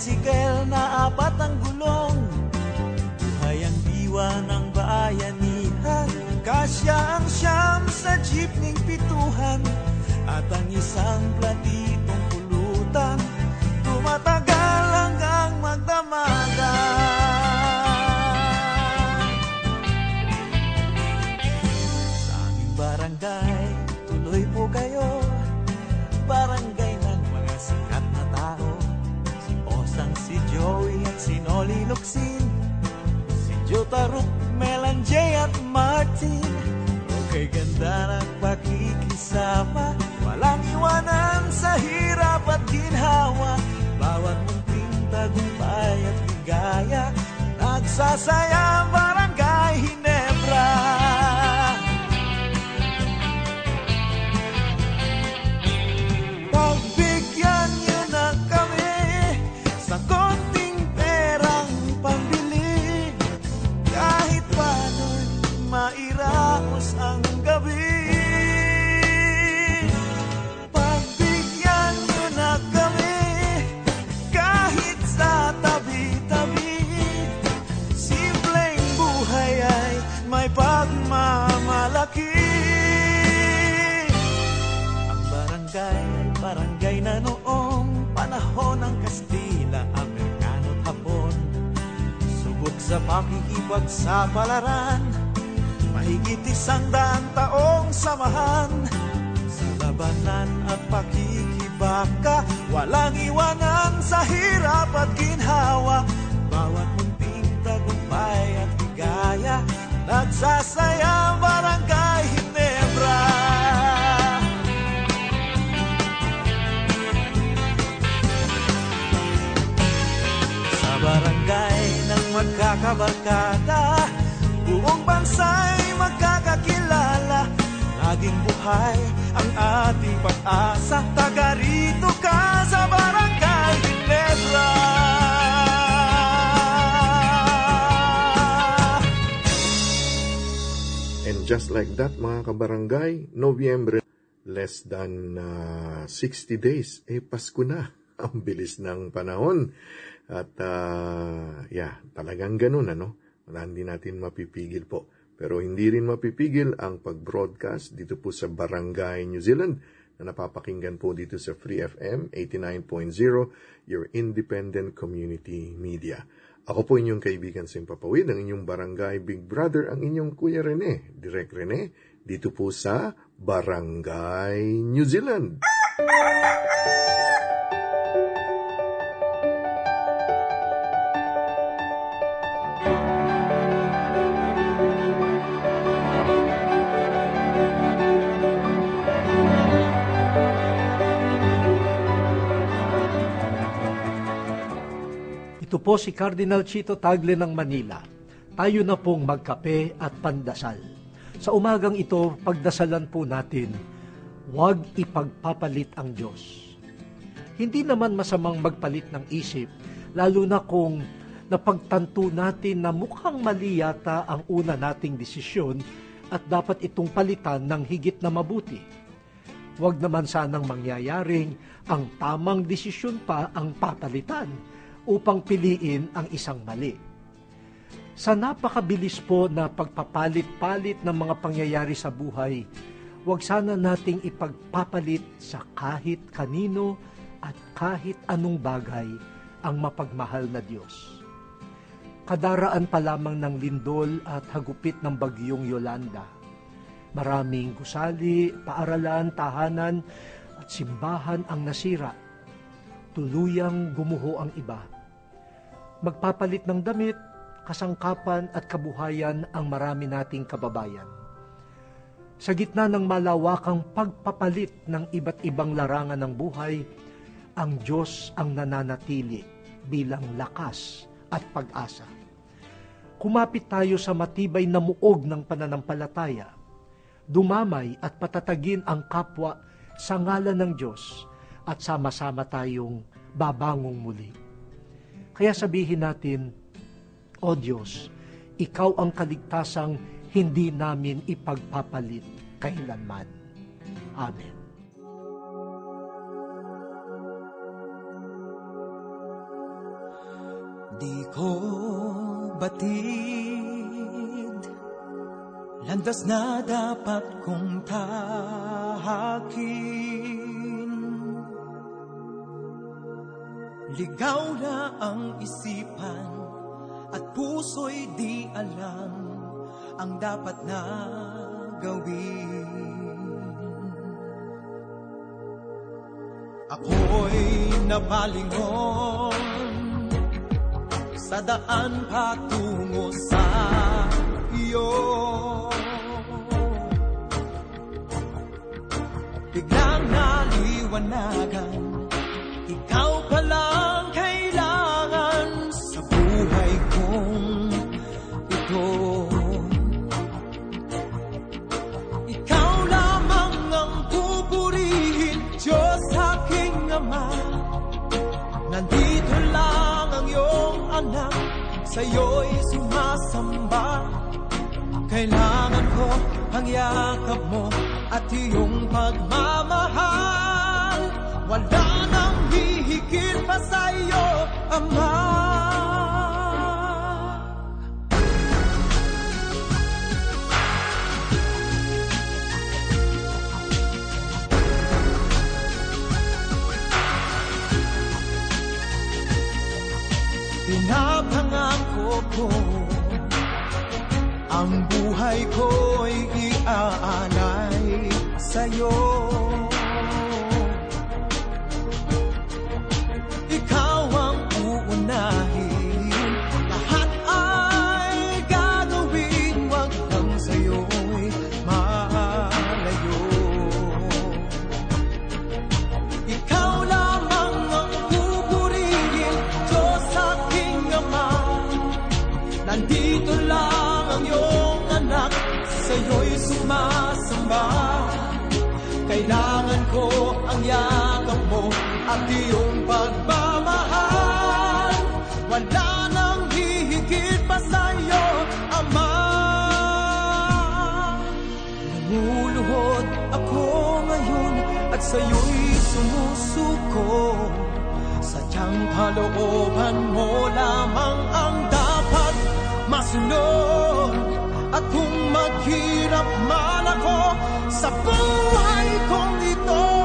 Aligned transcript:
Tricycle 0.00 0.64
na 0.72 1.12
apat 1.12 1.36
ang 1.44 1.52
gulong. 1.60 2.16
Buhay 3.20 3.68
ang 3.68 3.78
diwa 3.84 4.32
ng 4.48 4.72
bayanihan. 4.72 6.08
Kasya 6.40 7.20
ang 7.20 7.28
siyam 7.28 7.84
sa 7.84 8.16
jeepning 8.24 8.80
pituhan. 8.88 9.60
At 10.24 10.48
ang 10.56 10.72
isang 10.72 11.20
platitong 11.36 11.79
Melanjay 33.90 35.34
at 35.34 35.50
Martin 35.66 36.38
Okay 37.26 37.50
ganda 37.50 38.22
pakikisama 38.38 39.98
Walang 40.22 40.62
iwanan 40.70 41.50
sa 41.50 41.74
hirap 41.74 42.46
at 42.46 42.62
ginhawa 42.70 43.58
Bawat 43.98 44.38
munting 44.46 44.94
tagumpay 45.10 45.98
at 46.06 46.18
ligaya 46.22 47.04
Nagsasaya 47.58 48.79
than 144.90 145.38
uh, 145.38 146.02
60 146.10 146.58
days, 146.58 147.06
eh 147.06 147.22
Pasko 147.22 147.62
na. 147.62 147.86
Ang 148.26 148.42
bilis 148.42 148.82
ng 148.82 149.14
panahon. 149.14 149.70
At 150.26 150.52
uh, 150.58 151.64
yeah, 151.70 152.02
talagang 152.10 152.58
ganun 152.58 152.90
ano. 152.90 153.16
Wala 153.46 153.66
hindi 153.66 153.86
natin 153.86 154.18
mapipigil 154.18 154.84
po. 154.90 155.08
Pero 155.40 155.62
hindi 155.64 155.88
rin 155.88 156.04
mapipigil 156.04 156.76
ang 156.76 157.00
pag-broadcast 157.00 157.96
dito 157.96 158.20
po 158.20 158.28
sa 158.28 158.44
Barangay 158.52 159.24
New 159.24 159.40
Zealand 159.40 159.80
na 160.20 160.36
napapakinggan 160.36 161.00
po 161.00 161.16
dito 161.16 161.40
sa 161.40 161.56
Free 161.56 161.80
FM 161.80 162.28
89.0, 162.28 163.88
your 163.88 164.12
independent 164.12 164.92
community 164.92 165.72
media. 165.72 166.20
Ako 166.68 166.84
po 166.84 167.00
inyong 167.00 167.24
kaibigan 167.24 167.64
sa 167.64 167.80
Papawid, 167.80 168.28
ang 168.28 168.44
inyong 168.44 168.68
barangay 168.68 169.24
Big 169.24 169.48
Brother, 169.48 169.88
ang 169.88 170.04
inyong 170.04 170.36
Kuya 170.36 170.60
Rene, 170.60 171.08
Direk 171.08 171.56
Rene, 171.56 172.09
dito 172.30 172.54
po 172.54 172.70
sa 172.70 173.10
Barangay 173.34 174.62
New 174.86 175.02
Zealand. 175.02 175.58
Ito 195.58 195.78
po 195.82 195.98
si 195.98 196.14
Cardinal 196.14 196.62
Chito 196.62 196.94
Tagle 196.94 197.34
ng 197.34 197.50
Manila. 197.50 197.98
Tayo 198.54 198.86
na 198.86 198.94
pong 198.94 199.26
magkape 199.26 199.98
at 199.98 200.14
pandasal. 200.22 200.99
Sa 201.40 201.56
umagang 201.56 201.96
ito, 201.96 202.36
pagdasalan 202.44 203.08
po 203.08 203.24
natin, 203.24 203.72
huwag 204.52 204.76
ipagpapalit 204.92 205.88
ang 205.96 206.12
Diyos. 206.12 206.68
Hindi 207.56 207.80
naman 207.80 208.12
masamang 208.12 208.60
magpalit 208.60 209.08
ng 209.08 209.24
isip, 209.32 209.72
lalo 210.12 210.44
na 210.44 210.60
kung 210.60 211.00
napagtanto 211.48 212.28
natin 212.28 212.84
na 212.84 212.92
mukhang 212.92 213.40
mali 213.40 213.80
yata 213.80 214.28
ang 214.28 214.44
una 214.52 214.76
nating 214.76 215.16
desisyon 215.16 215.80
at 216.28 216.44
dapat 216.44 216.84
itong 216.84 217.08
palitan 217.08 217.64
ng 217.64 217.88
higit 217.88 218.20
na 218.20 218.28
mabuti. 218.28 218.84
Huwag 219.80 219.96
naman 219.96 220.28
sanang 220.28 220.68
mangyayaring 220.68 221.56
ang 221.88 222.04
tamang 222.20 222.68
desisyon 222.68 223.16
pa 223.24 223.48
ang 223.56 223.72
papalitan 223.80 224.52
upang 225.08 225.40
piliin 225.40 226.04
ang 226.12 226.28
isang 226.36 226.60
mali. 226.68 227.09
Sa 228.20 228.36
napakabilis 228.36 229.16
po 229.24 229.48
na 229.48 229.64
pagpapalit-palit 229.72 231.00
ng 231.00 231.16
mga 231.24 231.40
pangyayari 231.40 231.96
sa 231.96 232.12
buhay, 232.12 232.68
huwag 233.24 233.40
sana 233.40 233.80
nating 233.80 234.20
ipagpapalit 234.20 235.24
sa 235.40 235.64
kahit 235.72 236.20
kanino 236.28 237.00
at 237.40 237.56
kahit 237.72 238.20
anong 238.28 238.60
bagay 238.60 239.08
ang 239.64 239.80
mapagmahal 239.80 240.44
na 240.52 240.60
Diyos. 240.60 241.24
Kadaraan 242.28 242.92
pa 242.92 243.00
lamang 243.00 243.40
ng 243.40 243.56
lindol 243.56 244.20
at 244.28 244.44
hagupit 244.52 245.00
ng 245.00 245.16
bagyong 245.16 245.64
Yolanda. 245.64 246.28
Maraming 247.16 247.72
gusali, 247.72 248.52
paaralan, 248.52 249.32
tahanan 249.32 250.04
at 250.60 250.68
simbahan 250.68 251.40
ang 251.48 251.64
nasira 251.64 252.12
tuluyang 253.16 253.96
gumuho 253.96 254.44
ang 254.44 254.52
iba. 254.60 254.84
Magpapalit 256.04 256.68
ng 256.68 256.84
damit, 256.84 257.29
kasangkapan 257.70 258.50
at 258.50 258.66
kabuhayan 258.66 259.46
ang 259.54 259.70
marami 259.70 260.10
nating 260.10 260.42
kababayan. 260.42 261.06
Sa 262.42 262.50
gitna 262.50 262.90
ng 262.90 263.06
malawakang 263.06 263.86
pagpapalit 263.94 264.74
ng 264.90 265.06
iba't 265.14 265.38
ibang 265.46 265.78
larangan 265.78 266.18
ng 266.18 266.34
buhay, 266.34 266.82
ang 267.54 267.78
Diyos 267.86 268.34
ang 268.34 268.58
nananatili 268.58 269.46
bilang 269.86 270.24
lakas 270.34 271.06
at 271.30 271.46
pag-asa. 271.54 272.08
Kumapit 273.22 273.70
tayo 273.70 273.94
sa 274.00 274.16
matibay 274.18 274.66
na 274.66 274.82
muog 274.82 275.22
ng 275.22 275.46
pananampalataya, 275.46 276.50
dumamay 277.30 277.94
at 278.02 278.18
patatagin 278.18 278.82
ang 278.82 279.06
kapwa 279.06 279.62
sa 279.94 280.18
ngalan 280.18 280.58
ng 280.58 280.72
Diyos 280.74 281.28
at 281.68 281.78
sama-sama 281.78 282.42
tayong 282.48 283.04
babangong 283.36 284.00
muli. 284.00 284.32
Kaya 285.36 285.52
sabihin 285.52 286.02
natin, 286.02 286.56
O 287.40 287.56
Diyos, 287.56 288.12
Ikaw 288.60 289.00
ang 289.00 289.16
kaligtasang 289.16 289.96
hindi 290.36 290.68
namin 290.68 291.24
ipagpapalit 291.24 292.60
kailanman. 292.60 293.24
Amen. 294.20 294.60
Di 301.00 301.24
ko 301.32 301.56
batid 302.60 303.00
Landas 305.88 306.28
na 306.28 306.60
dapat 306.60 307.24
kong 307.40 307.80
tahakin 307.88 308.20
Ligaw 313.96 314.60
na 314.60 314.92
ang 315.00 315.40
isipan 315.40 316.49
At 317.10 317.24
puso'y 317.34 318.14
di 318.14 318.46
alam 318.54 319.12
Ang 319.98 320.16
dapat 320.22 320.56
na 320.64 320.82
gawin. 321.82 322.70
Ako'y 326.70 327.42
nabalingon 327.90 329.34
Sa 331.18 331.42
daan 331.42 332.06
patungo 332.06 333.10
sa 333.10 333.46
iyo. 334.54 334.90
Biglang 339.50 340.04
naliwanagan 340.14 341.89
anak 361.00 361.32
Sa'yo'y 361.90 362.54
sumasamba. 362.70 364.06
Kailangan 365.10 365.86
ko 365.98 366.06
ang 366.54 366.62
yakap 366.62 367.42
mo 367.50 367.66
At 368.14 368.30
iyong 368.30 368.86
pagmamahal. 368.86 370.30
Wala 371.50 371.86
nang 372.06 372.36
hihigit 372.54 373.42
pa 373.42 373.58
sa'yo, 373.58 374.46
Ama 374.70 375.10
Pinapangako 392.30 392.46
ko. 392.46 392.80
Ang 394.50 394.72
buhay 394.90 395.46
ko'y 395.54 396.14
iaalay 396.34 398.10
sa'yo 398.38 399.19
ko 429.90 430.06
ang 430.46 430.62
yakap 430.62 431.40
mo 431.50 431.66
at 432.06 432.22
iyong 432.30 432.86
pagmamahal. 432.86 434.94
Wala 435.50 435.90
nang 436.14 436.46
hihigit 436.54 437.42
pa 437.50 437.58
sa'yo, 437.58 438.26
Ama. 438.70 439.14
Namuluhod 441.90 443.06
ako 443.34 443.62
ngayon 444.06 444.54
at 444.94 445.02
sa'yo'y 445.02 445.74
sumusuko. 445.74 447.34
Sadyang 448.22 448.78
kalooban 448.94 450.14
mo 450.14 450.46
lamang 450.54 451.18
ang 451.34 451.56
dapat 451.66 452.34
masunod. 452.86 454.14
At 454.70 454.86
kung 454.94 455.34
maghirap 455.34 456.30
man 456.46 456.86
ako, 456.86 457.34
sa 457.70 457.86
buhay 458.02 458.88
kong 459.06 459.38
ito 459.46 459.99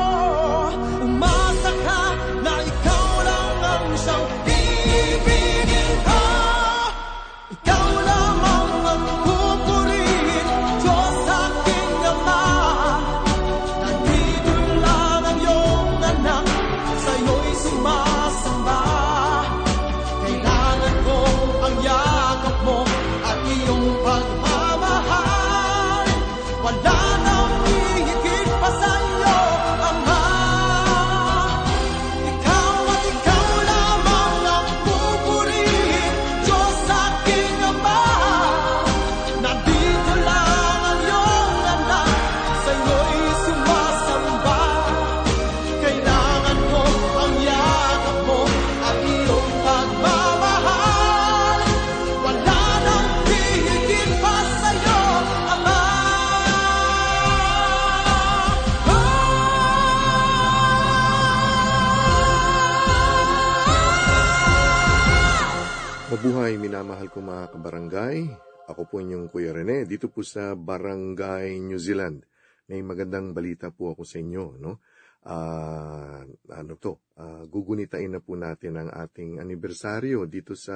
mga 67.85 67.93
kabarangay. 67.93 68.17
Ako 68.65 68.81
po 68.89 68.97
inyong 68.97 69.29
Kuya 69.29 69.53
Rene, 69.53 69.85
dito 69.85 70.09
po 70.09 70.25
sa 70.25 70.57
Barangay 70.57 71.61
New 71.61 71.77
Zealand. 71.77 72.25
May 72.65 72.81
magandang 72.81 73.29
balita 73.29 73.69
po 73.69 73.93
ako 73.93 74.01
sa 74.01 74.17
inyo, 74.17 74.57
no? 74.57 74.81
Ah, 75.29 76.25
ano 76.25 76.73
to? 76.81 77.13
Ah, 77.13 77.45
gugunitain 77.45 78.09
na 78.09 78.25
po 78.25 78.33
natin 78.33 78.81
ang 78.81 78.89
ating 78.89 79.37
anibersaryo 79.37 80.25
dito 80.25 80.57
sa 80.57 80.73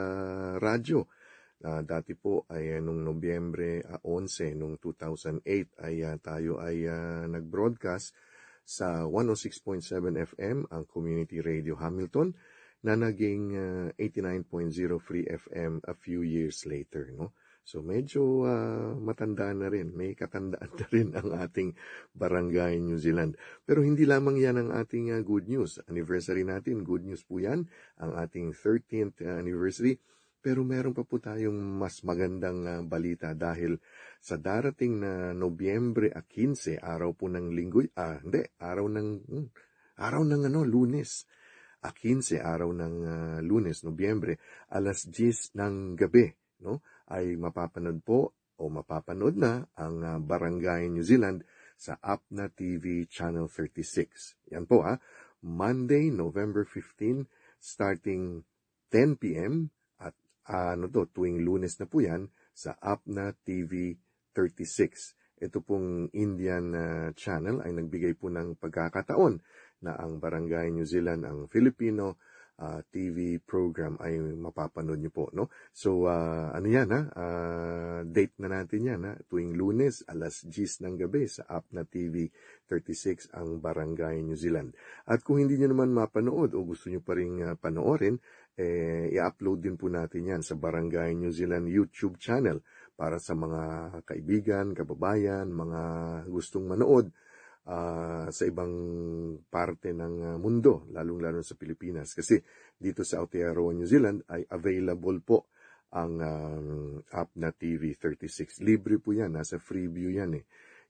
radyo. 0.61 1.01
Ah, 1.65 1.81
dati 1.81 2.13
po 2.13 2.45
ay 2.53 2.77
nung 2.77 3.01
Nobyembre 3.01 3.81
ah, 3.81 3.97
11 4.05 4.53
nung 4.53 4.77
2008 4.77 5.81
ay 5.81 5.95
ah, 6.05 6.17
tayo 6.21 6.61
ay 6.61 6.85
ah, 6.85 7.25
nag-broadcast 7.25 8.13
sa 8.61 9.01
106.7 9.09 9.81
FM 10.37 10.69
ang 10.69 10.85
Community 10.85 11.41
Radio 11.41 11.73
Hamilton 11.73 12.37
na 12.83 12.95
naging 12.95 13.43
ah, 13.55 13.87
89.0 13.97 14.99
Free 15.03 15.27
FM 15.27 15.83
a 15.83 15.95
few 15.95 16.23
years 16.23 16.63
later, 16.63 17.11
no? 17.11 17.35
So 17.69 17.85
medyo 17.85 18.49
ah, 18.49 18.97
matanda 18.97 19.53
na 19.53 19.69
rin, 19.69 19.93
may 19.93 20.17
katandaan 20.17 20.73
na 20.79 20.85
rin 20.89 21.09
ang 21.13 21.29
ating 21.37 21.77
barangay 22.17 22.81
New 22.81 22.97
Zealand. 22.97 23.37
Pero 23.61 23.85
hindi 23.85 24.09
lamang 24.09 24.41
yan 24.41 24.57
ang 24.57 24.69
ating 24.73 25.13
ah, 25.13 25.21
good 25.21 25.45
news. 25.45 25.77
Anniversary 25.85 26.41
natin, 26.41 26.81
good 26.81 27.05
news 27.05 27.21
po 27.21 27.37
yan, 27.37 27.69
ang 28.01 28.17
ating 28.17 28.57
13th 28.57 29.21
anniversary. 29.21 30.01
Pero 30.39 30.63
meron 30.63 30.95
pa 30.95 31.03
po 31.03 31.19
tayong 31.19 31.53
mas 31.53 32.01
magandang 32.01 32.59
ah, 32.65 32.81
balita 32.81 33.37
dahil 33.37 33.77
sa 34.17 34.39
darating 34.39 35.03
na 35.03 35.35
Nobyembre 35.35 36.09
a 36.09 36.25
15, 36.25 36.79
araw 36.79 37.13
po 37.13 37.29
ng 37.29 37.53
linggo, 37.53 37.85
ah, 37.99 38.17
hindi, 38.17 38.41
araw 38.57 38.87
ng, 38.87 39.09
hmm, 39.29 39.47
araw 39.99 40.23
ng 40.25 40.41
ano, 40.47 40.65
lunes 40.65 41.27
a 41.79 41.89
15 41.95 42.43
araw 42.43 42.69
ng 42.75 42.95
ah, 43.07 43.39
lunes, 43.39 43.87
Nobyembre, 43.87 44.39
alas 44.75 45.07
10 45.07 45.55
ng 45.55 45.95
gabi, 45.95 46.27
no? 46.63 46.83
ay 47.09 47.39
mapapanood 47.39 48.03
po 48.03 48.35
o 48.59 48.67
mapapanood 48.67 49.39
na 49.39 49.63
ang 49.79 49.95
ah, 50.03 50.19
Barangay 50.19 50.91
New 50.91 51.05
Zealand 51.05 51.47
sa 51.79 51.95
Apna 52.03 52.51
TV 52.51 53.07
Channel 53.07 53.47
36. 53.47 54.51
Yan 54.51 54.67
po 54.67 54.83
ha, 54.83 54.99
Monday, 55.39 56.11
November 56.11 56.67
15, 56.67 57.23
starting 57.55 58.43
10 58.91 59.15
p.m. 59.15 59.71
at 60.03 60.11
ah, 60.51 60.75
ano 60.75 60.91
to, 60.91 61.07
tuwing 61.07 61.39
lunes 61.39 61.79
na 61.79 61.87
po 61.87 62.03
yan 62.03 62.27
sa 62.51 62.75
Apna 62.75 63.31
TV 63.31 63.95
36. 64.35 65.15
Ito 65.39 65.63
pong 65.63 66.11
Indian 66.11 66.65
ah, 66.75 67.09
channel 67.15 67.63
ay 67.63 67.71
nagbigay 67.71 68.19
po 68.19 68.27
ng 68.27 68.59
pagkakataon 68.59 69.39
na 69.83 69.95
ang 69.95 70.19
Barangay 70.19 70.71
New 70.71 70.87
Zealand, 70.87 71.23
ang 71.23 71.47
Filipino 71.47 72.19
ah, 72.59 72.83
TV 72.83 73.39
program 73.39 73.95
ay 74.03 74.19
mapapanood 74.19 74.99
niyo 74.99 75.11
po, 75.15 75.25
no? 75.31 75.47
So, 75.71 76.11
ah, 76.11 76.51
ano 76.51 76.67
yan, 76.67 76.91
ha? 76.91 77.01
Ah, 77.15 77.99
date 78.03 78.35
na 78.43 78.51
natin 78.51 78.81
yan, 78.83 79.01
ha? 79.07 79.13
Tuwing 79.31 79.55
lunes, 79.55 80.03
alas 80.11 80.43
10 80.43 80.83
ng 80.83 80.95
gabi 80.99 81.23
sa 81.31 81.47
app 81.47 81.71
na 81.71 81.87
TV 81.87 82.27
36 82.67 83.31
ang 83.33 83.63
Barangay 83.63 84.19
New 84.19 84.35
Zealand. 84.35 84.75
At 85.07 85.23
kung 85.23 85.39
hindi 85.39 85.55
niyo 85.55 85.71
naman 85.71 85.95
mapanood 85.95 86.51
o 86.53 86.59
gusto 86.67 86.91
niyo 86.91 86.99
pa 86.99 87.15
rin 87.15 87.39
ah, 87.47 87.55
panoorin, 87.55 88.19
eh, 88.59 89.07
i-upload 89.15 89.63
din 89.63 89.79
po 89.79 89.87
natin 89.87 90.35
yan 90.35 90.41
sa 90.43 90.59
Barangay 90.59 91.15
New 91.15 91.31
Zealand 91.31 91.71
YouTube 91.71 92.19
channel 92.19 92.59
para 92.99 93.15
sa 93.15 93.31
mga 93.31 93.95
kaibigan, 94.03 94.75
kababayan, 94.75 95.47
mga 95.47 95.81
gustong 96.27 96.67
manood 96.67 97.07
ah, 97.69 98.27
sa 98.33 98.43
ibang 98.49 98.73
parte 99.47 99.93
ng 99.93 100.15
ah, 100.33 100.37
mundo, 100.41 100.89
lalong-lalo 100.89 101.45
sa 101.45 101.53
Pilipinas. 101.53 102.17
Kasi 102.17 102.41
dito 102.73 103.05
sa 103.05 103.21
Aotearoa, 103.21 103.77
New 103.77 103.85
Zealand 103.85 104.25
ay 104.27 104.43
available 104.49 105.21
po 105.21 105.37
ang 105.93 106.21
um, 106.21 107.01
app 107.13 107.33
na 107.37 107.49
TV36. 107.53 108.61
Libre 108.61 109.01
po 109.01 109.13
yan, 109.13 109.33
nasa 109.37 109.57
freeview 109.57 110.13
yan 110.13 110.37
eh. 110.37 110.45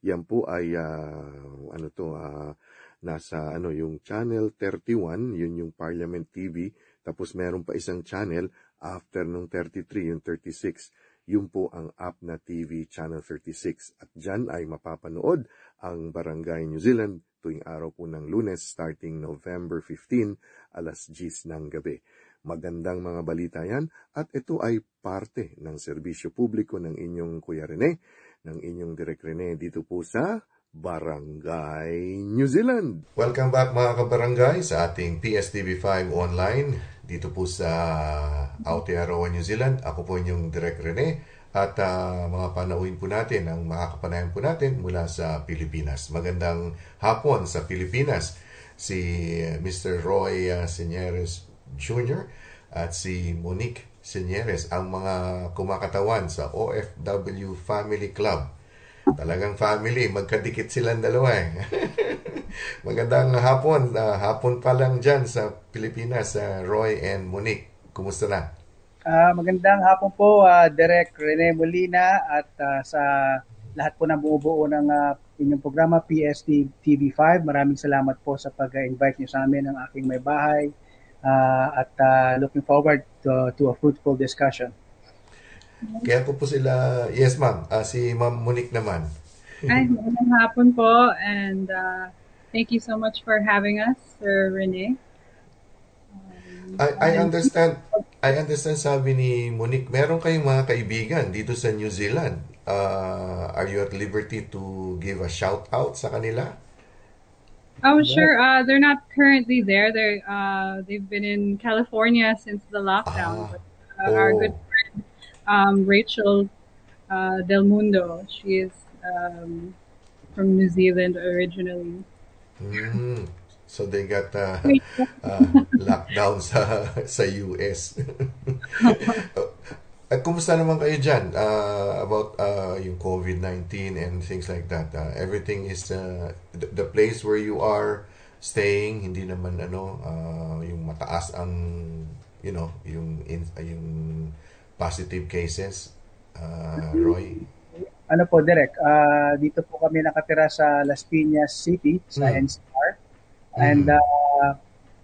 Yan 0.08 0.24
po 0.24 0.48
ay 0.48 0.80
ah, 0.80 1.36
ano 1.76 1.88
to, 1.92 2.16
ah, 2.16 2.56
nasa 3.04 3.56
ano 3.56 3.72
yung 3.72 4.04
channel 4.04 4.52
31, 4.56 5.36
yun 5.36 5.54
yung 5.60 5.72
Parliament 5.72 6.28
TV, 6.32 6.72
tapos 7.04 7.32
meron 7.36 7.64
pa 7.64 7.76
isang 7.76 8.04
channel 8.04 8.52
after 8.80 9.24
nung 9.24 9.48
33, 9.48 10.12
yung 10.12 10.22
36 10.24 10.92
yun 11.30 11.46
po 11.46 11.70
ang 11.70 11.94
app 12.02 12.18
na 12.26 12.42
TV 12.42 12.90
Channel 12.90 13.22
36. 13.22 14.02
At 14.02 14.10
dyan 14.18 14.50
ay 14.50 14.66
mapapanood 14.66 15.46
ang 15.86 16.10
Barangay 16.10 16.66
New 16.66 16.82
Zealand 16.82 17.22
tuwing 17.38 17.62
araw 17.70 17.94
po 17.94 18.10
ng 18.10 18.26
lunes 18.26 18.66
starting 18.66 19.22
November 19.22 19.78
15 19.86 20.74
alas 20.74 21.06
10 21.14 21.54
ng 21.54 21.64
gabi. 21.70 22.02
Magandang 22.50 23.06
mga 23.06 23.22
balita 23.22 23.62
yan 23.62 23.86
at 24.18 24.34
ito 24.34 24.58
ay 24.58 24.82
parte 24.82 25.54
ng 25.62 25.78
serbisyo 25.78 26.34
publiko 26.34 26.82
ng 26.82 26.98
inyong 26.98 27.38
Kuya 27.46 27.70
Rene, 27.70 28.02
ng 28.50 28.58
inyong 28.66 28.98
Direk 28.98 29.22
Rene 29.22 29.54
dito 29.54 29.86
po 29.86 30.02
sa 30.02 30.42
Barangay 30.70 32.16
New 32.22 32.48
Zealand. 32.48 33.04
Welcome 33.18 33.50
back 33.52 33.76
mga 33.76 34.00
kabarangay 34.00 34.64
sa 34.64 34.88
ating 34.88 35.18
PSTV5 35.20 36.14
online 36.14 36.78
dito 37.04 37.34
po 37.34 37.50
sa 37.50 37.68
Aotearoa, 38.64 39.34
New 39.34 39.42
Zealand. 39.42 39.82
Ako 39.82 40.06
po 40.06 40.22
inyong 40.22 40.54
Direk 40.54 40.80
Rene 40.80 41.26
at 41.52 41.74
ah, 41.82 42.30
mga 42.30 42.54
panauhin 42.54 43.02
po 43.02 43.10
natin 43.10 43.50
ang 43.50 43.66
makakapanayan 43.66 44.30
po 44.30 44.46
natin 44.46 44.78
mula 44.78 45.10
sa 45.10 45.42
Pilipinas. 45.44 46.14
Magandang 46.14 46.78
hapon 47.02 47.50
sa 47.50 47.66
Pilipinas 47.66 48.38
si 48.80 49.02
Mr. 49.60 50.00
Roy 50.00 50.54
uh, 50.54 50.70
Senyeres 50.70 51.50
Jr. 51.76 52.32
at 52.72 52.96
si 52.96 53.36
Monique 53.36 53.90
Senyeres 54.00 54.72
ang 54.72 54.88
mga 54.94 55.50
kumakatawan 55.58 56.32
sa 56.32 56.54
OFW 56.56 57.58
Family 57.58 58.16
Club. 58.16 58.59
Talagang 59.16 59.56
family, 59.58 60.12
magkadikit 60.12 60.70
silang 60.70 61.02
dalawa 61.02 61.30
eh. 61.34 61.50
Magandang 62.88 63.34
hapon, 63.38 63.94
ah, 63.96 64.18
hapon 64.20 64.60
pa 64.60 64.76
lang 64.76 65.00
dyan 65.00 65.26
sa 65.26 65.50
Pilipinas, 65.72 66.36
sa 66.36 66.66
Roy 66.66 67.00
and 67.02 67.30
Monique. 67.30 67.94
Kumusta 67.96 68.30
na? 68.30 68.52
Ah, 69.08 69.32
magandang 69.32 69.82
hapon 69.82 70.12
po, 70.14 70.44
ah, 70.44 70.68
Direk 70.68 71.16
Rene 71.16 71.56
Molina 71.56 72.20
at 72.28 72.50
ah, 72.60 72.82
sa 72.84 73.02
lahat 73.78 73.94
po 73.96 74.04
ng 74.10 74.20
bumubuo 74.20 74.68
ng 74.68 74.88
ah, 74.92 75.14
inyong 75.40 75.62
programa 75.64 76.04
PST 76.04 76.68
TV5. 76.84 77.46
Maraming 77.48 77.80
salamat 77.80 78.20
po 78.20 78.36
sa 78.36 78.52
pag-invite 78.52 79.24
niyo 79.24 79.30
sa 79.32 79.48
amin 79.48 79.72
ng 79.72 79.78
aking 79.90 80.04
may 80.04 80.20
bahay 80.20 80.68
ah, 81.24 81.72
at 81.80 81.92
ah, 82.02 82.36
looking 82.42 82.66
forward 82.66 83.06
to, 83.24 83.54
to 83.56 83.72
a 83.72 83.76
fruitful 83.78 84.20
discussion. 84.20 84.74
Kaya 85.80 86.28
ko 86.28 86.36
po 86.36 86.44
sila, 86.44 87.08
yes 87.16 87.40
ma'am, 87.40 87.64
Ah, 87.72 87.88
si 87.88 88.12
ma'am 88.12 88.36
Monique 88.36 88.76
naman. 88.76 89.08
Hi, 89.64 89.88
magandang 89.88 90.32
hapon 90.40 90.68
po 90.76 91.12
and 91.20 91.68
uh, 91.72 92.12
thank 92.52 92.72
you 92.72 92.80
so 92.80 92.96
much 93.00 93.24
for 93.24 93.40
having 93.44 93.80
us, 93.80 93.96
Sir 94.20 94.52
Rene. 94.52 94.96
I, 96.80 96.88
I 97.00 97.12
understand, 97.18 97.80
I 98.24 98.36
understand 98.40 98.78
sabi 98.80 99.16
ni 99.16 99.32
Monique, 99.52 99.88
meron 99.92 100.20
kayong 100.20 100.44
mga 100.48 100.64
kaibigan 100.68 101.26
dito 101.32 101.56
sa 101.56 101.72
New 101.72 101.92
Zealand. 101.92 102.44
Uh, 102.68 103.50
are 103.56 103.66
you 103.66 103.82
at 103.82 103.96
liberty 103.96 104.46
to 104.52 104.96
give 105.02 105.20
a 105.24 105.32
shout 105.32 105.66
out 105.74 105.98
sa 105.98 106.12
kanila? 106.14 106.54
Oh, 107.84 108.04
sure. 108.04 108.36
Uh, 108.40 108.64
they're 108.64 108.80
not 108.84 109.08
currently 109.16 109.64
there. 109.64 109.92
They're 109.96 110.20
uh, 110.28 110.84
they've 110.84 111.08
been 111.08 111.24
in 111.24 111.58
California 111.58 112.36
since 112.36 112.62
the 112.70 112.80
lockdown. 112.84 113.48
Ah, 113.48 113.56
But, 113.56 113.62
uh, 113.98 114.16
Our 114.20 114.32
oh. 114.36 114.40
good 114.40 114.56
friend 114.68 114.69
um, 115.50 115.86
Rachel 115.86 116.48
uh, 117.10 117.42
Del 117.42 117.66
Mundo. 117.66 118.26
She 118.30 118.70
is 118.70 118.72
um, 119.02 119.74
from 120.36 120.56
New 120.56 120.70
Zealand 120.70 121.18
originally. 121.18 122.06
Mm. 122.62 123.28
So 123.66 123.86
they 123.86 124.06
got 124.06 124.34
uh, 124.34 124.62
uh, 125.26 125.46
lockdown 125.74 126.42
sa 126.42 126.86
sa 127.06 127.24
US. 127.26 127.98
At 130.10 130.26
kumusta 130.26 130.58
naman 130.58 130.82
kayo 130.82 130.98
dyan 130.98 131.38
uh, 131.38 132.02
about 132.02 132.34
uh, 132.42 132.82
yung 132.82 132.98
COVID-19 132.98 133.94
and 133.94 134.26
things 134.26 134.50
like 134.50 134.66
that? 134.74 134.90
Uh, 134.90 135.14
everything 135.14 135.70
is 135.70 135.94
uh, 135.94 136.34
the, 136.50 136.66
the 136.74 136.86
place 136.90 137.22
where 137.22 137.38
you 137.38 137.62
are 137.62 138.10
staying 138.42 139.06
hindi 139.06 139.28
naman 139.28 139.62
ano 139.62 140.02
uh, 140.02 140.58
yung 140.66 140.88
mataas 140.88 141.36
ang 141.36 141.52
you 142.40 142.56
know 142.56 142.72
yung 142.88 143.22
in, 143.28 143.44
uh, 143.54 143.62
yung 143.62 143.86
positive 144.80 145.28
cases 145.28 145.92
uh, 146.40 146.96
Roy 146.96 147.44
Ano 148.10 148.26
po, 148.26 148.42
Direk, 148.42 148.74
ah, 148.82 149.38
dito 149.38 149.62
po 149.62 149.78
kami 149.78 150.02
nakatira 150.02 150.50
sa 150.50 150.82
Las 150.82 151.06
Piñas 151.06 151.54
City, 151.54 152.02
sa 152.10 152.34
Mm. 152.34 152.42
NCR. 152.42 152.90
And 153.54 153.86
uh, 153.86 154.52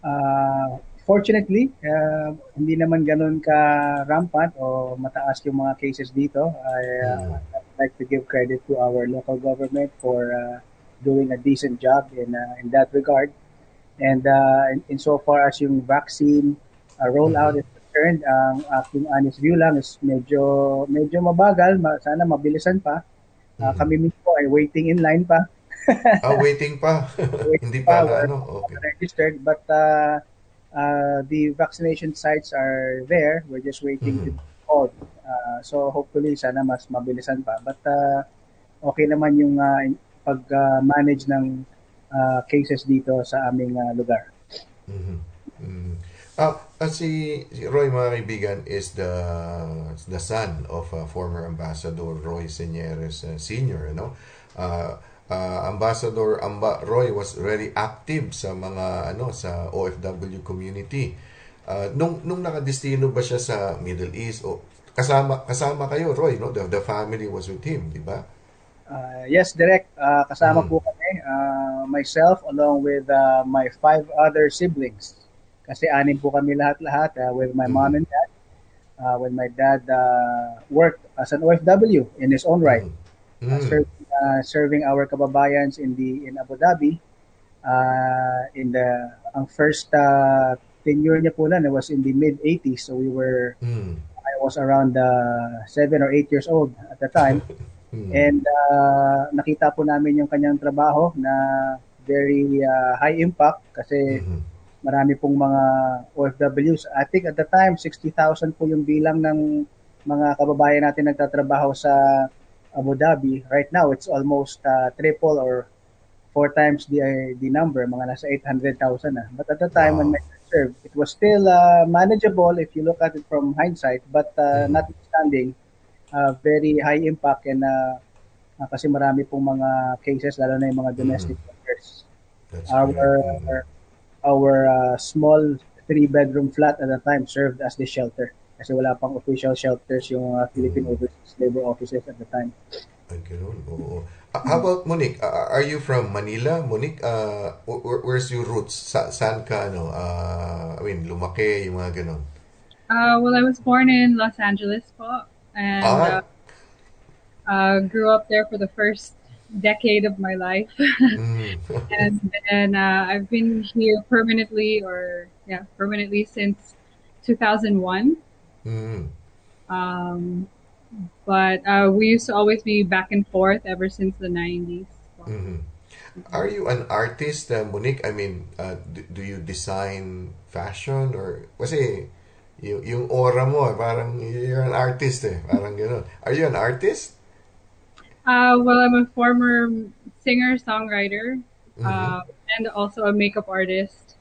uh, 0.01 0.67
fortunately, 1.05 1.69
uh, 1.85 2.33
hindi 2.57 2.73
naman 2.73 3.05
ganun 3.05 3.45
ka 3.45 3.53
rampant 4.09 4.57
o 4.57 4.97
mataas 4.97 5.37
yung 5.45 5.61
mga 5.61 5.77
cases 5.77 6.09
dito. 6.09 6.49
I 6.49 6.81
uh, 7.05 7.37
I'd 7.53 7.77
like 7.77 7.93
to 8.01 8.09
give 8.09 8.25
credit 8.25 8.65
to 8.73 8.81
our 8.81 9.05
local 9.05 9.37
government 9.37 9.93
for 10.01 10.33
uh, 10.33 10.57
doing 11.05 11.29
a 11.29 11.37
decent 11.37 11.77
job 11.77 12.09
in 12.17 12.33
uh, 12.33 12.57
in 12.57 12.73
that 12.73 12.89
regard. 12.89 13.29
And 14.01 14.25
uh, 14.25 14.73
in, 14.73 14.81
insofar 14.89 15.45
as 15.45 15.61
yung 15.61 15.85
vaccine 15.85 16.57
uh, 16.97 17.05
rollout 17.13 17.61
is 17.61 17.69
concerned, 17.95 18.27
ang 18.27 18.59
aking 18.83 19.07
honest 19.07 19.39
view 19.39 19.55
lang 19.55 19.79
is 19.79 19.95
medyo 20.03 20.83
medyo 20.91 21.23
mabagal, 21.23 21.79
ma- 21.79 21.99
sana 22.03 22.27
mabilisan 22.27 22.83
pa. 22.83 22.99
Uh, 23.55 23.71
Kami 23.71 23.95
mismo 23.95 24.29
ay 24.35 24.51
waiting 24.51 24.91
in 24.91 24.99
line 24.99 25.23
pa. 25.23 25.47
ah 26.25 26.33
waiting 26.41 26.81
pa 26.81 27.05
hindi 27.63 27.85
pa 27.85 28.01
na, 28.03 28.25
ano 28.25 28.65
okay 28.65 28.75
registered, 28.97 29.37
but 29.45 29.61
uh, 29.69 30.17
uh, 30.75 31.23
the 31.31 31.55
vaccination 31.55 32.11
sites 32.11 32.51
are 32.51 33.07
there. 33.07 33.47
We're 33.47 33.63
just 33.63 33.79
waiting 33.79 34.19
to 34.27 34.31
be 34.35 34.43
called. 34.67 34.91
Uh, 35.23 35.63
so 35.63 35.87
hopefully, 35.93 36.35
sana 36.35 36.67
mas 36.67 36.89
mabilisan 36.91 37.47
pa. 37.47 37.63
But 37.63 37.79
uh, 37.87 38.27
okay 38.91 39.07
naman 39.07 39.39
yung 39.39 39.55
uh, 39.55 39.87
pag-manage 40.25 41.29
ng 41.31 41.63
uh, 42.11 42.39
cases 42.49 42.83
dito 42.83 43.21
sa 43.23 43.47
aming 43.47 43.77
uh, 43.79 43.93
lugar. 43.95 44.33
Mhm. 44.89 45.17
Mm. 45.61 45.95
Ah, 46.35 46.59
ah, 46.83 46.91
si, 46.91 47.39
si 47.55 47.63
Roy, 47.63 47.87
mga 47.87 48.11
kaibigan, 48.19 48.59
is 48.67 48.91
the 48.99 49.07
the 50.11 50.19
son 50.19 50.67
of 50.67 50.91
uh, 50.91 51.07
former 51.07 51.47
Ambassador 51.47 52.11
Roy 52.11 52.51
Señeres 52.51 53.23
uh, 53.23 53.39
Sr., 53.39 53.95
no? 53.95 54.19
Uh, 54.59 54.99
uh, 55.31 55.59
Ambassador 55.71 56.43
Amba, 56.43 56.83
Roy 56.83 57.15
was 57.15 57.39
very 57.39 57.71
active 57.71 58.35
sa 58.35 58.51
mga 58.51 59.15
ano 59.15 59.31
sa 59.31 59.71
OFW 59.71 60.43
community. 60.43 61.15
Uh, 61.63 61.87
nung 61.95 62.19
nung 62.27 62.43
nakadestino 62.43 63.07
ba 63.15 63.23
siya 63.23 63.39
sa 63.39 63.79
Middle 63.79 64.11
East 64.11 64.43
o 64.43 64.59
kasama 64.91 65.47
kasama 65.47 65.87
kayo 65.87 66.11
Roy, 66.11 66.35
no? 66.35 66.51
The, 66.51 66.67
the 66.67 66.83
family 66.83 67.31
was 67.31 67.47
with 67.47 67.63
him, 67.63 67.95
di 67.95 68.03
ba? 68.03 68.27
Uh, 68.91 69.23
yes, 69.31 69.55
direct. 69.55 69.87
Uh, 69.95 70.27
kasama 70.27 70.67
po 70.67 70.83
kami. 70.83 71.11
Uh, 71.23 71.87
myself 71.87 72.43
along 72.51 72.83
with 72.83 73.07
uh, 73.07 73.47
my 73.47 73.71
five 73.79 74.03
other 74.19 74.51
siblings. 74.51 75.24
Kasi 75.65 75.89
anim 75.89 76.17
po 76.21 76.29
kami 76.29 76.53
lahat-lahat 76.53 77.11
uh, 77.17 77.33
with 77.33 77.51
my 77.57 77.65
mom 77.65 77.97
and 77.97 78.05
dad. 78.05 78.29
Uh, 78.95 79.19
when 79.19 79.35
my 79.35 79.51
dad 79.51 79.83
uh, 79.91 80.61
worked 80.71 81.03
as 81.19 81.35
an 81.35 81.41
OFW 81.43 82.07
in 82.21 82.31
his 82.31 82.45
own 82.45 82.61
right. 82.61 82.85
Uh, 82.85 82.93
Mm. 83.45 83.61
serving, 83.67 84.05
uh, 84.09 84.41
serving 84.41 84.81
our 84.87 85.03
kababayans 85.05 85.77
in 85.77 85.93
the 85.99 86.25
in 86.25 86.33
Abu 86.39 86.55
Dhabi. 86.55 86.97
Uh, 87.61 88.47
in 88.55 88.71
the 88.71 89.11
ang 89.35 89.45
first 89.45 89.91
uh, 89.93 90.55
tenure 90.85 91.17
niya 91.19 91.33
po 91.35 91.45
it 91.49 91.69
was 91.69 91.89
in 91.89 92.05
the 92.05 92.13
mid 92.13 92.37
80s 92.41 92.87
so 92.87 92.95
we 92.95 93.09
were 93.09 93.57
Mm. 93.61 93.97
I 94.25 94.33
was 94.41 94.57
around 94.57 94.97
uh, 94.97 95.65
seven 95.65 96.01
or 96.01 96.09
eight 96.13 96.31
years 96.31 96.47
old 96.47 96.73
at 96.89 96.97
the 96.97 97.09
time. 97.09 97.41
And 98.11 98.43
uh, 98.43 99.31
nakita 99.31 99.71
po 99.71 99.87
namin 99.87 100.19
yung 100.19 100.27
kanyang 100.27 100.59
trabaho 100.59 101.15
na 101.15 101.31
very 102.03 102.59
uh, 102.61 102.93
high 102.99 103.15
impact 103.17 103.63
kasi 103.71 104.19
marami 104.85 105.17
pong 105.17 105.33
mga 105.33 105.61
OFWs. 106.13 106.85
I 106.93 107.09
think 107.09 107.25
at 107.25 107.33
the 107.33 107.49
time, 107.49 107.73
60,000 107.73 108.53
po 108.53 108.69
yung 108.69 108.85
bilang 108.85 109.17
ng 109.25 109.65
mga 110.05 110.37
kababayan 110.37 110.85
natin 110.85 111.09
nagtatrabaho 111.09 111.73
sa 111.73 111.89
Abu 112.77 112.93
Dhabi. 112.93 113.41
Right 113.49 113.65
now, 113.73 113.89
it's 113.89 114.05
almost 114.05 114.61
uh, 114.61 114.93
triple 114.93 115.41
or 115.41 115.65
four 116.37 116.53
times 116.53 116.85
the 116.85 117.33
the 117.41 117.49
number, 117.49 117.81
mga 117.89 118.13
nasa 118.13 118.29
800,000 118.29 118.77
na. 119.17 119.25
But 119.33 119.49
at 119.49 119.57
the 119.57 119.73
time 119.73 119.97
when 119.97 120.13
I 120.13 120.21
served, 120.51 120.77
it 120.85 120.93
was 120.93 121.09
still 121.09 121.49
uh, 121.49 121.89
manageable 121.89 122.53
if 122.61 122.77
you 122.77 122.85
look 122.85 123.01
at 123.01 123.17
it 123.17 123.25
from 123.25 123.57
hindsight, 123.57 124.05
but 124.13 124.35
uh, 124.37 124.69
notwithstanding, 124.69 125.57
uh, 126.13 126.37
very 126.45 126.77
high 126.77 127.01
impact 127.01 127.49
and 127.49 127.65
uh, 127.65 127.97
uh, 128.61 128.67
kasi 128.69 128.85
marami 128.85 129.25
pong 129.25 129.57
mga 129.57 129.97
cases, 130.05 130.37
lalo 130.37 130.59
na 130.61 130.69
yung 130.69 130.85
mga 130.85 130.93
domestic 130.93 131.39
workers. 131.47 132.03
That's 132.51 132.69
Our 132.69 132.93
our 133.49 133.65
uh, 134.25 134.97
small 134.97 135.57
three-bedroom 135.85 136.49
flat 136.49 136.81
at 136.81 136.89
the 136.89 136.97
time 137.05 137.27
served 137.29 137.61
as 137.61 137.77
the 137.77 137.85
shelter. 137.85 138.33
Kasi 138.57 138.73
wala 138.73 138.95
pang 138.97 139.13
official 139.13 139.53
shelters 139.53 140.09
yung 140.09 140.39
uh, 140.39 140.47
Philippine 140.49 140.87
Overseas 140.87 141.35
Labor 141.37 141.67
Offices 141.67 142.01
at 142.07 142.17
the 142.17 142.25
time. 142.31 142.49
Ay, 143.11 143.21
ganun. 143.21 143.61
Oo. 143.69 144.01
How 144.35 144.59
about 144.59 144.83
Monique? 144.83 145.15
Ah, 145.23 145.47
are 145.47 145.63
you 145.63 145.79
from 145.79 146.11
Manila? 146.11 146.59
Monique, 146.59 146.99
uh, 147.03 147.55
where, 147.63 148.03
where's 148.03 148.27
your 148.27 148.43
roots? 148.43 148.75
Sa, 148.75 149.07
saan 149.07 149.47
ka, 149.47 149.71
ano? 149.71 149.87
ah, 149.95 150.75
I 150.75 150.81
mean, 150.83 151.07
lumaki, 151.07 151.67
yung 151.67 151.79
mga 151.79 152.03
ganun. 152.03 152.21
Uh, 152.91 153.17
well, 153.23 153.33
I 153.33 153.41
was 153.41 153.57
born 153.63 153.87
in 153.87 154.19
Los 154.19 154.37
Angeles 154.37 154.91
po, 154.99 155.07
and 155.55 155.83
Ah. 155.83 155.97
uh, 155.97 156.21
uh, 157.47 157.77
grew 157.87 158.11
up 158.11 158.27
there 158.27 158.45
for 158.45 158.59
the 158.59 158.67
first 158.75 159.14
decade 159.59 160.05
of 160.05 160.19
my 160.19 160.35
life. 160.35 160.69
Mm. 160.77 161.59
and 161.99 162.31
then 162.49 162.75
uh, 162.75 163.07
I've 163.09 163.29
been 163.29 163.63
here 163.63 164.03
permanently, 164.09 164.83
or 164.83 165.27
yeah, 165.47 165.63
permanently 165.77 166.25
since 166.25 166.75
2001. 167.25 168.17
Mm. 168.65 169.09
Um, 169.69 170.47
but 171.25 171.65
uh, 171.67 171.91
we 171.91 172.07
used 172.07 172.27
to 172.27 172.35
always 172.35 172.63
be 172.63 172.83
back 172.83 173.11
and 173.11 173.27
forth 173.27 173.61
ever 173.65 173.89
since 173.89 174.15
the 174.19 174.29
90s. 174.29 174.87
Mhm. 175.25 175.61
Are 176.31 176.47
you 176.47 176.71
an 176.71 176.87
artist, 176.87 177.51
uh, 177.51 177.67
Monique? 177.67 177.99
I 178.07 178.11
mean, 178.15 178.47
uh, 178.55 178.79
do, 178.87 179.03
do 179.11 179.21
you 179.21 179.37
design 179.37 180.31
fashion 180.47 181.11
or 181.11 181.51
kasi 181.59 182.07
yung, 182.63 182.87
yung 182.87 183.05
aura 183.11 183.43
mo, 183.43 183.67
eh, 183.67 183.75
parang 183.75 184.23
you're 184.23 184.63
an 184.63 184.71
artist 184.71 185.27
eh. 185.27 185.43
Parang 185.43 185.75
gano'n. 185.75 186.07
Are 186.23 186.31
you 186.31 186.47
an 186.47 186.55
artist? 186.55 187.14
Uh, 188.25 188.57
well, 188.59 188.79
I'm 188.79 188.95
a 188.95 189.05
former 189.07 189.69
singer 190.19 190.57
songwriter 190.57 191.41
Mhm. 191.77 191.83
uh, 191.83 192.21
and 192.57 192.67
also 192.69 193.03
a 193.05 193.13
makeup 193.13 193.47
artist. 193.47 194.15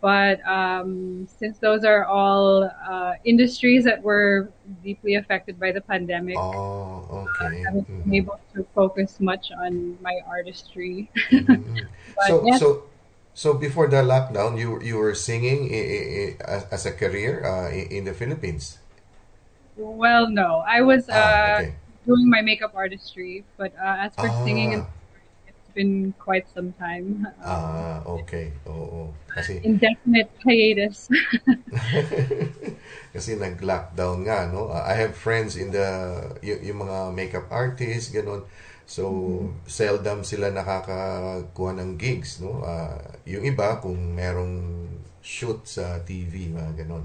But 0.00 0.46
um, 0.46 1.26
since 1.28 1.58
those 1.58 1.84
are 1.84 2.04
all 2.04 2.64
uh, 2.88 3.14
industries 3.24 3.84
that 3.84 4.02
were 4.02 4.50
deeply 4.82 5.14
affected 5.16 5.60
by 5.60 5.72
the 5.72 5.80
pandemic, 5.82 6.40
Oh, 6.40 7.08
okay. 7.26 7.64
I 7.66 7.68
haven't 7.70 7.88
been 8.04 8.14
able 8.14 8.40
to 8.54 8.64
focus 8.74 9.20
much 9.20 9.52
on 9.52 9.98
my 10.02 10.20
artistry. 10.28 11.10
But 12.16 12.28
So, 12.28 12.50
so, 12.50 12.84
so 13.34 13.54
before 13.54 13.88
the 13.88 14.02
lockdown, 14.02 14.58
you 14.58 14.80
you 14.82 14.96
were 14.98 15.14
singing 15.14 15.70
i- 15.70 15.88
i- 15.96 16.08
i- 16.48 16.64
as, 16.72 16.86
a 16.86 16.92
career 16.92 17.44
uh, 17.44 17.70
in 17.70 18.04
the 18.04 18.14
Philippines. 18.14 18.78
well, 19.76 20.28
no, 20.28 20.64
I 20.66 20.80
was 20.82 21.08
uh, 21.08 21.12
Ah, 21.12 21.46
okay. 21.52 21.74
Doing 22.06 22.28
my 22.30 22.42
makeup 22.42 22.72
artistry, 22.74 23.44
but 23.58 23.74
uh, 23.76 23.96
as 24.06 24.16
for 24.16 24.30
singing, 24.30 24.74
and 24.74 24.84
Ah. 24.84 24.88
it's 25.48 25.70
been 25.74 26.14
quite 26.18 26.48
some 26.54 26.72
time. 26.74 27.26
Um, 27.44 27.44
Ah, 27.44 28.02
okay. 28.06 28.52
Oo. 28.66 29.12
Kasi 29.30 29.60
indefinite 29.64 30.30
hiatus. 30.44 31.08
kasi 33.14 33.34
nag-lockdown 33.36 34.22
nga, 34.26 34.46
no? 34.50 34.70
Uh, 34.70 34.82
I 34.86 34.94
have 35.02 35.14
friends 35.16 35.56
in 35.58 35.72
the 35.74 35.86
y- 36.42 36.62
yung 36.62 36.86
mga 36.86 37.12
makeup 37.14 37.46
artists, 37.50 38.12
ganun. 38.14 38.46
So, 38.86 39.02
seldom 39.66 40.22
sila 40.22 40.54
nakakakuha 40.54 41.72
ng 41.82 41.98
gigs, 41.98 42.38
no? 42.38 42.62
Ah, 42.62 43.02
yung 43.26 43.42
iba, 43.42 43.82
kung 43.82 44.14
merong 44.14 44.86
shoot 45.26 45.66
sa 45.66 45.98
TV, 46.06 46.54
mga 46.54 46.86
ganon. 46.86 47.02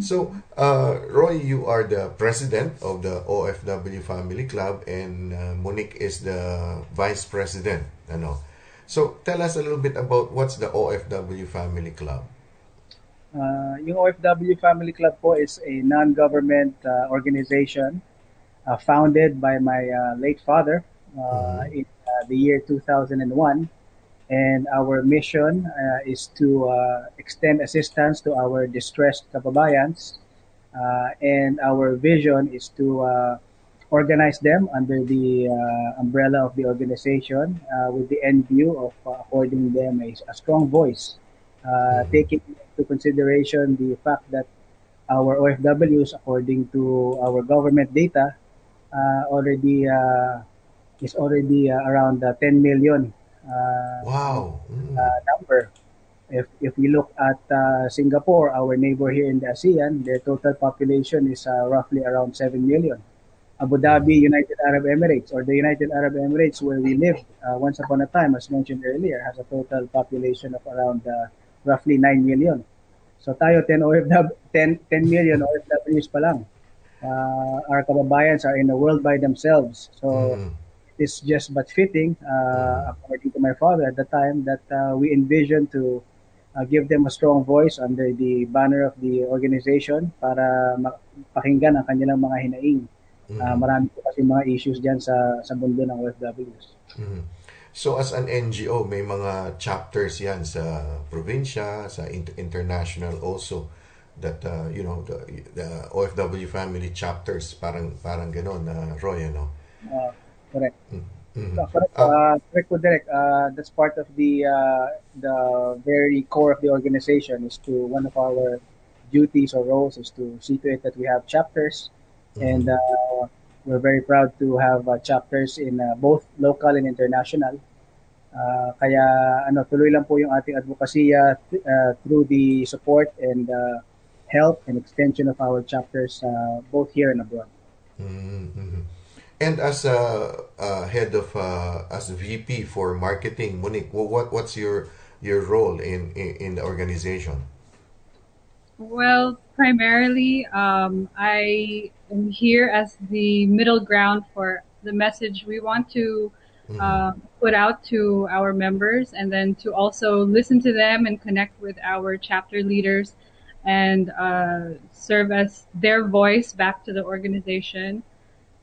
So, 0.00 0.30
uh, 0.56 1.00
Roy, 1.10 1.42
you 1.42 1.66
are 1.66 1.82
the 1.82 2.14
president 2.14 2.78
of 2.82 3.02
the 3.02 3.26
OFW 3.26 4.02
Family 4.02 4.46
Club 4.46 4.86
and 4.86 5.34
uh, 5.34 5.54
Monique 5.58 5.96
is 5.98 6.22
the 6.22 6.82
vice 6.94 7.24
president. 7.24 7.82
Ano? 8.10 8.38
So, 8.86 9.18
tell 9.24 9.42
us 9.42 9.56
a 9.56 9.62
little 9.62 9.82
bit 9.82 9.96
about 9.96 10.30
what's 10.30 10.56
the 10.56 10.70
OFW 10.70 11.46
Family 11.50 11.90
Club. 11.90 12.22
Uh, 13.34 13.76
yung 13.82 13.98
OFW 13.98 14.54
Family 14.62 14.94
Club 14.94 15.18
po 15.20 15.34
is 15.34 15.60
a 15.66 15.82
non-government 15.82 16.78
uh, 16.86 17.10
organization 17.10 18.00
uh, 18.66 18.78
founded 18.78 19.40
by 19.40 19.58
my 19.58 19.82
uh, 19.82 20.14
late 20.16 20.40
father 20.46 20.84
uh, 21.18 21.66
in 21.68 21.84
uh, 22.06 22.24
the 22.28 22.36
year 22.36 22.62
2001. 22.62 23.68
And 24.30 24.68
our 24.68 25.02
mission 25.02 25.64
uh, 25.64 25.98
is 26.04 26.28
to 26.36 26.68
uh, 26.68 27.06
extend 27.18 27.60
assistance 27.60 28.20
to 28.22 28.34
our 28.34 28.66
distressed 28.66 29.24
kababayans. 29.32 30.18
Uh, 30.76 31.10
and 31.22 31.58
our 31.60 31.96
vision 31.96 32.48
is 32.52 32.68
to 32.76 33.00
uh, 33.00 33.38
organize 33.90 34.38
them 34.38 34.68
under 34.74 35.02
the 35.02 35.48
uh, 35.48 36.00
umbrella 36.00 36.44
of 36.44 36.54
the 36.56 36.66
organization 36.66 37.58
uh, 37.72 37.90
with 37.90 38.08
the 38.08 38.22
end 38.22 38.46
view 38.48 38.76
of 38.76 38.92
uh, 39.06 39.20
affording 39.22 39.72
them 39.72 40.02
a, 40.02 40.14
a 40.28 40.34
strong 40.34 40.68
voice, 40.68 41.16
uh, 41.64 42.04
taking 42.12 42.40
into 42.46 42.86
consideration 42.86 43.76
the 43.80 43.96
fact 44.04 44.30
that 44.30 44.46
our 45.08 45.36
OFWs, 45.40 46.12
according 46.14 46.68
to 46.68 47.18
our 47.24 47.42
government 47.42 47.92
data, 47.94 48.36
uh, 48.92 49.22
already 49.32 49.88
uh, 49.88 50.40
is 51.00 51.14
already 51.14 51.70
uh, 51.70 51.80
around 51.88 52.24
uh, 52.24 52.34
10 52.40 52.60
million 52.60 53.12
uh, 53.48 53.98
Wow. 54.04 54.60
Mm. 54.70 54.94
uh, 54.98 55.18
number. 55.34 55.70
If 56.28 56.44
if 56.60 56.76
we 56.76 56.88
look 56.92 57.08
at 57.16 57.40
uh, 57.48 57.88
Singapore, 57.88 58.52
our 58.52 58.76
neighbor 58.76 59.08
here 59.08 59.30
in 59.32 59.40
the 59.40 59.48
ASEAN, 59.56 60.04
their 60.04 60.20
total 60.20 60.52
population 60.54 61.24
is 61.32 61.46
uh, 61.48 61.64
roughly 61.66 62.04
around 62.04 62.36
7 62.36 62.60
million. 62.60 63.00
Abu 63.58 63.74
Dhabi, 63.80 64.20
United 64.20 64.54
Arab 64.68 64.84
Emirates, 64.84 65.32
or 65.34 65.42
the 65.42 65.56
United 65.56 65.90
Arab 65.90 66.14
Emirates 66.14 66.62
where 66.62 66.78
we 66.78 66.94
lived 66.94 67.24
uh, 67.42 67.56
once 67.58 67.80
upon 67.80 68.04
a 68.04 68.06
time, 68.06 68.36
as 68.36 68.50
mentioned 68.52 68.84
earlier, 68.86 69.18
has 69.24 69.40
a 69.40 69.46
total 69.50 69.88
population 69.88 70.54
of 70.54 70.62
around 70.68 71.02
uh, 71.08 71.26
roughly 71.64 71.96
9 71.98 72.22
million. 72.24 72.62
So 73.18 73.34
tayo 73.34 73.66
10 73.66 73.80
OFW, 73.82 74.30
10, 74.54 74.78
10 74.92 75.10
million 75.10 75.42
OFWs 75.42 76.06
pa 76.12 76.18
lang. 76.22 76.46
Uh, 77.02 77.58
our 77.72 77.82
kababayans 77.82 78.44
are 78.44 78.54
in 78.60 78.70
a 78.70 78.76
world 78.76 79.02
by 79.02 79.16
themselves. 79.18 79.90
So 79.98 80.06
Mm. 80.38 80.50
It's 80.98 81.20
just 81.20 81.54
but 81.54 81.70
fitting, 81.70 82.16
uh, 82.26 82.92
according 82.92 83.30
to 83.32 83.38
my 83.38 83.54
father 83.54 83.86
at 83.86 83.96
the 83.96 84.04
time, 84.04 84.44
that 84.44 84.62
uh, 84.70 84.96
we 84.96 85.12
envision 85.12 85.66
to 85.68 86.02
uh, 86.58 86.64
give 86.64 86.88
them 86.88 87.06
a 87.06 87.10
strong 87.10 87.44
voice 87.44 87.78
under 87.78 88.12
the 88.12 88.44
banner 88.46 88.84
of 88.84 88.94
the 89.00 89.24
organization 89.30 90.12
para 90.20 90.76
pakinggan 91.34 91.78
ang 91.78 91.86
kanilang 91.86 92.18
mga 92.18 92.36
hinaing. 92.50 92.82
Uh, 93.28 93.52
marami 93.60 93.92
po 93.92 94.00
kasi 94.08 94.24
mga 94.24 94.48
issues 94.48 94.80
dyan 94.80 94.96
sa, 94.96 95.12
sa 95.44 95.52
mundo 95.52 95.84
ng 95.84 96.00
OFWs. 96.00 96.72
Mhm. 96.96 97.22
So 97.76 98.00
as 98.00 98.16
an 98.16 98.26
NGO, 98.26 98.88
may 98.88 99.04
mga 99.04 99.60
chapters 99.60 100.18
yan 100.18 100.42
sa 100.42 100.96
probinsya, 101.12 101.86
sa 101.92 102.08
inter- 102.08 102.34
international 102.40 103.20
also 103.20 103.68
that 104.18 104.42
uh, 104.42 104.66
you 104.72 104.82
know 104.82 105.06
the, 105.06 105.44
the 105.54 105.68
OFW 105.94 106.48
family 106.48 106.90
chapters 106.90 107.54
parang 107.54 107.94
parang 108.02 108.34
gano'n 108.34 108.66
na 108.66 108.98
Roy 108.98 109.30
ano. 109.30 109.54
Uh, 109.86 110.10
correct. 110.52 110.76
Mhm. 111.36 111.54
Uh, 111.58 111.66
correct, 111.70 111.94
uh, 111.98 112.34
correct 112.50 112.68
po, 112.68 112.76
Derek. 112.78 113.06
Uh, 113.06 113.50
that's 113.54 113.70
part 113.70 113.94
of 113.98 114.06
the 114.16 114.42
uh, 114.46 114.86
the 115.22 115.78
very 115.86 116.22
core 116.26 116.50
of 116.50 116.60
the 116.60 116.70
organization 116.70 117.46
is 117.46 117.58
to 117.62 117.86
one 117.86 118.06
of 118.06 118.16
our 118.18 118.58
duties 119.12 119.54
or 119.54 119.62
roles 119.64 119.96
is 119.96 120.10
to 120.10 120.36
see 120.40 120.58
to 120.58 120.68
it 120.74 120.82
that 120.82 120.96
we 120.98 121.06
have 121.06 121.24
chapters 121.26 121.88
and 122.42 122.68
uh, 122.68 123.24
we're 123.64 123.78
very 123.78 124.02
proud 124.02 124.36
to 124.38 124.58
have 124.58 124.88
uh, 124.88 124.98
chapters 124.98 125.56
in 125.58 125.80
uh, 125.80 125.94
both 125.96 126.26
local 126.38 126.74
and 126.76 126.86
international. 126.86 127.60
Uh, 128.34 128.70
kaya 128.76 129.02
ano 129.48 129.64
tuloy 129.64 129.88
lang 129.88 130.04
po 130.04 130.20
yung 130.20 130.30
ating 130.36 130.58
advokasya 130.58 131.38
uh, 131.40 131.92
through 132.04 132.24
the 132.28 132.64
support 132.66 133.08
and 133.22 133.48
uh, 133.48 133.80
help 134.28 134.60
and 134.68 134.76
extension 134.76 135.28
of 135.28 135.40
our 135.40 135.62
chapters 135.64 136.20
uh, 136.22 136.60
both 136.68 136.92
here 136.92 137.10
and 137.10 137.20
abroad. 137.24 137.48
Mhm. 137.96 138.97
And 139.40 139.60
as 139.60 139.84
a 139.84 140.44
uh, 140.58 140.88
head 140.88 141.14
of 141.14 141.34
uh, 141.36 141.84
as 141.90 142.10
VP 142.10 142.64
for 142.64 142.94
marketing, 142.94 143.60
Monique, 143.60 143.92
what 143.92 144.32
what's 144.32 144.56
your 144.56 144.88
your 145.20 145.42
role 145.42 145.78
in 145.78 146.10
in, 146.12 146.36
in 146.36 146.54
the 146.56 146.62
organization? 146.62 147.46
Well, 148.78 149.38
primarily, 149.54 150.46
um, 150.46 151.08
I 151.16 151.90
am 152.10 152.30
here 152.30 152.68
as 152.68 152.96
the 153.10 153.46
middle 153.46 153.80
ground 153.80 154.24
for 154.34 154.62
the 154.82 154.92
message 154.92 155.44
we 155.46 155.60
want 155.60 155.90
to 155.90 156.32
uh, 156.80 157.12
put 157.40 157.54
out 157.54 157.82
to 157.82 158.28
our 158.30 158.52
members, 158.52 159.14
and 159.14 159.32
then 159.32 159.54
to 159.56 159.72
also 159.72 160.24
listen 160.24 160.60
to 160.60 160.72
them 160.72 161.06
and 161.06 161.20
connect 161.20 161.60
with 161.60 161.76
our 161.82 162.16
chapter 162.16 162.62
leaders, 162.62 163.14
and 163.64 164.10
uh, 164.18 164.74
serve 164.92 165.32
as 165.32 165.66
their 165.74 166.06
voice 166.06 166.52
back 166.52 166.84
to 166.84 166.92
the 166.92 167.02
organization. 167.04 168.02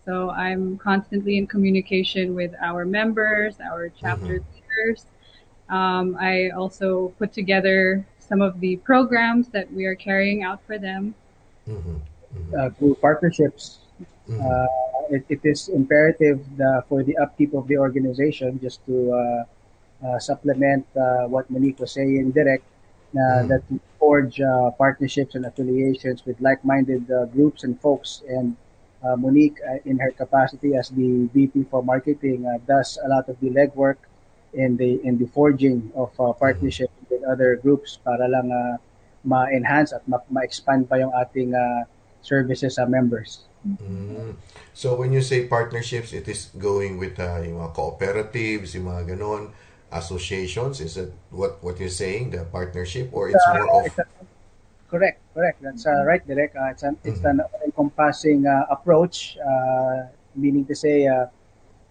So 0.06 0.30
I'm 0.30 0.78
constantly 0.78 1.38
in 1.38 1.48
communication 1.48 2.36
with 2.36 2.54
our 2.62 2.86
members, 2.86 3.60
our 3.60 3.89
chapter 3.89 4.44
leaders. 4.54 5.06
Um, 5.70 6.15
I 6.20 6.50
also 6.50 7.13
put 7.18 7.34
together 7.34 8.06
some 8.20 8.41
of 8.41 8.60
the 8.60 8.78
programs 8.78 9.50
that 9.50 9.72
we 9.74 9.86
are 9.86 9.96
carrying 9.96 10.44
out 10.44 10.62
for 10.65 10.78
them. 10.78 11.15
uh, 12.58 12.70
through 12.72 12.96
partnerships. 12.96 13.80
Uh, 14.30 14.65
it, 15.10 15.24
it 15.30 15.39
is 15.44 15.70
imperative 15.70 16.44
the, 16.58 16.84
for 16.89 17.04
the 17.04 17.15
upkeep 17.18 17.54
of 17.54 17.68
the 17.68 17.78
organization 17.78 18.60
just 18.60 18.86
to 18.86 19.13
uh, 19.13 20.06
uh, 20.06 20.20
supplement 20.20 20.86
uh, 20.98 21.28
what 21.28 21.50
Monique 21.50 21.80
was 21.80 21.91
saying 21.91 22.32
direct 22.32 22.63
uh, 23.13 23.44
that 23.48 23.63
forge 24.00 24.41
uh, 24.41 24.72
partnerships 24.72 25.36
and 25.36 25.46
affiliations 25.46 26.26
with 26.26 26.39
like-minded 26.41 27.10
uh, 27.12 27.26
groups 27.26 27.63
and 27.63 27.80
folks 27.80 28.24
and 28.28 28.58
uh, 29.06 29.15
Monique 29.15 29.62
uh, 29.62 29.78
in 29.86 30.00
her 30.00 30.12
capacity 30.12 30.76
as 30.76 30.89
the 30.89 31.30
VP 31.34 31.70
for 31.70 31.84
marketing 31.84 32.46
uh, 32.46 32.58
does 32.65 32.98
a 33.06 33.08
lot 33.08 33.30
of 33.30 33.39
the 33.39 33.50
legwork 33.54 34.02
in 34.54 34.78
the 34.78 34.98
in 35.04 35.18
the 35.18 35.28
forging 35.28 35.91
of 35.96 36.10
uh, 36.20 36.34
partnerships 36.34 36.94
with 37.10 37.22
other 37.24 37.56
groups 37.56 38.00
para 38.02 38.26
lang 38.28 38.50
uh, 38.50 38.76
ma-enhance 39.24 39.91
at 39.94 40.02
ma- 40.08 40.26
ma-expand 40.30 40.89
pa 40.89 40.96
yung 40.96 41.12
ating 41.13 41.54
uh, 41.54 41.84
services 42.22 42.82
sa 42.82 42.86
members. 42.86 43.46
Mm. 43.65 44.38
So 44.74 44.96
when 44.96 45.13
you 45.13 45.22
say 45.22 45.46
partnerships, 45.46 46.13
it 46.13 46.30
is 46.30 46.54
going 46.58 46.98
with 46.98 47.18
uh, 47.18 47.41
yung 47.41 47.62
mga 47.62 47.74
cooperatives, 47.74 48.74
yung 48.78 48.89
mga 48.89 49.18
ganon, 49.18 49.54
associations. 49.91 50.80
Is 50.82 50.96
that 50.96 51.10
what 51.34 51.62
what 51.65 51.82
you're 51.82 51.94
saying, 51.94 52.32
the 52.32 52.46
partnership, 52.46 53.10
or 53.12 53.30
it's 53.30 53.46
more 53.50 53.70
of 53.70 53.89
It's 53.89 54.00
a- 54.00 54.10
correct, 54.95 55.19
correct. 55.34 55.62
That's 55.62 55.86
uh, 55.86 56.03
right, 56.05 56.25
Direk. 56.27 56.55
Uh, 56.55 56.71
it's 56.71 56.84
an 56.84 56.97
it's 57.03 57.23
an 57.23 57.41
encompassing 57.65 58.45
uh, 58.47 58.65
approach, 58.69 59.38
uh, 59.38 60.08
meaning 60.36 60.65
to 60.65 60.75
say 60.75 61.08
uh, 61.08 61.27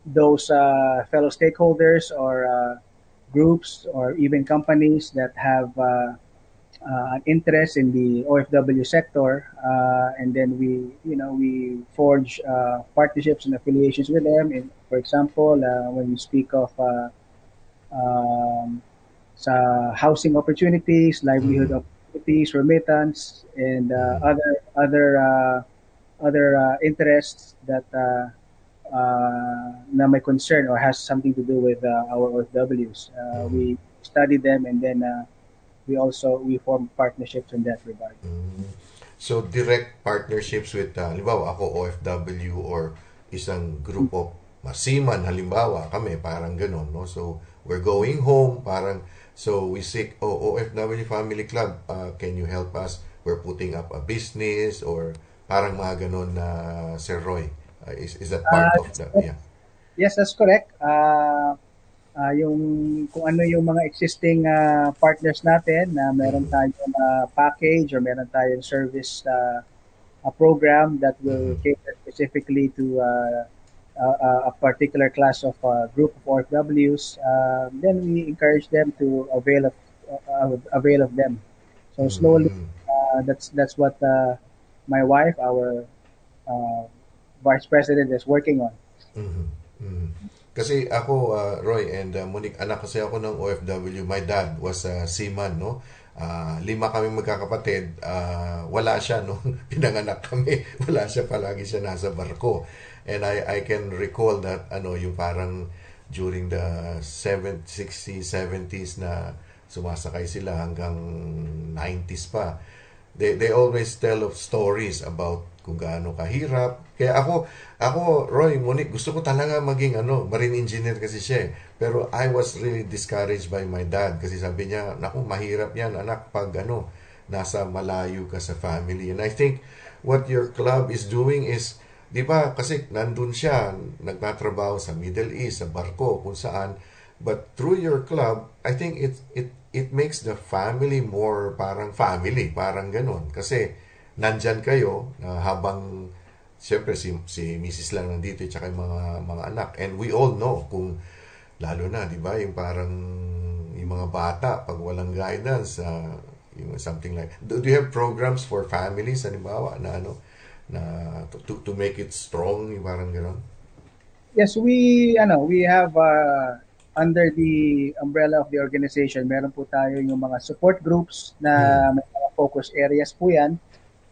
those 0.07 0.51
uh, 0.51 1.05
fellow 1.11 1.31
stakeholders 1.31 2.11
or 2.13 2.47
uh, 2.47 2.77
groups 3.33 3.87
or 3.93 4.13
even 4.17 4.45
companies 4.45 5.11
that 5.13 5.33
have 5.37 5.77
uh, 5.79 6.15
uh, 6.85 7.17
an 7.17 7.23
interest 7.27 7.77
in 7.77 7.93
the 7.93 8.25
OFW 8.29 8.85
sector, 8.85 9.49
uh, 9.65 10.13
and 10.19 10.35
then 10.35 10.59
we, 10.59 10.93
you 11.09 11.17
know, 11.17 11.33
we 11.33 11.79
forge 11.97 12.41
uh, 12.49 12.81
partnerships 12.95 13.47
and 13.47 13.55
affiliations 13.55 14.09
with 14.11 14.25
them. 14.25 14.53
In, 14.53 14.71
for 14.89 14.99
example, 14.99 15.55
uh, 15.65 15.91
when 15.91 16.11
we 16.11 16.17
speak 16.19 16.55
of 16.55 16.73
uh, 16.79 17.09
um, 17.93 18.83
sa 19.37 19.93
housing 19.95 20.37
opportunities, 20.37 21.25
livelihood 21.25 21.73
opportunities, 22.15 22.55
remittance, 22.55 23.45
and 23.57 23.93
uh, 23.93 24.21
other 24.23 24.63
other 24.77 25.19
uh, 25.19 25.63
other 26.23 26.57
uh, 26.57 26.77
interests 26.83 27.55
that 27.67 27.85
uh, 27.95 28.31
uh, 28.95 29.73
na 29.93 30.07
may 30.07 30.21
concern 30.21 30.69
or 30.69 30.79
has 30.79 30.99
something 30.99 31.35
to 31.35 31.43
do 31.43 31.59
with 31.59 31.83
uh, 31.85 32.13
our 32.15 32.31
OFWs. 32.31 33.11
Uh, 33.11 33.49
We 33.51 33.77
study 34.03 34.37
them 34.37 34.67
and 34.67 34.81
then 34.81 35.03
uh, 35.03 35.25
we 35.87 35.97
also 35.97 36.39
we 36.39 36.59
form 36.59 36.91
partnerships 36.97 37.53
in 37.53 37.65
that 37.65 37.81
regard. 37.85 38.15
so 39.19 39.41
direct 39.41 40.05
partnerships 40.05 40.77
with 40.77 40.93
uh, 41.01 41.09
halimbawa 41.09 41.57
ako 41.57 41.89
OFW 41.89 42.61
or 42.61 42.93
isang 43.33 43.81
group 43.81 44.13
of 44.13 44.37
masiman 44.61 45.25
halimbawa 45.25 45.89
kami 45.89 46.21
parang 46.21 46.61
ganon 46.61 46.93
no? 46.93 47.09
So 47.09 47.41
we're 47.65 47.81
going 47.81 48.21
home 48.21 48.61
parang 48.61 49.01
so 49.35 49.67
we 49.67 49.83
seek 49.83 50.17
oh 50.23 50.55
OFW 50.55 51.07
family 51.07 51.45
club 51.45 51.79
uh, 51.91 52.11
can 52.19 52.37
you 52.37 52.47
help 52.47 52.75
us? 52.75 53.03
We're 53.25 53.41
putting 53.41 53.75
up 53.75 53.89
a 53.95 54.01
business 54.01 54.83
or 54.83 55.15
parang 55.49 55.77
mga 55.81 56.09
ganon 56.09 56.37
na 56.37 56.49
Sir 56.97 57.21
Roy 57.21 57.51
Uh, 57.85 57.93
is 58.01 58.17
is 58.17 58.33
that 58.33 58.41
part 58.49 58.73
Uh, 58.73 58.81
of 58.81 58.89
the 58.97 59.07
yeah. 59.21 59.37
Yes, 59.97 60.17
that's 60.17 60.33
correct. 60.33 60.73
Uh, 60.81 61.55
uh, 62.17 62.33
yung 62.33 62.59
kung 63.13 63.29
ano 63.29 63.45
yung 63.45 63.63
mga 63.63 63.85
existing 63.85 64.49
uh, 64.49 64.91
partners 64.97 65.45
natin 65.45 65.93
na 65.93 66.11
meron 66.11 66.49
tayong 66.49 66.95
uh, 66.97 67.29
package 67.37 67.93
or 67.93 68.01
meron 68.01 68.27
tayong 68.33 68.65
service 68.65 69.21
uh, 69.29 69.61
a 70.25 70.33
program 70.33 70.97
that 70.99 71.15
will 71.21 71.55
cater 71.61 71.93
specifically 72.01 72.73
to 72.73 72.99
uh, 73.05 73.45
uh, 73.45 73.45
a 73.97 74.53
particular 74.61 75.09
class 75.11 75.45
of 75.45 75.55
uh, 75.65 75.87
group 75.95 76.15
of 76.17 76.23
OFWs, 76.27 77.19
uh, 77.23 77.71
then 77.73 78.03
we 78.03 78.27
encourage 78.27 78.69
them 78.69 78.93
to 78.99 79.29
avail 79.33 79.67
of 79.67 79.75
uh, 80.11 80.57
avail 80.73 81.03
of 81.03 81.15
them. 81.17 81.41
So 81.97 82.09
slowly, 82.09 82.51
uh, 82.91 83.23
that's 83.23 83.49
that's 83.55 83.79
what 83.79 83.95
uh, 84.03 84.35
my 84.89 85.03
wife, 85.03 85.39
our 85.39 85.87
uh, 86.49 86.83
vice 87.43 87.67
president, 87.67 88.11
is 88.11 88.27
working 88.27 88.61
on. 88.61 88.75
Mhm. 89.15 89.47
Mhm. 89.79 90.07
Kasi 90.55 90.87
ako, 90.87 91.35
uh, 91.35 91.55
Roy 91.67 91.91
and 91.91 92.15
uh, 92.15 92.27
Monique, 92.31 92.59
anak 92.63 92.87
kasi 92.87 93.03
ako 93.03 93.19
ng 93.19 93.35
OFW. 93.43 94.07
My 94.07 94.23
dad 94.23 94.59
was 94.63 94.87
a 94.87 95.07
seaman, 95.07 95.59
no? 95.59 95.83
Ah, 96.15 96.63
lima 96.63 96.95
kami 96.95 97.11
magkakapatid. 97.11 97.99
Ah, 98.05 98.63
wala 98.71 99.03
siya 99.03 99.27
nung 99.27 99.43
pinanganak 99.71 100.23
kami. 100.23 100.63
Wala 100.87 101.11
siya 101.11 101.27
palagi 101.27 101.67
siya 101.67 101.83
nasa 101.83 102.15
barko. 102.15 102.63
And 103.05 103.27
I 103.27 103.43
I 103.43 103.59
can 103.67 103.91
recall 103.91 104.39
that 104.47 104.71
ano 104.71 104.95
yung 104.95 105.19
parang 105.19 105.69
during 106.09 106.47
the 106.55 106.99
70, 107.03 107.67
60s, 107.67 108.23
70s 108.31 109.03
na 109.03 109.35
sumasakay 109.67 110.25
sila 110.31 110.55
hanggang 110.63 110.95
90s 111.75 112.31
pa. 112.31 112.63
They 113.19 113.35
they 113.35 113.51
always 113.51 113.95
tell 113.99 114.23
of 114.23 114.39
stories 114.39 115.03
about 115.03 115.47
kung 115.65 115.81
gaano 115.81 116.13
kahirap. 116.13 116.85
Kaya 117.01 117.17
ako, 117.17 117.49
ako, 117.81 118.29
Roy, 118.29 118.61
Monique, 118.61 118.93
gusto 118.93 119.17
ko 119.17 119.25
talaga 119.25 119.65
maging 119.65 120.05
ano, 120.05 120.29
marine 120.29 120.61
engineer 120.61 121.01
kasi 121.01 121.19
siya 121.19 121.49
eh. 121.49 121.51
Pero 121.81 122.13
I 122.13 122.29
was 122.29 122.61
really 122.61 122.85
discouraged 122.85 123.49
by 123.49 123.65
my 123.65 123.89
dad 123.89 124.21
kasi 124.21 124.37
sabi 124.37 124.69
niya, 124.69 125.01
naku, 125.01 125.25
mahirap 125.25 125.73
yan 125.73 125.97
anak 125.97 126.29
pag 126.31 126.53
ano, 126.61 126.93
nasa 127.33 127.65
malayo 127.65 128.29
ka 128.29 128.37
sa 128.37 128.53
family. 128.53 129.09
And 129.09 129.25
I 129.25 129.33
think 129.33 129.65
what 130.05 130.29
your 130.29 130.53
club 130.53 130.93
is 130.93 131.09
doing 131.09 131.49
is, 131.49 131.81
di 132.13 132.21
ba, 132.21 132.53
kasi 132.53 132.85
nandun 132.93 133.33
siya, 133.33 133.73
nagtatrabaho 134.05 134.77
sa 134.77 134.93
Middle 134.93 135.33
East, 135.33 135.65
sa 135.65 135.67
barko, 135.73 136.21
kung 136.21 136.37
saan. 136.37 136.77
But 137.17 137.57
through 137.57 137.81
your 137.81 138.05
club, 138.05 138.53
I 138.61 138.77
think 138.77 139.01
it, 139.01 139.17
it, 139.33 139.49
it 139.73 139.97
makes 139.97 140.21
the 140.21 140.37
family 140.37 141.01
more 141.01 141.57
parang 141.57 141.97
family, 141.97 142.53
parang 142.53 142.93
ganun. 142.93 143.33
Kasi, 143.33 143.73
nandyan 144.19 144.63
kayo 144.63 145.11
uh, 145.23 145.41
habang 145.43 146.11
siyempre 146.59 146.97
si, 146.97 147.13
si 147.29 147.61
Mrs. 147.61 147.93
lang 147.93 148.09
nandito 148.09 148.47
at 148.47 148.65
yung 148.65 148.81
mga, 148.81 149.01
mga 149.27 149.43
anak. 149.53 149.71
And 149.77 150.01
we 150.01 150.15
all 150.15 150.33
know 150.33 150.65
kung 150.71 151.03
lalo 151.61 151.85
na, 151.91 152.09
di 152.09 152.19
ba, 152.19 152.39
yung 152.41 152.55
parang 152.57 152.93
yung 153.75 153.91
mga 153.91 154.09
bata, 154.09 154.51
pag 154.65 154.79
walang 154.81 155.13
guidance, 155.13 155.77
uh, 155.83 156.17
yung 156.57 156.79
something 156.81 157.13
like, 157.19 157.35
do, 157.45 157.61
do 157.61 157.69
you 157.69 157.77
have 157.77 157.93
programs 157.93 158.47
for 158.47 158.65
families, 158.65 159.29
halimbawa, 159.29 159.77
na 159.77 160.01
ano, 160.01 160.17
na 160.73 160.81
to, 161.29 161.61
to, 161.61 161.73
make 161.77 162.01
it 162.01 162.15
strong, 162.15 162.73
yung 162.73 162.87
parang 162.87 163.13
gano'n? 163.13 163.39
Yes, 164.35 164.57
we 164.57 165.15
ano, 165.21 165.45
we 165.45 165.63
have 165.63 165.95
uh, 165.95 166.59
under 166.97 167.31
the 167.37 167.93
umbrella 168.01 168.41
of 168.41 168.49
the 168.51 168.59
organization, 168.59 169.29
meron 169.29 169.53
po 169.53 169.69
tayo 169.69 170.01
yung 170.01 170.19
mga 170.19 170.41
support 170.43 170.81
groups 170.81 171.37
na 171.39 171.91
may 171.93 172.03
mga 172.03 172.31
focus 172.35 172.73
areas 172.75 173.13
po 173.15 173.31
yan. 173.31 173.61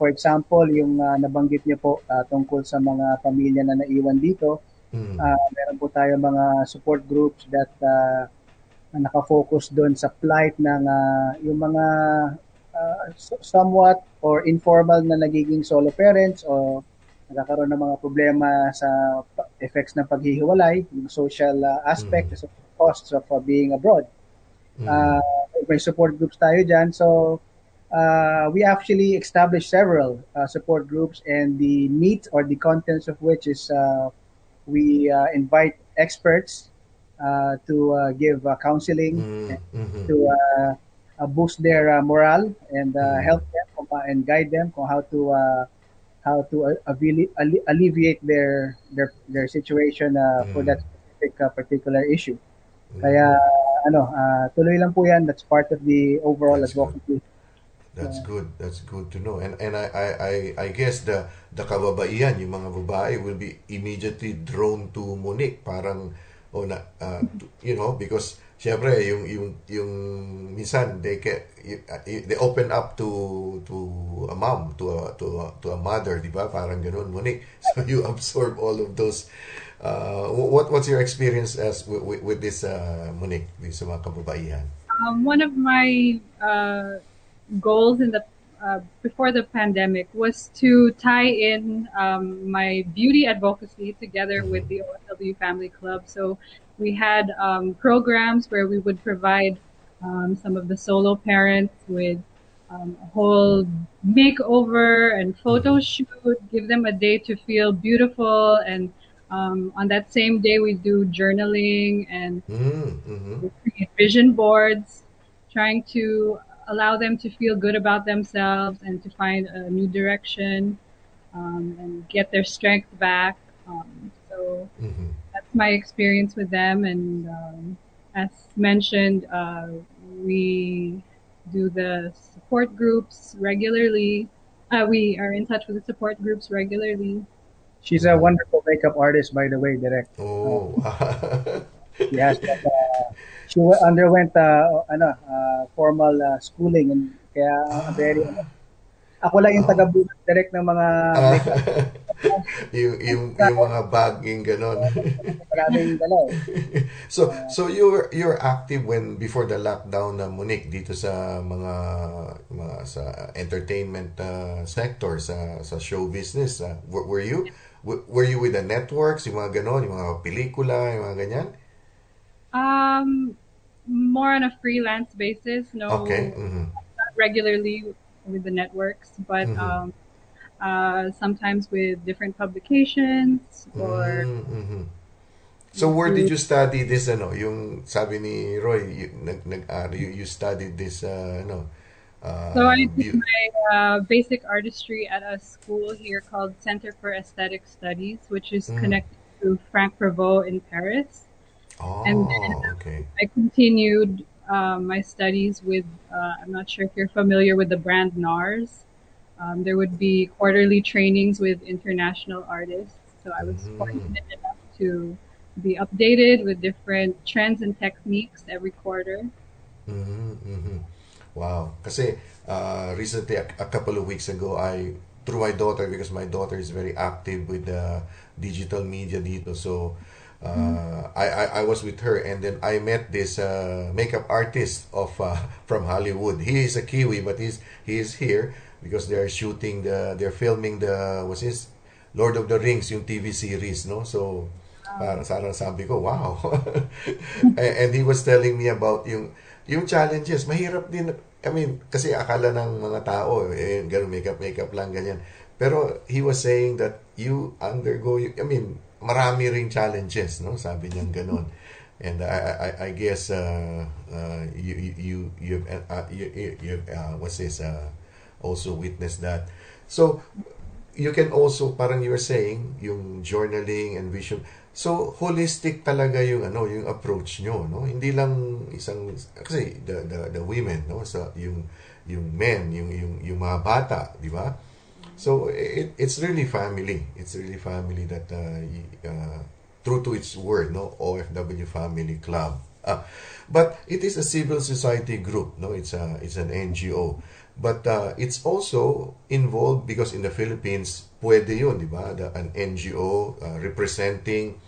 For 0.02 0.10
example, 0.10 0.66
yung 0.66 0.98
uh, 0.98 1.14
nabanggit 1.14 1.62
niyo 1.62 1.78
po 1.78 1.92
uh, 2.10 2.26
tungkol 2.26 2.66
sa 2.66 2.82
mga 2.82 3.22
pamilya 3.22 3.62
na 3.62 3.78
naiwan 3.78 4.18
dito, 4.18 4.58
Mm. 4.92 5.16
uh, 5.16 5.46
meron 5.56 5.80
po 5.80 5.88
tayo 5.88 6.20
mga 6.20 6.68
support 6.68 7.00
groups 7.08 7.48
that 7.48 7.72
uh, 7.80 8.28
na 8.92 9.08
nakafocus 9.08 9.72
doon 9.72 9.96
sa 9.96 10.12
plight 10.12 10.52
ng 10.60 10.84
uh, 10.84 11.32
yung 11.40 11.56
mga 11.56 11.84
uh, 12.76 13.08
somewhat 13.40 14.04
or 14.20 14.44
informal 14.44 15.00
na 15.00 15.16
nagiging 15.16 15.64
solo 15.64 15.88
parents 15.88 16.44
o 16.44 16.84
nagkakaroon 17.32 17.72
ng 17.72 17.80
mga 17.80 17.96
problema 18.04 18.68
sa 18.76 19.24
effects 19.64 19.96
ng 19.96 20.04
paghihiwalay, 20.04 20.84
yung 20.92 21.08
social 21.08 21.56
uh, 21.64 21.80
aspect, 21.88 22.28
Mm. 22.36 22.44
the 22.44 22.48
costs 22.76 23.16
of 23.16 23.24
uh, 23.32 23.40
being 23.40 23.72
abroad. 23.72 24.04
Mm. 24.76 24.92
Uh, 24.92 25.24
may 25.64 25.80
support 25.80 26.20
groups 26.20 26.36
tayo 26.36 26.60
dyan. 26.60 26.92
So, 26.92 27.40
uh, 27.92 28.50
we 28.52 28.64
actually 28.64 29.14
established 29.16 29.70
several 29.70 30.20
uh, 30.36 30.46
support 30.46 30.88
groups 30.88 31.22
and 31.26 31.58
the 31.58 31.88
meat 31.88 32.28
or 32.32 32.44
the 32.44 32.56
contents 32.56 33.08
of 33.08 33.20
which 33.22 33.46
is 33.46 33.70
uh, 33.70 34.08
we 34.66 35.10
uh, 35.10 35.26
invite 35.34 35.76
experts 35.98 36.70
uh, 37.22 37.56
to 37.66 37.92
uh, 37.94 38.12
give 38.12 38.46
uh, 38.46 38.56
counseling 38.62 39.24
Mm. 39.48 39.58
Mhm. 39.84 40.06
to 40.08 40.14
boost 41.28 41.62
their 41.62 41.98
uh, 41.98 42.02
morale 42.02 42.54
and 42.70 42.96
uh, 42.96 43.00
Mm. 43.00 43.24
help 43.24 43.42
them 43.52 43.86
and 44.08 44.26
guide 44.26 44.50
them 44.50 44.72
on 44.76 44.88
how 44.88 45.00
to 45.12 45.30
uh, 45.32 45.64
how 46.24 46.42
to 46.50 46.56
alle- 46.86 47.32
alle- 47.40 47.64
alleviate 47.68 48.20
their 48.26 48.76
their 48.92 49.12
their 49.28 49.46
situation 49.48 50.16
uh, 50.16 50.44
for 50.52 50.62
Mm. 50.62 50.66
that 50.66 50.78
specific 50.80 51.32
uh, 51.40 51.48
particular 51.50 52.02
issue. 52.04 52.36
Kaya 53.00 53.38
ano, 53.86 54.08
uh, 54.14 54.44
tuloy 54.56 54.78
lang 54.80 54.92
po 54.94 55.04
'yan. 55.04 55.26
That's 55.26 55.42
part 55.44 55.70
of 55.72 55.82
the 55.84 56.20
overall 56.22 56.62
advocacy. 56.62 57.20
That's 57.92 58.24
good. 58.24 58.48
That's 58.56 58.80
good 58.80 59.12
to 59.12 59.18
know. 59.20 59.36
And 59.44 59.60
and 59.60 59.76
I 59.76 59.86
I 59.92 60.06
I, 60.16 60.34
I 60.56 60.66
guess 60.72 61.04
the 61.04 61.28
the 61.52 61.68
kababaihan, 61.68 62.40
yung 62.40 62.56
mga 62.56 62.68
babae 62.72 63.20
will 63.20 63.36
be 63.36 63.60
immediately 63.68 64.32
drawn 64.32 64.88
to 64.96 65.16
Monique. 65.20 65.60
Parang 65.60 66.16
o 66.52 66.68
na 66.68 66.84
uh, 67.00 67.20
to- 67.40 67.48
you 67.64 67.72
know 67.72 67.96
because 67.96 68.36
syempre 68.60 68.92
yung 69.08 69.24
yung 69.24 69.46
yung 69.66 69.90
minsan 70.52 71.00
they 71.00 71.16
can 71.16 71.40
they 72.04 72.36
open 72.36 72.68
up 72.68 72.94
to 72.94 73.08
to 73.64 73.76
a 74.28 74.36
mom 74.36 74.76
to 74.76 74.92
a 74.92 75.16
to 75.16 75.26
a, 75.40 75.44
to 75.64 75.72
a 75.72 75.78
mother 75.80 76.20
di 76.20 76.28
ba 76.28 76.52
parang 76.52 76.84
ganun 76.84 77.08
Monique 77.08 77.42
so 77.72 77.80
you 77.88 78.04
absorb 78.04 78.60
all 78.60 78.76
of 78.84 78.92
those 79.00 79.32
uh, 79.80 80.28
what 80.28 80.68
what's 80.68 80.86
your 80.86 81.00
experience 81.00 81.56
as 81.56 81.88
with, 81.88 82.04
with, 82.04 82.20
with 82.22 82.38
this 82.44 82.62
uh, 82.62 83.08
Monique 83.16 83.48
with 83.58 83.72
sa 83.72 83.88
mga 83.88 84.04
kababaihan 84.04 84.68
Um, 85.02 85.24
one 85.24 85.40
of 85.42 85.56
my 85.56 86.20
uh, 86.38 87.00
goals 87.60 88.00
in 88.00 88.10
the 88.10 88.24
uh, 88.64 88.80
before 89.02 89.32
the 89.32 89.42
pandemic 89.42 90.08
was 90.14 90.48
to 90.54 90.92
tie 90.92 91.26
in 91.26 91.88
um, 91.98 92.48
my 92.48 92.84
beauty 92.94 93.26
advocacy 93.26 93.92
together 93.94 94.44
with 94.44 94.66
the 94.68 94.82
OSW 95.10 95.36
Family 95.38 95.68
Club. 95.68 96.02
So 96.06 96.38
we 96.78 96.94
had 96.94 97.32
um, 97.40 97.74
programs 97.74 98.48
where 98.52 98.68
we 98.68 98.78
would 98.78 99.02
provide 99.02 99.58
um, 100.00 100.36
some 100.40 100.56
of 100.56 100.68
the 100.68 100.76
solo 100.76 101.16
parents 101.16 101.74
with 101.88 102.22
um, 102.70 102.96
a 103.02 103.06
whole 103.06 103.66
makeover 104.06 105.20
and 105.20 105.36
photo 105.38 105.80
shoot, 105.80 106.08
give 106.52 106.68
them 106.68 106.86
a 106.86 106.92
day 106.92 107.18
to 107.18 107.36
feel 107.36 107.72
beautiful. 107.72 108.56
And 108.66 108.92
um, 109.30 109.72
on 109.76 109.88
that 109.88 110.12
same 110.12 110.40
day, 110.40 110.58
we 110.58 110.74
do 110.74 111.04
journaling 111.06 112.06
and 112.10 112.46
mm, 112.46 113.00
mhm. 113.02 113.50
create 113.62 113.90
vision 113.98 114.32
boards, 114.32 115.02
trying 115.52 115.82
to 115.94 116.38
allow 116.68 116.96
them 116.96 117.16
to 117.18 117.30
feel 117.30 117.56
good 117.56 117.74
about 117.74 118.04
themselves 118.04 118.78
and 118.82 119.02
to 119.02 119.10
find 119.10 119.46
a 119.48 119.70
new 119.70 119.86
direction 119.86 120.78
um, 121.34 121.76
and 121.80 122.08
get 122.08 122.30
their 122.30 122.44
strength 122.44 122.88
back. 122.98 123.36
Um, 123.66 124.12
so 124.28 124.68
Mhm. 124.80 125.12
that's 125.32 125.54
my 125.54 125.68
experience 125.70 126.36
with 126.36 126.50
them. 126.50 126.84
And 126.84 127.28
um, 127.28 127.76
as 128.14 128.30
mentioned, 128.56 129.26
uh, 129.32 129.68
we 130.22 131.02
do 131.52 131.70
the 131.70 132.12
support 132.14 132.76
groups 132.76 133.34
regularly. 133.38 134.28
Uh, 134.70 134.86
we 134.88 135.18
are 135.18 135.32
in 135.32 135.46
touch 135.46 135.66
with 135.66 135.76
the 135.76 135.82
support 135.82 136.20
groups 136.22 136.50
regularly. 136.50 137.24
She's 137.82 138.04
a 138.04 138.16
wonderful 138.16 138.62
makeup 138.66 138.94
artist, 138.96 139.34
by 139.34 139.48
the 139.48 139.58
way, 139.58 139.76
Direct. 139.76 140.08
oh 140.18 140.74
Yes, 142.10 142.38
but, 142.38 142.58
uh, 142.64 143.12
she 143.52 143.60
underwent 143.84 144.32
uh, 144.32 144.80
ano, 144.88 145.12
uh, 145.28 145.62
formal 145.76 146.16
uh, 146.16 146.40
schooling 146.40 146.88
and 146.88 147.04
kaya 147.36 147.52
uh, 147.68 147.92
very 147.92 148.24
ano, 148.24 148.40
ako 149.22 149.36
lang 149.38 149.54
yung 149.60 149.68
taga 149.68 149.86
direct 150.26 150.50
ng 150.56 150.64
mga 150.66 150.86
makeup. 151.20 151.58
yung, 152.74 152.96
yung, 152.98 153.22
yung 153.38 153.58
mga 153.70 153.80
bagging 153.86 154.42
ganon. 154.42 154.82
Maraming 155.46 155.94
dalaw. 155.94 156.26
so 157.14 157.30
so 157.46 157.70
you're 157.70 158.10
you're 158.10 158.34
active 158.42 158.82
when 158.82 159.14
before 159.14 159.46
the 159.46 159.54
lockdown 159.54 160.18
na 160.18 160.26
Monique 160.26 160.74
dito 160.74 160.90
sa 160.96 161.38
mga 161.38 161.74
mga 162.50 162.76
sa 162.82 163.02
entertainment 163.38 164.18
uh, 164.18 164.66
sector 164.66 165.22
sa 165.22 165.62
sa 165.62 165.78
show 165.78 166.10
business 166.10 166.58
uh, 166.58 166.74
were, 166.90 167.06
were 167.06 167.22
you 167.22 167.46
were, 167.86 168.02
were 168.10 168.26
you 168.26 168.42
with 168.42 168.58
the 168.58 168.64
networks 168.64 169.22
yung 169.30 169.38
mga 169.38 169.62
ganon 169.62 169.86
yung 169.86 169.94
mga 169.94 170.18
pelikula 170.26 170.98
yung 170.98 171.04
mga 171.14 171.18
ganyan 171.26 171.48
Um, 172.52 173.36
more 173.86 174.32
on 174.34 174.44
a 174.44 174.52
freelance 174.62 175.14
basis. 175.14 175.74
No, 175.74 175.90
okay 176.04 176.32
mhm. 176.36 176.70
not 176.72 177.10
regularly 177.16 177.84
with 178.26 178.44
the 178.44 178.50
networks, 178.50 179.12
but 179.26 179.48
Mhm. 179.48 179.58
um, 179.58 179.92
uh, 180.60 181.10
sometimes 181.10 181.70
with 181.70 182.04
different 182.06 182.38
publications 182.38 183.66
or 183.78 184.24
Mm, 184.26 184.44
mhm. 184.46 184.82
So 185.72 185.88
where 185.88 186.12
did 186.12 186.28
you 186.28 186.36
study 186.36 186.84
this 186.84 187.08
ano, 187.08 187.32
yung 187.32 187.82
sabi 187.88 188.20
ni 188.20 188.60
Roy, 188.60 188.84
you, 188.92 189.08
nag 189.24 189.40
nag 189.48 189.64
uh, 189.72 189.88
you, 189.92 190.12
you 190.12 190.26
studied 190.28 190.76
this 190.76 191.00
uh, 191.02 191.40
ano 191.42 191.64
uh, 192.22 192.52
So 192.52 192.68
I 192.68 192.84
did 192.84 192.92
view- 192.96 193.16
my 193.16 193.42
uh, 193.72 194.00
basic 194.04 194.44
artistry 194.44 195.08
at 195.08 195.22
a 195.24 195.38
school 195.40 195.96
here 195.96 196.20
called 196.20 196.52
Center 196.60 196.92
for 197.00 197.14
Aesthetic 197.16 197.64
Studies, 197.66 198.20
which 198.28 198.52
is 198.52 198.68
Mm. 198.68 198.78
connected 198.80 199.18
to 199.40 199.58
Frank 199.72 199.96
Prevost 199.98 200.46
in 200.48 200.60
Paris. 200.60 201.24
Oh, 201.80 202.02
and 202.06 202.28
then- 202.28 202.62
okay. 202.74 203.06
I 203.20 203.26
continued 203.26 204.24
um, 204.48 204.86
my 204.86 205.00
studies 205.00 205.62
with, 205.62 205.84
uh, 206.12 206.34
I'm 206.42 206.50
not 206.50 206.68
sure 206.68 206.84
if 206.84 206.90
you're 206.96 207.08
familiar 207.08 207.54
with 207.56 207.68
the 207.68 207.76
brand 207.76 208.16
NARS. 208.16 208.84
Um, 209.38 209.62
there 209.62 209.76
would 209.76 209.98
be 209.98 210.26
quarterly 210.38 210.82
trainings 210.82 211.40
with 211.40 211.62
international 211.62 212.44
artists. 212.48 212.98
So 213.22 213.30
I 213.38 213.44
was 213.44 213.56
Mhm. 213.56 213.78
fortunate 213.78 214.24
enough 214.38 214.58
to 214.78 215.16
be 215.62 215.76
updated 215.76 216.44
with 216.44 216.60
different 216.60 217.14
trends 217.24 217.62
and 217.62 217.78
techniques 217.78 218.44
every 218.48 218.72
quarter. 218.72 219.22
Mhm, 219.88 220.36
mhm. 220.46 220.78
Wow. 221.34 221.72
Kasi 221.82 222.18
uh, 222.48 222.94
recently, 222.98 223.36
a, 223.36 223.46
a 223.58 223.66
couple 223.66 223.96
of 223.98 224.06
weeks 224.06 224.28
ago, 224.28 224.56
I 224.58 224.94
through 225.24 225.38
my 225.40 225.52
daughter 225.54 225.86
because 225.86 226.10
my 226.10 226.26
daughter 226.26 226.58
is 226.58 226.70
very 226.74 226.96
active 226.98 227.46
with 227.48 227.66
the 227.66 228.02
digital 228.38 228.82
media 228.82 229.22
dito. 229.22 229.54
So 229.54 229.94
uh, 230.44 231.08
I, 231.14 231.26
I 231.28 231.44
I 231.44 231.62
was 231.64 231.82
with 231.82 232.00
her 232.02 232.18
and 232.18 232.42
then 232.42 232.58
I 232.62 232.78
met 232.78 233.12
this 233.12 233.38
uh, 233.38 233.90
makeup 233.94 234.26
artist 234.28 234.90
of 234.92 235.14
uh, 235.20 235.38
from 235.70 235.86
Hollywood. 235.86 236.42
He 236.42 236.64
is 236.64 236.76
a 236.76 236.82
Kiwi, 236.82 237.22
but 237.22 237.38
he's 237.38 237.62
he 237.86 237.98
is 237.98 238.18
here 238.18 238.54
because 238.82 239.06
they're 239.06 239.30
shooting 239.30 239.82
the 239.86 240.18
they're 240.18 240.34
filming 240.34 240.82
the 240.82 241.22
what's 241.26 241.42
this 241.42 241.70
Lord 242.12 242.36
of 242.36 242.48
the 242.50 242.58
Rings 242.58 242.90
yung 242.90 243.08
TV 243.08 243.32
series, 243.32 243.86
no? 243.88 244.04
So 244.04 244.50
parang 244.84 245.24
sarang 245.24 245.56
sabi 245.56 245.88
ko, 245.88 246.04
wow. 246.04 246.36
and, 247.56 247.72
and 247.88 247.90
he 247.96 248.04
was 248.04 248.20
telling 248.20 248.58
me 248.58 248.68
about 248.68 249.08
yung 249.08 249.32
yung 249.64 249.88
challenges. 249.88 250.44
Mahirap 250.44 250.92
din, 250.92 251.14
I 251.42 251.50
mean, 251.50 251.80
kasi 251.88 252.12
akala 252.12 252.52
ng 252.52 252.82
mga 252.82 253.00
tao, 253.06 253.48
eh, 253.48 253.86
ganun, 253.86 254.10
makeup, 254.10 254.38
makeup 254.42 254.70
lang, 254.74 254.92
ganyan. 254.92 255.22
Pero 255.56 256.02
he 256.10 256.20
was 256.20 256.42
saying 256.42 256.76
that 256.82 257.00
you 257.14 257.54
undergo, 257.62 258.18
I 258.18 258.42
mean, 258.42 258.82
marami 259.02 259.50
ring 259.52 259.68
challenges, 259.68 260.40
no? 260.40 260.56
Sabi 260.56 260.88
niya 260.88 261.04
ganun. 261.10 261.46
And 262.02 262.18
I, 262.18 262.38
I, 262.58 262.68
I- 262.90 262.96
guess 262.98 263.30
uh, 263.30 263.86
uh, 264.10 264.42
you, 264.58 264.74
you, 264.98 265.18
you, 265.38 265.56
uh, 265.68 266.06
you, 266.10 266.58
you, 266.58 266.82
uh, 266.90 267.14
what's 267.18 267.38
this, 267.38 267.62
uh, 267.62 267.86
also 268.42 268.74
witnessed 268.74 269.22
that. 269.22 269.46
So, 269.86 270.18
you 270.92 271.12
can 271.12 271.32
also 271.32 271.72
parang 271.72 272.04
you 272.04 272.12
were 272.12 272.20
saying 272.20 272.76
yung 272.80 273.24
journaling 273.24 273.96
and 273.96 274.12
vision 274.12 274.44
so 274.76 275.12
holistic 275.20 275.84
talaga 275.84 276.20
yung 276.20 276.44
ano 276.44 276.68
yung 276.68 276.84
approach 276.84 277.40
nyo 277.40 277.64
no 277.64 277.84
hindi 277.88 278.12
lang 278.12 278.64
isang 278.72 279.08
kasi 279.40 279.80
the 279.84 280.04
the, 280.04 280.36
the 280.36 280.42
women 280.44 280.84
no 280.88 281.00
so 281.04 281.32
yung 281.36 281.64
yung 282.04 282.24
men 282.36 282.72
yung 282.72 282.92
yung 282.92 283.12
yung 283.24 283.38
mga 283.40 283.58
bata 283.64 284.00
di 284.20 284.28
ba 284.28 284.52
so 285.22 285.46
it, 285.54 285.94
it's 285.94 286.18
really 286.18 286.42
family. 286.44 287.06
It's 287.14 287.38
really 287.38 287.58
family 287.62 288.10
that 288.10 288.26
uh, 288.34 288.58
uh, 289.06 289.38
true 289.86 290.02
to 290.02 290.18
its 290.18 290.34
word 290.34 290.74
no? 290.74 290.98
OFW 290.98 291.62
Family 291.70 292.18
Club. 292.18 292.58
Ah, 292.82 293.06
but 293.46 293.78
it 293.86 294.02
is 294.02 294.18
a 294.18 294.26
civil 294.26 294.58
society 294.58 295.22
group 295.22 295.54
no? 295.62 295.70
It's 295.70 295.94
a 295.94 296.18
it's 296.18 296.34
an 296.34 296.50
NGO 296.50 297.22
but 297.54 297.86
uh, 297.86 298.10
it's 298.18 298.42
also 298.42 299.14
involved 299.30 299.86
because 299.86 300.10
in 300.18 300.26
the 300.26 300.34
Philippines 300.34 301.06
pwede 301.22 301.54
yun 301.54 301.78
di 301.78 301.86
ba? 301.86 302.10
The- 302.18 302.34
an 302.34 302.50
NGO 302.58 303.38
uh, 303.38 303.62
representing 303.62 304.58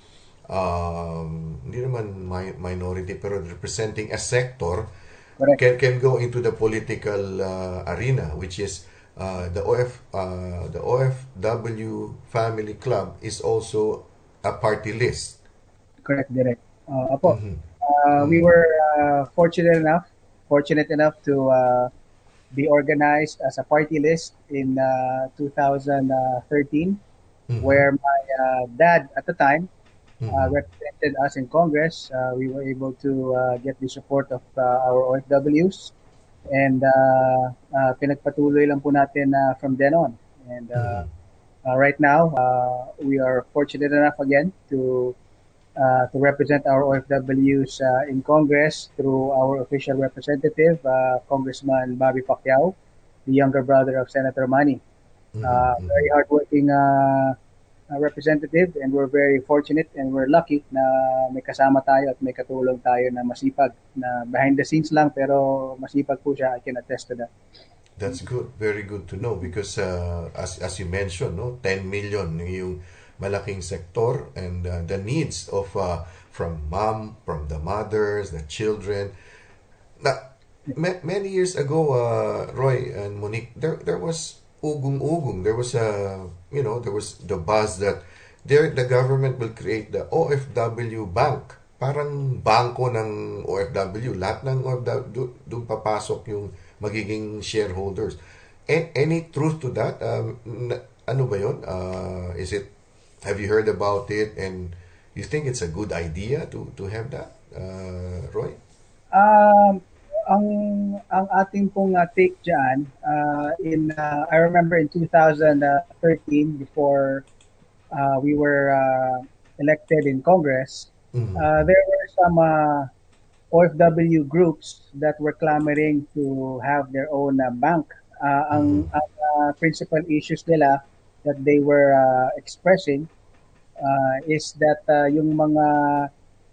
um, 0.47 1.59
hindi 1.67 1.83
naman 1.83 2.29
mi- 2.31 2.55
minority 2.63 3.19
pero 3.19 3.43
representing 3.43 4.15
a 4.15 4.21
sector 4.21 4.87
Correct. 5.35 5.59
can 5.59 5.75
can 5.83 5.95
go 5.99 6.23
into 6.23 6.39
the 6.39 6.55
political 6.55 7.43
uh, 7.43 7.83
arena 7.91 8.31
which 8.39 8.63
is 8.63 8.87
uh, 9.19 9.49
the 9.51 9.63
OF 9.65 10.01
uh, 10.15 10.67
the 10.69 10.81
OFW 10.81 12.15
Family 12.31 12.75
Club 12.75 13.17
is 13.23 13.41
also 13.41 14.05
a 14.45 14.53
party 14.53 14.93
list 14.93 15.39
Correct, 16.05 16.31
direct. 16.35 16.61
Uh, 16.89 17.15
apo, 17.17 17.37
Mhm. 17.37 17.57
uh, 17.81 18.27
we 18.29 18.43
were 18.43 18.67
uh, 18.99 19.25
fortunate 19.35 19.77
enough, 19.77 20.05
fortunate 20.49 20.91
enough 20.91 21.17
to 21.25 21.49
uh, 21.51 21.89
be 22.55 22.67
organized 22.69 23.41
as 23.47 23.59
a 23.59 23.65
party 23.65 23.99
list 23.99 24.35
in 24.51 24.79
uh, 24.79 25.29
2013, 25.37 27.01
Mhm. 27.49 27.63
where 27.63 27.93
my 27.93 28.19
uh, 28.45 28.65
dad 28.77 29.09
at 29.17 29.25
the 29.27 29.35
time 29.35 29.69
uh, 30.23 30.49
Mhm. 30.49 30.53
represented 30.53 31.13
us 31.25 31.37
in 31.37 31.49
Congress. 31.49 32.11
Uh, 32.13 32.33
we 32.37 32.49
were 32.49 32.63
able 32.65 32.93
to 33.05 33.35
uh, 33.35 33.57
get 33.59 33.79
the 33.81 33.89
support 33.89 34.31
of 34.33 34.43
uh, 34.57 34.89
our 34.89 35.01
OFWs, 35.17 35.93
and 36.51 36.83
uh, 36.85 37.53
uh, 37.73 37.91
pinagpatuloy 38.01 38.69
lang 38.69 38.81
po 38.81 38.91
natin 38.91 39.33
uh, 39.33 39.55
from 39.57 39.77
then 39.77 39.95
on. 39.95 40.17
And 40.49 40.69
uh, 40.73 41.05
uh, 41.67 41.77
right 41.77 41.99
now, 41.99 42.35
uh, 42.37 42.93
we 43.01 43.19
are 43.19 43.47
fortunate 43.53 43.93
enough 43.93 44.21
again 44.21 44.53
to 44.69 45.15
uh, 45.75 46.07
to 46.13 46.19
represent 46.19 46.67
our 46.67 46.83
OFWs 46.83 47.81
uh, 47.81 48.11
in 48.11 48.23
Congress 48.23 48.91
through 48.97 49.33
our 49.33 49.61
official 49.63 49.97
representative, 49.97 50.79
uh, 50.87 51.19
Congressman 51.29 51.97
Bobby 51.97 52.23
Pacquiao, 52.23 52.75
the 53.27 53.33
younger 53.33 53.63
brother 53.63 53.99
of 53.99 54.11
Senator 54.11 54.47
Manny. 54.47 54.81
Uh, 55.35 55.75
very 55.83 56.09
hardworking 56.15 56.71
uh, 56.71 57.35
uh, 57.91 57.99
representative, 58.01 58.77
and 58.81 58.93
we're 58.93 59.11
very 59.11 59.41
fortunate 59.41 59.91
and 59.95 60.13
we're 60.13 60.29
lucky 60.29 60.65
na 60.73 60.81
may 61.33 61.45
kasama 61.45 61.85
tayo 61.85 62.17
at 62.17 62.19
may 62.25 62.33
katulong 62.33 62.81
tayo 62.81 63.13
na 63.13 63.21
masipag 63.21 63.77
na 63.93 64.25
behind 64.25 64.57
the 64.57 64.65
scenes 64.65 64.89
lang 64.89 65.13
pero 65.13 65.77
masipag 65.77 66.21
po 66.25 66.33
siya. 66.33 66.57
I 66.57 66.61
can 66.65 66.81
attest 66.81 67.13
to 67.13 67.15
that. 67.21 67.31
That's 67.95 68.25
good. 68.25 68.51
Very 68.59 68.83
good 68.83 69.07
to 69.13 69.17
know 69.17 69.37
because 69.39 69.79
uh, 69.79 70.33
as 70.35 70.59
as 70.59 70.81
you 70.83 70.87
mentioned, 70.89 71.39
no, 71.39 71.63
10 71.63 71.87
million 71.87 72.41
yung 72.43 72.83
malaking 73.23 73.63
sector 73.63 74.35
and 74.35 74.67
uh, 74.67 74.83
the 74.83 74.99
needs 74.99 75.47
of 75.49 75.71
uh, 75.79 76.03
from 76.35 76.67
mom, 76.67 77.17
from 77.23 77.47
the 77.47 77.63
mothers, 77.63 78.35
the 78.35 78.43
children. 78.51 79.15
Na, 80.03 80.35
ma- 80.75 80.99
many 81.07 81.31
years 81.31 81.55
ago, 81.55 81.95
uh, 81.95 82.51
Roy 82.51 82.91
and 82.91 83.23
Monique, 83.23 83.55
there 83.55 83.79
there 83.79 84.01
was 84.01 84.43
ugong-ugong. 84.65 85.45
There 85.45 85.55
was 85.55 85.77
a 85.77 86.27
you 86.55 86.63
know 86.63 86.79
there 86.81 86.95
was 86.95 87.19
the 87.27 87.37
buzz 87.37 87.79
that 87.83 88.03
there 88.47 88.71
the 88.71 88.85
government 88.87 89.39
will 89.39 89.53
create 89.53 89.91
the 89.93 90.07
OFW 90.09 91.11
bank. 91.11 91.59
Parang 91.81 92.41
bangko 92.41 92.89
ng 92.95 93.11
OFW. 93.45 94.15
Lahat 94.17 94.47
ng 94.47 94.63
OFW 94.65 95.35
doon 95.45 95.65
papasok 95.67 96.31
yung 96.31 96.55
magiging 96.81 97.43
shareholders. 97.45 98.17
A- 98.71 98.89
any 98.97 99.29
truth 99.29 99.61
to 99.61 99.69
that? 99.77 100.01
Um, 100.01 100.41
na- 100.47 100.85
ano 101.05 101.29
ba 101.29 101.37
yun? 101.37 101.61
Uh, 101.65 102.33
is 102.39 102.53
it 102.57 102.73
have 103.25 103.41
you 103.41 103.49
heard 103.49 103.69
about 103.69 104.09
it 104.13 104.37
and 104.37 104.73
you 105.17 105.25
think 105.25 105.45
it's 105.49 105.65
a 105.65 105.69
good 105.69 105.93
idea 105.93 106.45
to 106.53 106.69
to 106.77 106.89
have 106.89 107.09
that, 107.13 107.37
uh, 107.57 108.29
Roy? 108.33 108.53
Um, 109.13 109.81
ang 110.29 110.47
ang 111.11 111.27
ating 111.41 111.69
pong 111.71 111.97
uh, 111.97 112.07
take 112.17 112.37
diyan 112.43 112.87
uh, 113.05 113.51
in 113.63 113.91
uh, 113.97 114.25
I 114.31 114.37
remember 114.41 114.77
in 114.77 114.89
2013 114.89 115.61
before 116.57 117.25
uh, 117.93 118.17
we 118.23 118.35
were 118.35 118.73
uh, 118.73 119.23
elected 119.59 120.07
in 120.07 120.23
Congress 120.23 120.91
Mhm. 121.15 121.39
uh, 121.39 121.63
there 121.63 121.85
were 121.87 122.07
some 122.19 122.37
uh, 122.43 122.91
OFW 123.55 124.27
groups 124.27 124.91
that 124.99 125.15
were 125.23 125.33
clamoring 125.33 126.07
to 126.15 126.59
have 126.59 126.91
their 126.91 127.07
own 127.15 127.39
uh, 127.41 127.51
bank. 127.55 127.87
Uh, 128.19 128.59
ang, 128.59 128.91
ang 128.91 129.11
uh, 129.39 129.53
principal 129.63 130.03
issues 130.11 130.43
nila 130.51 130.83
that 131.23 131.39
they 131.47 131.61
were 131.63 131.95
uh, 131.95 132.35
expressing 132.35 133.07
uh, 133.79 134.17
is 134.27 134.59
that 134.59 134.83
uh, 134.91 135.07
yung 135.07 135.39
mga 135.39 135.67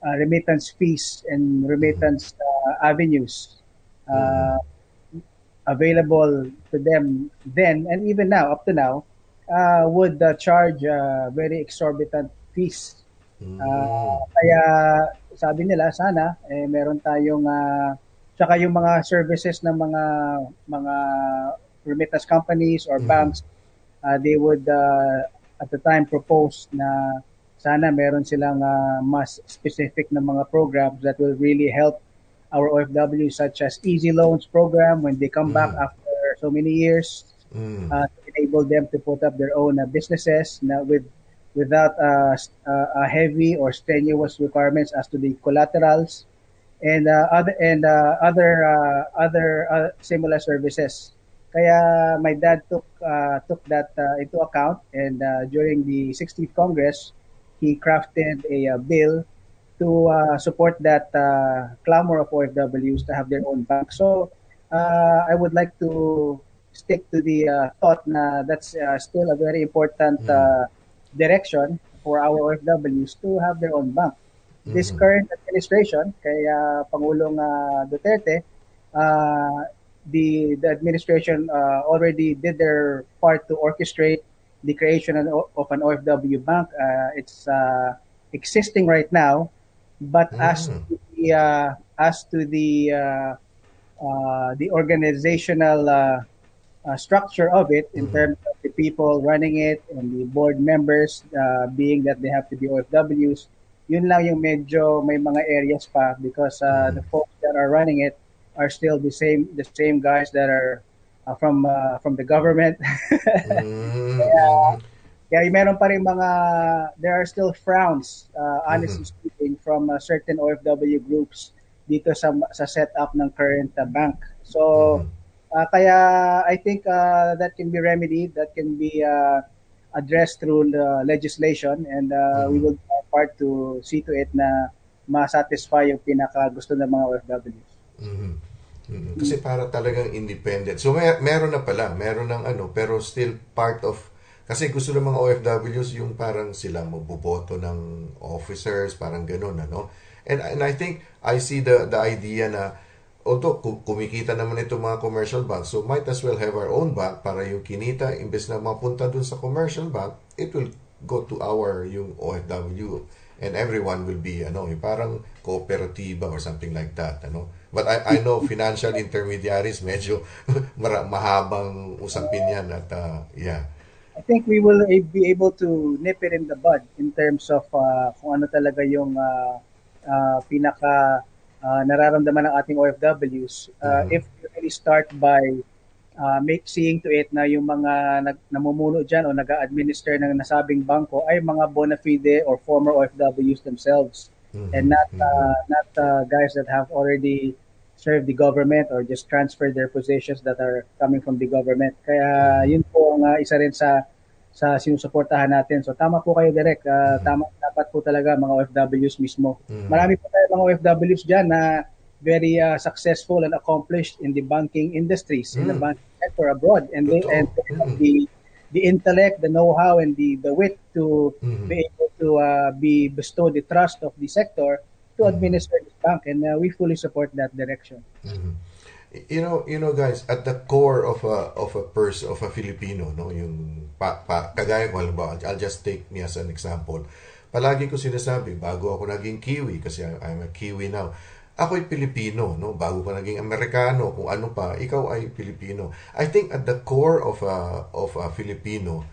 uh, 0.06 0.16
remittance 0.22 0.70
fees 0.78 1.26
and 1.30 1.66
remittance 1.66 2.38
uh, 2.38 2.86
avenues 2.86 3.61
uh, 4.12 4.58
available 5.68 6.50
to 6.72 6.78
them 6.80 7.30
then 7.56 7.86
and 7.90 8.08
even 8.08 8.30
now 8.30 8.52
up 8.52 8.66
to 8.66 8.74
now 8.74 9.04
uh, 9.50 9.84
would 9.88 10.22
uh, 10.22 10.34
charge 10.36 10.84
uh, 10.86 11.30
very 11.32 11.60
exorbitant 11.60 12.32
fees 12.54 12.98
Ah, 13.62 14.22
kaya 14.38 14.62
sabi 15.34 15.66
nila 15.66 15.90
sana 15.90 16.38
eh 16.46 16.70
meron 16.70 17.02
tayong 17.02 17.46
uh, 17.46 17.94
tsaka 18.38 18.58
yung 18.62 18.74
mga 18.74 19.02
services 19.02 19.66
ng 19.66 19.78
mga 19.82 20.04
mga 20.70 20.96
remittance 21.86 22.26
companies 22.26 22.86
or 22.86 23.02
Mhm. 23.02 23.10
banks 23.10 23.42
uh, 24.06 24.18
they 24.22 24.38
would 24.38 24.62
uh, 24.70 25.26
at 25.58 25.70
the 25.74 25.82
time 25.82 26.06
propose 26.06 26.70
na 26.74 26.86
sana 27.58 27.90
meron 27.94 28.26
silang 28.26 28.62
uh, 28.62 29.02
mas 29.02 29.42
specific 29.50 30.10
na 30.14 30.22
mga 30.22 30.46
programs 30.50 31.02
that 31.02 31.18
will 31.22 31.38
really 31.38 31.70
help 31.70 31.98
our 32.54 32.70
OFW 32.70 33.30
such 33.30 33.62
as 33.62 33.80
easy 33.84 34.12
loans 34.12 34.46
program 34.46 35.02
when 35.02 35.18
they 35.20 35.30
come 35.30 35.52
back 35.52 35.72
Mhm. 35.72 35.84
after 35.84 36.16
so 36.40 36.50
many 36.52 36.72
years 36.72 37.26
Mm. 37.56 37.92
uh, 37.92 38.08
enable 38.32 38.64
them 38.64 38.88
to 38.92 38.98
put 39.00 39.24
up 39.24 39.38
their 39.38 39.52
own 39.58 39.80
uh, 39.80 39.86
businesses 39.86 40.60
na 40.64 40.82
with 40.84 41.04
without 41.56 41.92
uh, 42.00 42.36
uh, 42.68 43.04
a 43.04 43.06
heavy 43.08 43.56
or 43.60 43.72
strenuous 43.76 44.40
requirements 44.40 44.94
as 44.96 45.08
to 45.12 45.18
the 45.20 45.36
collaterals 45.44 46.26
and 46.82 47.08
uh, 47.08 47.28
other 47.32 47.56
and 47.60 47.84
uh, 47.84 48.16
other 48.24 48.64
uh, 48.64 49.04
other 49.20 49.68
uh, 49.72 49.90
similar 50.02 50.40
services. 50.40 51.12
Kaya 51.52 52.16
my 52.24 52.34
dad 52.34 52.64
took 52.72 52.86
uh, 53.04 53.40
took 53.48 53.60
that 53.68 53.92
uh, 54.00 54.16
into 54.24 54.40
account 54.40 54.80
and 54.94 55.20
uh, 55.22 55.44
during 55.52 55.84
the 55.84 56.14
16th 56.16 56.56
Congress 56.56 57.12
he 57.60 57.76
crafted 57.76 58.42
a 58.50 58.74
uh, 58.74 58.78
bill 58.80 59.24
to 59.82 60.08
uh, 60.08 60.38
support 60.38 60.78
that 60.86 61.10
uh, 61.18 61.74
clamor 61.84 62.22
of 62.22 62.30
OFWs 62.30 63.06
to 63.08 63.12
have 63.18 63.30
their 63.30 63.42
own 63.50 63.66
bank. 63.66 63.92
So 63.92 64.30
uh, 64.72 65.26
I 65.26 65.34
would 65.34 65.54
like 65.54 65.74
to 65.80 66.40
stick 66.72 67.10
to 67.12 67.22
the 67.22 67.50
uh, 67.50 67.70
thought 67.82 68.06
na 68.06 68.46
that's 68.46 68.78
uh, 68.78 68.98
still 69.02 69.34
a 69.34 69.36
very 69.36 69.62
important 69.66 70.22
uh, 70.30 70.70
direction 71.18 71.82
for 72.06 72.22
our 72.22 72.56
OFWs 72.56 73.20
to 73.22 73.40
have 73.40 73.60
their 73.60 73.74
own 73.74 73.92
bank. 73.92 74.14
This 74.62 74.94
current 74.94 75.26
administration, 75.34 76.14
kay 76.22 76.46
uh, 76.46 76.86
Pangulong 76.94 77.42
Duterte, 77.90 78.46
uh, 78.94 79.66
the 80.10 80.56
the 80.56 80.70
administration 80.70 81.50
uh, 81.50 81.82
already 81.86 82.34
did 82.34 82.58
their 82.58 83.06
part 83.22 83.48
to 83.48 83.56
orchestrate 83.56 84.22
the 84.64 84.74
creation 84.74 85.18
of, 85.18 85.50
of 85.58 85.68
an 85.72 85.82
OFW 85.82 86.44
bank. 86.44 86.70
Uh, 86.74 87.10
it's 87.16 87.48
uh, 87.48 87.94
existing 88.34 88.88
right 88.88 89.12
now, 89.12 89.50
but 90.02 90.34
as 90.40 90.68
to 90.68 91.00
the 91.14 91.34
uh, 91.34 91.74
as 92.00 92.24
to 92.34 92.46
the 92.46 92.92
uh, 92.92 93.32
uh, 94.02 94.56
the 94.58 94.72
organizational 94.72 95.88
uh, 95.88 96.22
uh, 96.86 96.98
structure 96.98 97.50
of 97.54 97.70
it 97.70 97.90
in 97.94 98.12
terms 98.12 98.38
of 98.50 98.58
the 98.64 98.70
people 98.70 99.22
running 99.22 99.58
it 99.58 99.84
and 99.94 100.20
the 100.20 100.26
board 100.26 100.60
members 100.60 101.24
uh, 101.38 101.68
being 101.68 102.04
that 102.04 102.22
they 102.22 102.30
have 102.30 102.50
to 102.50 102.56
be 102.56 102.68
OFWs, 102.68 103.46
yun 103.88 104.10
lang 104.10 104.26
yung 104.26 104.42
medyo 104.42 105.06
may 105.06 105.18
mga 105.22 105.46
areas 105.46 105.86
pa 105.86 106.18
because 106.18 106.62
uh, 106.66 106.90
the 106.90 107.04
folks 107.14 107.32
that 107.46 107.54
are 107.56 107.70
running 107.70 108.02
it 108.02 108.18
are 108.58 108.70
still 108.70 108.98
the 108.98 109.12
same 109.12 109.48
the 109.56 109.66
same 109.78 110.02
guys 110.02 110.32
that 110.32 110.50
are 110.50 110.82
uh, 111.28 111.36
from 111.36 111.66
uh, 111.66 111.98
from 112.00 112.16
the 112.16 112.26
government. 112.26 112.78
Mm, 113.52 114.82
Kaya 115.32 115.48
meron 115.48 115.80
pa 115.80 115.88
rin 115.88 116.04
mga, 116.04 116.28
there 117.00 117.16
are 117.16 117.24
still 117.24 117.56
frowns, 117.56 118.28
uh, 118.36 118.60
honestly 118.68 119.08
speaking, 119.08 119.56
from 119.64 119.88
uh, 119.88 119.96
certain 119.96 120.36
OFW 120.36 121.00
groups 121.08 121.56
dito 121.88 122.12
sa 122.12 122.36
sa 122.52 122.68
setup 122.68 123.16
ng 123.16 123.32
current 123.32 123.72
uh, 123.80 123.88
bank. 123.88 124.20
So, 124.44 125.08
uh, 125.56 125.66
kaya 125.72 125.96
I 126.44 126.60
think 126.60 126.84
uh, 126.84 127.40
that 127.40 127.56
can 127.56 127.72
be 127.72 127.80
remedied, 127.80 128.36
that 128.36 128.52
can 128.52 128.76
be 128.76 129.00
uh, 129.00 129.40
addressed 129.96 130.44
through 130.44 130.72
the 130.72 131.04
legislation 131.08 131.88
and 131.88 132.12
uh, 132.12 132.52
we 132.52 132.60
will 132.60 132.76
do 132.76 132.86
our 132.92 133.06
part 133.12 133.32
to 133.40 133.80
see 133.84 134.04
to 134.04 134.12
it 134.12 134.28
na 134.36 134.72
ma-satisfy 135.08 135.88
yung 135.88 136.00
pinaka 136.00 136.52
gusto 136.52 136.76
ng 136.76 136.88
mga 136.88 137.06
OFWs. 137.08 137.72
Mhm. 138.04 138.32
Mhm. 138.92 139.14
Kasi 139.16 139.40
para 139.40 139.72
talagang 139.72 140.12
independent. 140.12 140.80
So 140.80 140.92
may, 140.92 141.08
meron 141.24 141.56
na 141.56 141.64
pala, 141.64 141.96
meron 141.96 142.28
ng 142.28 142.44
ano, 142.44 142.72
pero 142.72 143.00
still 143.00 143.40
part 143.56 143.84
of 143.88 144.11
kasi 144.52 144.68
gusto 144.68 144.92
ng 144.92 145.08
mga 145.08 145.20
OFWs 145.24 145.96
yung 145.96 146.20
parang 146.20 146.52
sila 146.52 146.84
maboboto 146.84 147.56
ng 147.56 148.12
officers, 148.20 149.00
parang 149.00 149.24
ganun, 149.24 149.56
ano? 149.56 149.88
And, 150.28 150.44
and 150.44 150.60
I 150.60 150.76
think 150.76 151.08
I 151.24 151.40
see 151.40 151.64
the 151.64 151.88
the 151.88 151.96
idea 151.96 152.52
na 152.52 152.76
although 153.24 153.64
ku- 153.64 153.80
kumikita 153.88 154.36
naman 154.36 154.60
itong 154.60 154.84
mga 154.84 155.00
commercial 155.00 155.48
banks, 155.48 155.72
so 155.72 155.88
might 155.88 156.04
as 156.12 156.20
well 156.20 156.36
have 156.36 156.52
our 156.52 156.68
own 156.68 156.92
bank 156.92 157.24
para 157.24 157.48
yung 157.48 157.64
kinita, 157.64 158.12
imbes 158.20 158.52
na 158.52 158.60
mapunta 158.60 159.08
dun 159.08 159.24
sa 159.24 159.40
commercial 159.40 159.88
bank, 159.88 160.20
it 160.36 160.52
will 160.52 160.68
go 161.08 161.24
to 161.24 161.40
our 161.40 161.88
yung 161.88 162.12
OFW 162.20 163.08
and 163.42 163.58
everyone 163.58 164.06
will 164.06 164.20
be 164.22 164.46
ano 164.46 164.70
yung 164.70 164.84
parang 164.84 165.24
kooperatiba 165.42 166.30
or 166.30 166.38
something 166.38 166.78
like 166.78 166.94
that 166.94 167.26
ano 167.26 167.50
but 167.74 167.90
I 167.90 168.06
I 168.06 168.16
know 168.22 168.38
financial 168.46 168.94
intermediaries 168.94 169.82
medyo 169.82 170.22
mahabang 171.10 171.98
usapin 171.98 172.46
yan 172.46 172.70
at 172.70 172.86
uh, 172.94 173.26
yeah 173.34 173.66
I 174.18 174.22
think 174.22 174.48
we 174.48 174.60
will 174.60 174.84
a- 174.84 175.08
be 175.08 175.30
able 175.30 175.52
to 175.64 175.98
nip 176.02 176.20
it 176.22 176.34
in 176.34 176.48
the 176.48 176.56
bud 176.56 176.84
in 177.00 177.12
terms 177.12 177.50
of 177.50 177.64
uh, 177.74 178.12
kung 178.20 178.42
ano 178.42 178.46
talaga 178.52 178.84
yung 178.84 179.16
uh, 179.16 179.56
uh, 180.04 180.38
pinaka 180.52 181.24
uh, 181.64 181.82
nararamdaman 181.88 182.52
ng 182.52 182.54
ating 182.60 182.78
OFWs. 182.78 183.70
Uh, 183.80 184.04
If 184.12 184.28
we 184.28 184.50
really 184.56 184.74
start 184.74 185.08
by 185.16 185.40
uh, 186.20 186.40
make 186.44 186.68
seeing 186.68 187.00
to 187.02 187.10
it 187.10 187.32
na 187.32 187.48
yung 187.48 187.64
mga 187.64 188.26
nag, 188.28 188.38
namumuno 188.52 189.06
dyan 189.08 189.26
o 189.26 189.32
nag-administer 189.32 190.20
ng 190.20 190.36
nasabing 190.36 190.84
bangko 190.84 191.24
ay 191.32 191.40
mga 191.40 191.72
bona 191.72 191.96
fide 191.96 192.44
or 192.44 192.60
former 192.68 192.92
OFWs 192.92 193.64
themselves. 193.64 194.30
And 194.76 194.92
not 194.92 195.08
uh, 195.16 195.56
not 195.72 195.88
uh, 195.96 196.28
guys 196.28 196.52
that 196.60 196.68
have 196.68 196.92
already 196.92 197.56
served 198.02 198.26
the 198.26 198.34
government 198.34 198.90
or 198.90 199.06
just 199.06 199.30
transferred 199.30 199.78
their 199.78 199.88
positions 199.88 200.42
that 200.42 200.58
are 200.58 200.90
coming 200.98 201.22
from 201.22 201.38
the 201.38 201.46
government. 201.46 201.94
Kaya 202.02 202.66
yun 202.66 202.82
po 202.90 203.14
ang 203.14 203.22
uh, 203.22 203.38
isa 203.38 203.62
rin 203.62 203.70
sa 203.70 204.02
sa 204.50 204.82
sinusuportahan 204.82 205.54
natin. 205.54 205.86
So 205.86 205.94
tama 205.94 206.20
po 206.26 206.34
kayo 206.34 206.50
direct. 206.50 206.82
Uh, 206.84 207.22
Tama 207.22 207.46
dapat 207.62 207.94
po 207.94 208.02
talaga 208.02 208.34
mga 208.36 208.74
OFWs 208.74 209.22
mismo. 209.22 209.62
Marami 209.88 210.18
po 210.18 210.28
tayo 210.34 210.46
mga 210.50 210.64
OFWs 210.66 211.24
diyan 211.30 211.46
na 211.48 211.86
very 212.26 212.58
uh, 212.58 212.78
successful 212.82 213.46
and 213.46 213.54
accomplished 213.54 214.18
in 214.26 214.34
the 214.34 214.42
banking 214.42 214.98
industries, 214.98 215.54
in 215.54 215.70
the 215.70 215.78
banking 215.78 216.12
sector 216.22 216.50
abroad 216.50 216.90
and 216.94 217.06
they 217.06 217.22
and 217.30 217.50
they 217.54 217.66
have 217.78 217.94
the 218.02 218.26
the 218.74 218.82
intellect, 218.82 219.42
the 219.46 219.50
know-how 219.50 220.02
and 220.02 220.18
the 220.18 220.42
the 220.42 220.52
wit 220.54 220.82
to 220.98 221.34
be 221.70 221.86
able 221.86 222.10
to 222.18 222.28
uh, 222.42 222.70
be 222.78 223.10
bestowed 223.10 223.54
the 223.54 223.66
trust 223.66 224.02
of 224.02 224.14
the 224.18 224.28
sector 224.28 224.82
to 225.18 225.30
administer 225.30 225.78
this 225.86 225.91
bank 226.02 226.26
and 226.26 226.44
uh, 226.44 226.58
we 226.58 226.70
fully 226.70 226.98
support 226.98 227.30
that 227.38 227.54
direction. 227.56 228.04
you 229.30 229.44
know 229.44 229.68
you 229.68 229.76
know 229.76 229.92
guys 229.92 230.24
at 230.32 230.48
the 230.48 230.56
core 230.72 231.04
of 231.04 231.20
a 231.28 231.52
of 231.60 231.76
a 231.76 231.84
person 231.84 232.32
of 232.32 232.40
a 232.40 232.48
Filipino 232.48 233.12
no 233.12 233.28
yung 233.28 233.84
pa, 234.00 234.24
pa 234.24 234.56
kagaya 234.56 234.88
ko 234.88 235.04
halimbawa 235.04 235.36
I'll 235.44 235.60
just 235.60 235.84
take 235.84 236.08
me 236.10 236.24
as 236.24 236.40
an 236.40 236.48
example. 236.48 237.04
Palagi 237.52 237.92
ko 237.92 238.00
sinasabi 238.00 238.56
bago 238.56 238.96
ako 238.96 239.12
naging 239.12 239.44
Kiwi 239.44 239.84
kasi 239.84 240.08
I'm 240.08 240.48
a 240.48 240.50
Kiwi 240.56 240.88
now 240.88 241.12
ako'y 241.60 241.92
Pilipino 241.92 242.56
no 242.56 242.72
bago 242.72 243.04
ka 243.04 243.12
naging 243.20 243.44
Amerikano 243.44 244.16
kung 244.16 244.32
ano 244.32 244.56
pa 244.56 244.80
ikaw 244.80 245.12
ay 245.12 245.28
Pilipino. 245.36 245.92
I 246.16 246.32
think 246.32 246.56
at 246.56 246.64
the 246.64 246.80
core 246.80 247.20
of 247.20 247.44
a 247.44 247.92
of 247.92 248.16
a 248.16 248.32
Filipino 248.32 249.04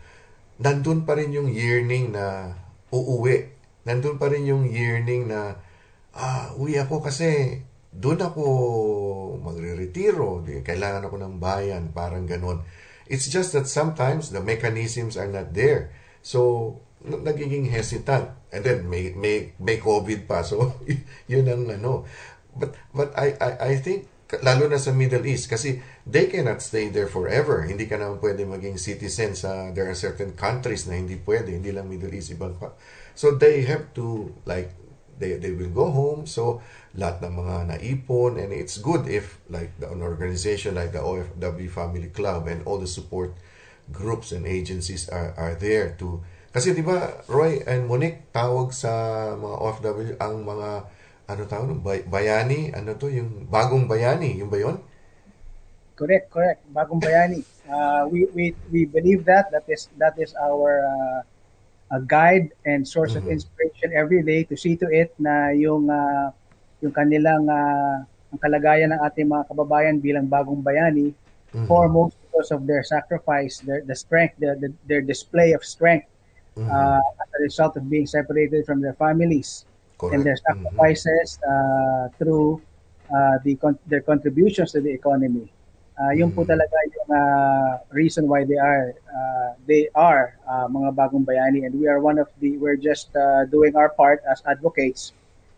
nandun 0.63 1.03
pa 1.03 1.19
rin 1.19 1.35
yung 1.35 1.51
yearning 1.51 2.15
na 2.15 2.55
uuwi. 2.95 3.51
Nandun 3.83 4.15
pa 4.15 4.31
rin 4.31 4.47
yung 4.47 4.71
yearning 4.71 5.27
na 5.27 5.59
ah, 6.19 6.51
uwi 6.59 6.77
ako 6.83 6.99
kasi 7.01 7.63
doon 7.95 8.19
ako 8.21 8.43
magre-retiro. 9.41 10.45
Kailangan 10.45 11.07
ako 11.07 11.17
ng 11.23 11.35
bayan, 11.39 11.95
parang 11.95 12.27
ganon. 12.27 12.67
It's 13.09 13.31
just 13.31 13.57
that 13.57 13.71
sometimes 13.71 14.35
the 14.35 14.45
mechanisms 14.45 15.17
are 15.17 15.31
not 15.31 15.57
there. 15.57 15.95
So, 16.21 16.77
nagiging 17.01 17.71
hesitant. 17.73 18.35
And 18.53 18.65
then 18.65 18.89
may 18.89 19.17
may 19.17 19.57
may 19.57 19.81
COVID 19.81 20.29
pa. 20.29 20.45
So, 20.45 20.77
yun 21.31 21.49
ang 21.49 21.71
ano. 21.71 22.05
But 22.53 22.77
but 22.93 23.15
I 23.17 23.33
I 23.41 23.51
I 23.57 23.73
think 23.81 24.11
lalo 24.45 24.69
na 24.69 24.77
sa 24.77 24.93
Middle 24.93 25.25
East 25.25 25.49
kasi 25.49 25.81
they 26.05 26.29
cannot 26.29 26.61
stay 26.61 26.93
there 26.93 27.09
forever. 27.09 27.65
Hindi 27.65 27.89
ka 27.89 27.97
naman 27.97 28.21
pwede 28.21 28.45
maging 28.45 28.77
citizen 28.77 29.33
sa 29.33 29.73
there 29.73 29.89
are 29.89 29.97
certain 29.97 30.37
countries 30.37 30.85
na 30.85 31.01
hindi 31.01 31.17
pwede, 31.17 31.57
hindi 31.57 31.73
lang 31.73 31.89
Middle 31.89 32.13
East 32.13 32.37
ibang 32.37 32.61
pa. 32.61 32.77
So 33.17 33.41
they 33.41 33.65
have 33.65 33.97
to 33.97 34.37
like 34.45 34.77
they 35.19 35.37
they 35.37 35.53
will 35.53 35.71
go 35.71 35.91
home 35.91 36.27
so 36.27 36.63
lahat 36.97 37.23
ng 37.27 37.35
mga 37.39 37.55
naipon 37.75 38.39
and 38.41 38.51
it's 38.55 38.79
good 38.79 39.07
if 39.07 39.39
like 39.51 39.71
the, 39.79 39.87
an 39.91 40.03
organization 40.03 40.75
like 40.75 40.91
the 40.91 41.03
OFW 41.03 41.69
Family 41.71 42.11
Club 42.11 42.49
and 42.49 42.65
all 42.67 42.79
the 42.79 42.91
support 42.91 43.35
groups 43.93 44.33
and 44.33 44.47
agencies 44.47 45.09
are 45.09 45.35
are 45.37 45.55
there 45.59 45.95
to 46.01 46.23
kasi 46.49 46.73
di 46.73 46.81
ba 46.81 47.13
Roy 47.29 47.61
and 47.69 47.85
Monique 47.85 48.33
tawag 48.33 48.73
sa 48.73 48.91
mga 49.37 49.57
OFW 49.61 50.13
ang 50.17 50.43
mga 50.43 50.69
ano 51.29 51.43
tawag? 51.45 51.77
Bay- 51.85 52.09
bayani 52.09 52.73
ano 52.73 52.97
to 52.97 53.13
yung 53.13 53.45
bagong 53.53 53.85
bayani 53.85 54.41
yung 54.41 54.49
ba 54.49 54.57
yun? 54.57 54.81
Correct, 55.99 56.31
correct. 56.31 56.63
Bagong 56.71 57.03
bayani. 57.03 57.43
Uh, 57.67 58.07
we, 58.07 58.31
we, 58.31 58.55
we 58.71 58.87
believe 58.87 59.27
that. 59.27 59.51
That 59.51 59.67
is, 59.67 59.91
that 59.99 60.15
is 60.15 60.31
our 60.39 60.87
uh, 60.87 61.21
a 61.91 62.01
guide 62.01 62.53
and 62.67 62.87
source 62.87 63.17
of 63.17 63.27
inspiration 63.27 63.93
every 63.97 64.23
day 64.23 64.45
to 64.45 64.57
see 64.57 64.77
to 64.77 64.87
it 64.93 65.15
na 65.19 65.49
yung, 65.57 65.89
uh, 65.89 66.31
yung 66.81 66.93
kanilang 66.93 67.49
uh, 67.49 68.05
ang 68.29 68.41
kalagayan 68.45 68.93
ng 68.93 69.01
ating 69.09 69.25
mga 69.25 69.49
kababayan 69.49 69.97
bilang 70.05 70.29
bagong 70.29 70.61
bayani, 70.61 71.17
foremost 71.65 72.13
because 72.29 72.53
of 72.53 72.69
their 72.69 72.85
sacrifice, 72.85 73.61
their, 73.65 73.81
the 73.89 73.97
strength, 73.97 74.37
the, 74.39 74.53
the, 74.61 74.69
their 74.85 75.01
display 75.01 75.53
of 75.57 75.65
strength 75.65 76.07
uh, 76.61 77.01
as 77.01 77.29
a 77.39 77.41
result 77.43 77.77
of 77.77 77.89
being 77.89 78.07
separated 78.07 78.67
from 78.67 78.81
their 78.81 78.93
families 78.95 79.65
and 80.13 80.25
their 80.25 80.37
Correct. 80.37 80.45
Mhm. 80.45 80.69
sacrifices 80.69 81.39
uh, 81.41 82.09
through 82.19 82.61
uh, 83.09 83.39
the 83.45 83.57
con- 83.57 83.81
their 83.89 84.03
contributions 84.05 84.73
to 84.73 84.81
the 84.85 84.93
economy. 84.93 85.49
Uh, 85.99 86.15
yun 86.15 86.31
po 86.31 86.47
talaga 86.47 86.79
yung 86.95 87.11
uh, 87.11 87.83
reason 87.91 88.31
why 88.31 88.47
they 88.47 88.55
are 88.55 88.95
uh, 89.11 89.51
they 89.67 89.91
are 89.99 90.39
uh, 90.47 90.71
mga 90.71 90.95
bagong 90.95 91.27
bayani 91.27 91.67
and 91.67 91.75
we 91.75 91.91
are 91.91 91.99
one 91.99 92.23
of 92.23 92.31
the 92.39 92.55
we're 92.63 92.79
just 92.79 93.11
uh, 93.19 93.43
doing 93.51 93.75
our 93.75 93.91
part 93.91 94.23
as 94.31 94.39
advocates 94.47 95.11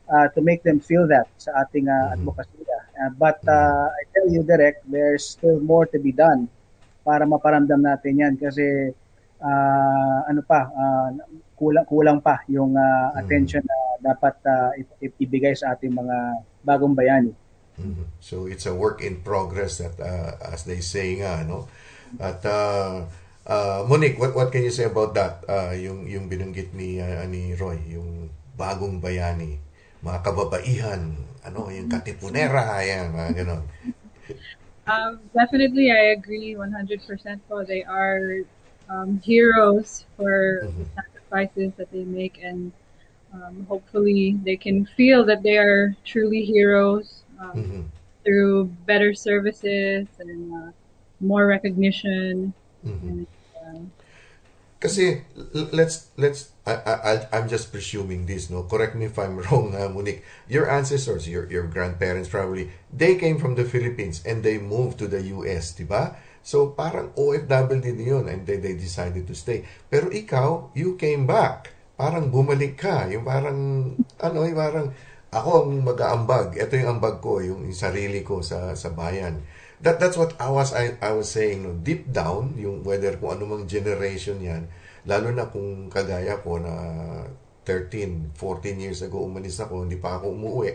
uh, 0.09 0.33
to 0.33 0.41
make 0.41 0.65
them 0.65 0.81
feel 0.81 1.05
that 1.05 1.29
sa 1.37 1.53
ating 1.61 1.93
uh, 1.93 2.17
advocacy. 2.17 2.65
Uh, 3.01 3.13
but 3.21 3.41
uh, 3.49 3.89
I 3.93 4.03
tell 4.17 4.29
you 4.33 4.41
direct 4.41 4.85
there's 4.89 5.25
still 5.25 5.61
more 5.61 5.85
to 5.93 5.99
be 6.01 6.13
done 6.13 6.49
para 7.05 7.25
maparamdam 7.25 7.81
natin 7.81 8.21
yan 8.21 8.35
kasi 8.37 8.93
uh, 9.41 10.19
ano 10.25 10.41
pa 10.45 10.69
uh, 10.69 11.09
kulang 11.57 11.85
kulang 11.89 12.19
pa 12.21 12.45
yung 12.49 12.77
uh, 12.77 13.13
attention 13.17 13.65
na 13.65 14.13
dapat 14.13 14.37
uh, 14.45 14.73
ibigay 15.21 15.53
sa 15.53 15.77
ating 15.77 15.93
mga 15.93 16.17
bagong 16.65 16.97
bayani. 16.97 17.33
Mm-hmm. 17.81 18.07
So 18.21 18.47
it's 18.47 18.67
a 18.67 18.75
work 18.75 19.01
in 19.01 19.25
progress 19.25 19.81
that 19.81 19.97
uh, 19.99 20.37
as 20.45 20.65
they 20.65 20.81
say 20.85 21.17
nga 21.19 21.43
no. 21.45 21.69
At 22.19 22.45
uh, 22.45 23.07
uh, 23.47 23.81
Monique, 23.89 24.19
what 24.19 24.35
what 24.35 24.53
can 24.53 24.63
you 24.63 24.75
say 24.75 24.85
about 24.87 25.15
that? 25.15 25.43
Uh, 25.47 25.73
yung 25.75 26.05
yung 26.07 26.29
binanggit 26.29 26.75
ni 26.77 27.01
uh, 27.01 27.25
ni 27.27 27.55
Roy, 27.55 27.79
yung 27.89 28.29
bagong 28.59 29.01
bayani, 29.01 29.57
mga 30.05 30.21
kababaihan, 30.21 31.17
ano, 31.47 31.73
yung 31.73 31.89
katipunera, 31.89 32.85
yan, 32.85 33.15
mga 33.15 33.31
ganon. 33.45 33.65
Um, 34.91 35.21
definitely, 35.39 35.93
I 35.93 36.19
agree 36.19 36.59
100% 36.59 36.67
po. 37.47 37.63
They 37.63 37.85
are 37.85 38.43
um, 38.91 39.23
heroes 39.23 40.05
for 40.17 40.67
mm-hmm. 40.67 40.83
the 40.83 40.87
sacrifices 40.99 41.71
that 41.79 41.93
they 41.93 42.03
make 42.03 42.43
and 42.43 42.73
um, 43.33 43.67
hopefully 43.69 44.37
they 44.43 44.57
can 44.57 44.85
feel 44.97 45.25
that 45.27 45.43
they 45.43 45.57
are 45.57 45.95
truly 46.05 46.43
heroes 46.43 47.23
um, 47.41 47.53
mm-hmm. 47.57 47.83
through 48.25 48.67
better 48.87 49.15
services 49.15 50.07
and 50.21 50.53
uh, 50.53 50.71
more 51.21 51.47
recognition. 51.47 52.53
Mm-hmm. 52.85 53.09
And, 53.09 53.27
uh, 53.57 53.81
Kasi 54.81 55.21
let's 55.53 56.09
let's 56.17 56.57
I, 56.65 56.73
I 56.81 57.13
I'm 57.37 57.53
just 57.53 57.69
presuming 57.69 58.25
this 58.25 58.49
no 58.49 58.65
correct 58.65 58.97
me 58.97 59.13
if 59.13 59.21
I'm 59.21 59.37
wrong 59.45 59.77
uh, 59.77 59.93
Monique 59.93 60.25
your 60.49 60.73
ancestors 60.73 61.29
your 61.29 61.45
your 61.53 61.69
grandparents 61.69 62.33
probably 62.33 62.73
they 62.89 63.21
came 63.21 63.37
from 63.37 63.61
the 63.61 63.69
Philippines 63.69 64.25
and 64.25 64.41
they 64.41 64.57
moved 64.57 64.97
to 65.05 65.07
the 65.07 65.21
US 65.37 65.77
di 65.77 65.85
ba 65.85 66.17
so 66.41 66.73
parang 66.73 67.13
OFW 67.13 67.77
din 67.85 68.01
yun 68.01 68.25
and 68.25 68.49
they, 68.49 68.57
they 68.57 68.73
decided 68.73 69.29
to 69.29 69.37
stay 69.37 69.69
pero 69.93 70.09
ikaw 70.09 70.73
you 70.73 70.97
came 70.97 71.29
back 71.29 71.77
parang 72.01 72.33
bumalik 72.33 72.81
ka 72.81 73.05
yung 73.13 73.29
parang 73.29 73.59
ano 74.17 74.39
yung 74.49 74.57
parang 74.57 74.87
ako 75.31 75.63
ang 75.63 75.87
mag-aambag. 75.87 76.59
Ito 76.59 76.75
yung 76.75 76.99
ambag 76.99 77.23
ko, 77.23 77.39
yung, 77.39 77.63
yung 77.71 77.79
sarili 77.79 78.27
ko 78.27 78.43
sa 78.43 78.75
sa 78.75 78.91
bayan. 78.91 79.39
That 79.81 80.03
that's 80.03 80.19
what 80.19 80.35
I 80.43 80.51
was 80.51 80.75
I, 80.75 80.99
I 80.99 81.15
was 81.15 81.31
saying 81.31 81.63
no. 81.63 81.73
Deep 81.79 82.11
down, 82.11 82.59
yung 82.59 82.83
whether 82.83 83.15
kung 83.17 83.39
anumang 83.39 83.71
generation 83.71 84.43
'yan, 84.43 84.67
lalo 85.07 85.31
na 85.31 85.49
kung 85.49 85.89
kagaya 85.89 86.43
ko 86.43 86.59
na 86.59 86.75
13, 87.65 88.35
14 88.35 88.83
years 88.83 89.01
ago 89.07 89.23
umalis 89.23 89.63
ako, 89.63 89.87
hindi 89.87 89.97
pa 89.97 90.19
ako 90.19 90.35
umuwi. 90.35 90.75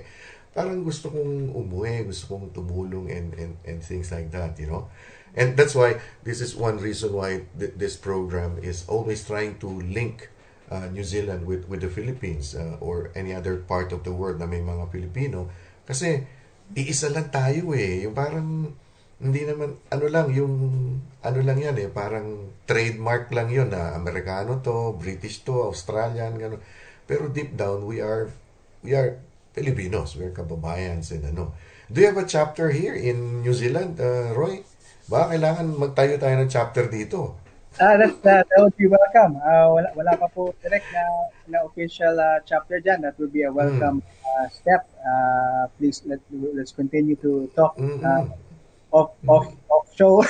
Parang 0.55 0.87
gusto 0.87 1.11
kong 1.11 1.51
umuwi, 1.51 2.07
gusto 2.07 2.31
kong 2.31 2.55
tumulong 2.55 3.11
and 3.11 3.35
and 3.35 3.53
and 3.67 3.83
things 3.83 4.07
like 4.09 4.31
that, 4.31 4.55
you 4.55 4.71
know. 4.71 4.87
And 5.35 5.59
that's 5.59 5.75
why 5.75 5.99
this 6.23 6.39
is 6.39 6.55
one 6.55 6.79
reason 6.79 7.11
why 7.11 7.43
th- 7.59 7.75
this 7.75 7.99
program 7.99 8.55
is 8.63 8.87
always 8.87 9.27
trying 9.27 9.59
to 9.59 9.67
link 9.83 10.31
uh, 10.71 10.87
New 10.89 11.05
Zealand 11.05 11.45
with 11.45 11.69
with 11.69 11.81
the 11.85 11.91
Philippines 11.91 12.57
uh, 12.57 12.77
or 12.81 13.13
any 13.13 13.33
other 13.33 13.61
part 13.61 13.93
of 13.93 14.01
the 14.01 14.13
world 14.13 14.41
na 14.41 14.49
may 14.49 14.61
mga 14.61 14.89
Pilipino. 14.89 15.49
Kasi 15.85 16.25
iisa 16.73 17.13
lang 17.13 17.29
tayo 17.29 17.73
eh. 17.77 18.05
Yung 18.05 18.15
parang 18.17 18.73
hindi 19.21 19.41
naman 19.47 19.79
ano 19.93 20.05
lang 20.09 20.27
yung 20.33 20.53
ano 21.21 21.39
lang 21.45 21.57
yan 21.61 21.77
eh. 21.77 21.89
Parang 21.89 22.51
trademark 22.65 23.29
lang 23.29 23.53
yun 23.53 23.69
na 23.69 23.93
Amerikano 23.93 24.59
to 24.65 24.97
British 24.97 25.45
to 25.45 25.69
Australian 25.69 26.35
gano 26.41 26.57
pero 27.05 27.29
deep 27.29 27.53
down 27.53 27.85
we 27.85 28.01
are 28.01 28.33
we 28.81 28.97
are 28.97 29.21
Filipinos. 29.53 30.17
We're 30.17 30.35
kababayans 30.35 31.13
and 31.13 31.31
ano. 31.31 31.53
Do 31.87 32.01
you 32.01 32.09
have 32.09 32.17
a 32.17 32.25
chapter 32.25 32.73
here 32.73 32.97
in 32.97 33.45
New 33.45 33.53
Zealand 33.53 34.01
uh, 34.01 34.33
Roy? 34.33 34.65
Ba 35.05 35.29
kailangan 35.29 35.69
magtayo 35.77 36.17
tayo 36.17 36.35
ng 36.41 36.49
chapter 36.49 36.89
dito 36.89 37.44
Ah, 37.75 37.97
that, 37.99 38.23
that, 38.23 38.47
that 38.47 38.59
would 38.63 38.77
be 38.77 38.87
welcome. 38.87 39.35
Uh, 39.43 39.67
wala, 39.75 39.89
wala 39.99 40.15
pa 40.15 40.31
po 40.31 40.55
direct 40.63 40.87
na, 40.95 41.03
na 41.51 41.57
official 41.67 42.15
uh, 42.15 42.39
chapter 42.47 42.79
dyan. 42.79 43.03
That 43.03 43.19
would 43.19 43.35
be 43.35 43.43
a 43.43 43.51
welcome 43.51 43.99
mm. 43.99 44.23
uh, 44.23 44.47
step. 44.47 44.87
Uh, 45.03 45.67
please, 45.75 45.99
let, 46.07 46.23
let's 46.31 46.71
continue 46.71 47.19
to 47.19 47.51
talk 47.51 47.75
mm-hmm. 47.75 47.99
uh, 47.99 48.31
off, 48.95 49.11
off, 49.27 49.47
off 49.67 49.85
show. 49.91 50.23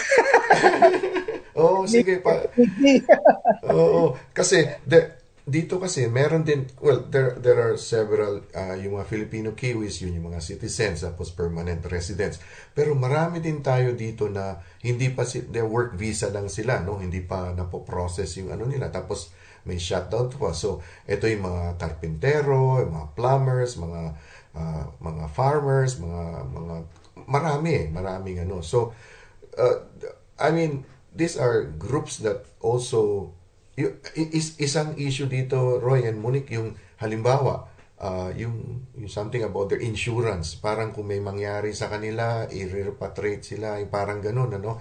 Oo, 1.54 1.82
oh, 1.82 1.82
sige 1.86 2.18
pa. 2.18 2.50
Oo, 3.70 3.78
oh, 3.78 4.08
kasi 4.34 4.66
the, 4.89 5.14
dito 5.46 5.78
kasi 5.78 6.10
meron 6.10 6.41
din 6.41 6.66
well 6.82 7.06
there 7.06 7.38
there 7.38 7.62
are 7.62 7.78
several 7.78 8.41
uh, 8.58 8.74
yung 8.82 8.98
mga 8.98 9.06
Filipino 9.06 9.54
Kiwis 9.54 10.02
yun 10.02 10.18
yung 10.18 10.34
mga 10.34 10.41
citizens 10.41 11.06
tapos 11.06 11.30
permanent 11.30 11.86
residents. 11.86 12.41
Pero 12.74 12.98
marami 12.98 13.38
din 13.46 13.62
tayo 13.62 13.93
dito 13.93 14.26
na 14.26 14.58
hindi 14.82 15.14
pa 15.14 15.22
si 15.22 15.46
work 15.62 15.93
visa 15.93 16.34
lang 16.34 16.50
sila 16.50 16.82
no? 16.82 16.98
Hindi 16.98 17.22
pa 17.22 17.54
napo-process 17.54 18.41
yung 18.41 18.58
ano 18.58 18.66
nila. 18.66 18.89
Tapos 18.89 19.30
may 19.70 19.78
shutdown 19.78 20.34
pa. 20.34 20.50
So 20.58 20.82
ito 21.06 21.30
yung 21.30 21.46
mga 21.46 21.78
karpintero 21.78 22.82
yung 22.82 22.93
mga 22.98 23.10
plumbers 23.14 23.78
mga 23.78 24.02
uh, 24.58 24.84
mga 24.98 25.26
farmers 25.30 26.02
mga 26.02 26.24
mga 26.58 26.76
marami 27.30 27.89
maraming 27.93 28.41
ano 28.41 28.66
so 28.66 28.98
uh, 29.62 29.78
I 30.41 30.50
mean 30.50 30.84
these 31.14 31.38
are 31.38 31.70
groups 31.70 32.20
that 32.26 32.43
also 32.60 33.32
is, 33.76 34.55
isang 34.57 34.95
issue 34.95 35.28
dito, 35.28 35.78
Roy 35.84 36.07
and 36.07 36.19
Monique, 36.19 36.55
yung 36.55 36.80
halimbawa, 36.99 37.67
uh, 37.99 38.32
yung, 38.36 38.88
yung 38.95 39.11
something 39.11 39.43
about 39.43 39.67
their 39.67 39.84
insurance. 39.84 40.55
Parang 40.55 40.95
kung 40.95 41.11
may 41.11 41.19
mangyari 41.19 41.76
sa 41.76 41.91
kanila, 41.91 42.47
i-repatriate 42.47 43.43
sila, 43.43 43.80
yung 43.84 43.91
parang 43.91 44.23
ganun, 44.23 44.55
ano? 44.55 44.80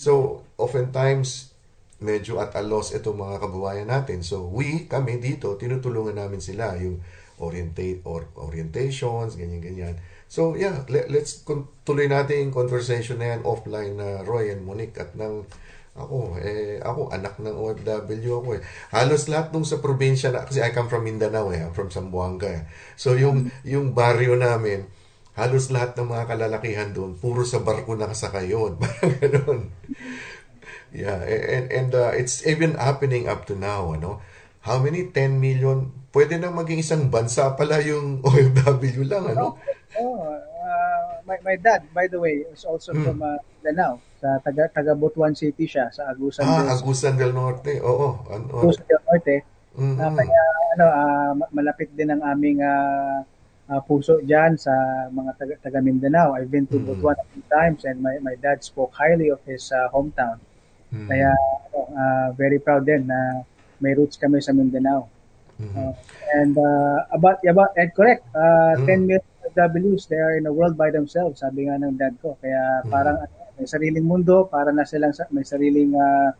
So, 0.00 0.42
oftentimes, 0.56 1.52
medyo 2.00 2.40
at 2.40 2.56
a 2.56 2.64
loss 2.64 2.96
itong 2.96 3.20
mga 3.20 3.36
kababayan 3.44 3.88
natin. 3.92 4.24
So, 4.24 4.48
we, 4.48 4.88
kami 4.88 5.20
dito, 5.20 5.60
tinutulungan 5.60 6.16
namin 6.16 6.40
sila, 6.40 6.72
yung 6.80 7.04
orientate 7.40 8.00
or 8.08 8.28
orientations, 8.40 9.36
ganyan-ganyan. 9.36 10.00
So, 10.30 10.54
yeah, 10.56 10.86
let, 10.88 11.12
let's 11.12 11.44
tuloy 11.84 12.06
natin 12.08 12.48
yung 12.48 12.54
conversation 12.54 13.20
na 13.20 13.36
yan 13.36 13.42
offline 13.44 13.98
na 13.98 14.22
uh, 14.22 14.28
Roy 14.28 14.52
and 14.54 14.62
Monique 14.64 14.96
at 14.96 15.12
nang 15.12 15.44
ako, 16.00 16.40
eh, 16.40 16.80
ako, 16.80 17.12
anak 17.12 17.36
ng 17.36 17.52
OFW 17.52 18.32
ako 18.40 18.48
eh. 18.56 18.62
Halos 18.90 19.28
lahat 19.28 19.52
nung 19.52 19.68
sa 19.68 19.78
probinsya 19.78 20.32
na, 20.32 20.48
kasi 20.48 20.64
I 20.64 20.72
come 20.72 20.88
from 20.88 21.04
Mindanao 21.04 21.52
eh, 21.52 21.60
I'm 21.60 21.76
from 21.76 21.92
Zamboanga 21.92 22.48
eh. 22.48 22.62
So 22.96 23.14
yung, 23.14 23.52
yung 23.62 23.92
barrio 23.92 24.34
namin, 24.34 24.88
halos 25.36 25.68
lahat 25.68 25.94
ng 25.96 26.08
mga 26.10 26.24
kalalakihan 26.26 26.90
doon, 26.90 27.16
puro 27.16 27.44
sa 27.44 27.60
barko 27.60 27.94
nakasakay 27.94 28.50
yun. 28.50 28.76
Parang 28.80 29.14
ganun. 29.20 29.60
Yeah, 30.90 31.22
and, 31.22 31.70
and 31.70 31.90
uh, 31.94 32.10
it's 32.10 32.42
even 32.42 32.74
happening 32.74 33.30
up 33.30 33.46
to 33.46 33.54
now, 33.54 33.94
ano? 33.94 34.18
How 34.66 34.82
many? 34.82 35.08
10 35.08 35.38
million? 35.38 35.94
Pwede 36.10 36.36
nang 36.36 36.58
maging 36.58 36.82
isang 36.82 37.06
bansa 37.08 37.54
pala 37.54 37.78
yung 37.80 38.20
OFW 38.26 39.06
lang, 39.06 39.30
ano? 39.30 39.54
Oh, 39.96 40.18
uh, 40.34 41.22
my, 41.22 41.38
my 41.46 41.54
dad, 41.54 41.86
by 41.94 42.10
the 42.10 42.18
way, 42.18 42.42
is 42.50 42.66
also 42.66 42.90
hmm. 42.90 43.06
from 43.06 43.18
uh, 43.22 43.38
Mindanao 43.62 44.09
sa 44.20 44.36
taga 44.44 44.68
taga 44.68 44.92
Butuan 44.92 45.32
City 45.32 45.64
siya 45.64 45.88
sa 45.88 46.12
Agusan 46.12 46.44
ah, 46.44 46.60
del 46.60 46.68
Agusan 46.76 47.14
del 47.16 47.32
Norte. 47.32 47.80
Oo, 47.80 48.28
ano. 48.28 48.60
Agusan 48.60 48.84
del 48.84 49.02
Norte. 49.08 49.36
Mm-hmm. 49.80 49.96
Uh, 49.96 50.12
kaya 50.12 50.42
ano 50.76 50.86
uh, 50.86 51.32
malapit 51.56 51.88
din 51.96 52.12
ang 52.12 52.20
aming 52.20 52.60
uh, 52.60 53.24
uh, 53.72 53.80
puso 53.86 54.20
diyan 54.20 54.60
sa 54.60 54.72
mga 55.08 55.30
taga, 55.40 55.54
taga 55.64 55.78
Mindanao. 55.80 56.36
I've 56.36 56.52
been 56.52 56.68
to 56.68 56.76
mm-hmm. 56.76 57.00
Butuan 57.00 57.16
a 57.16 57.26
few 57.32 57.44
times 57.48 57.88
and 57.88 58.04
my 58.04 58.20
my 58.20 58.36
dad 58.36 58.60
spoke 58.60 58.92
highly 58.92 59.32
of 59.32 59.40
his 59.48 59.72
uh, 59.72 59.88
hometown. 59.88 60.36
Mm-hmm. 60.92 61.08
Kaya 61.08 61.30
uh, 61.72 62.28
very 62.36 62.60
proud 62.60 62.84
din 62.84 63.08
na 63.08 63.46
may 63.80 63.96
roots 63.96 64.20
kami 64.20 64.44
sa 64.44 64.52
Mindanao. 64.52 65.08
Mm-hmm. 65.60 65.76
Uh, 65.76 65.94
and 66.36 66.54
uh, 66.56 66.98
about 67.12 67.40
about 67.46 67.72
and 67.80 67.88
correct, 67.96 68.26
uh, 68.36 68.76
mm-hmm. 68.76 69.08
10 69.08 69.08
million 69.08 69.28
Ws 69.50 70.06
they 70.06 70.16
are 70.16 70.38
in 70.38 70.46
a 70.46 70.52
world 70.52 70.78
by 70.78 70.94
themselves, 70.94 71.42
sabi 71.42 71.66
nga 71.66 71.80
ng 71.80 71.98
dad 71.98 72.14
ko. 72.22 72.36
Kaya 72.38 72.84
mm-hmm. 72.84 73.39
May 73.60 73.68
sariling 73.68 74.06
mundo 74.08 74.48
para 74.48 74.72
na 74.72 74.88
silang 74.88 75.12
may 75.36 75.44
sariling 75.44 75.92
uh, 75.92 76.32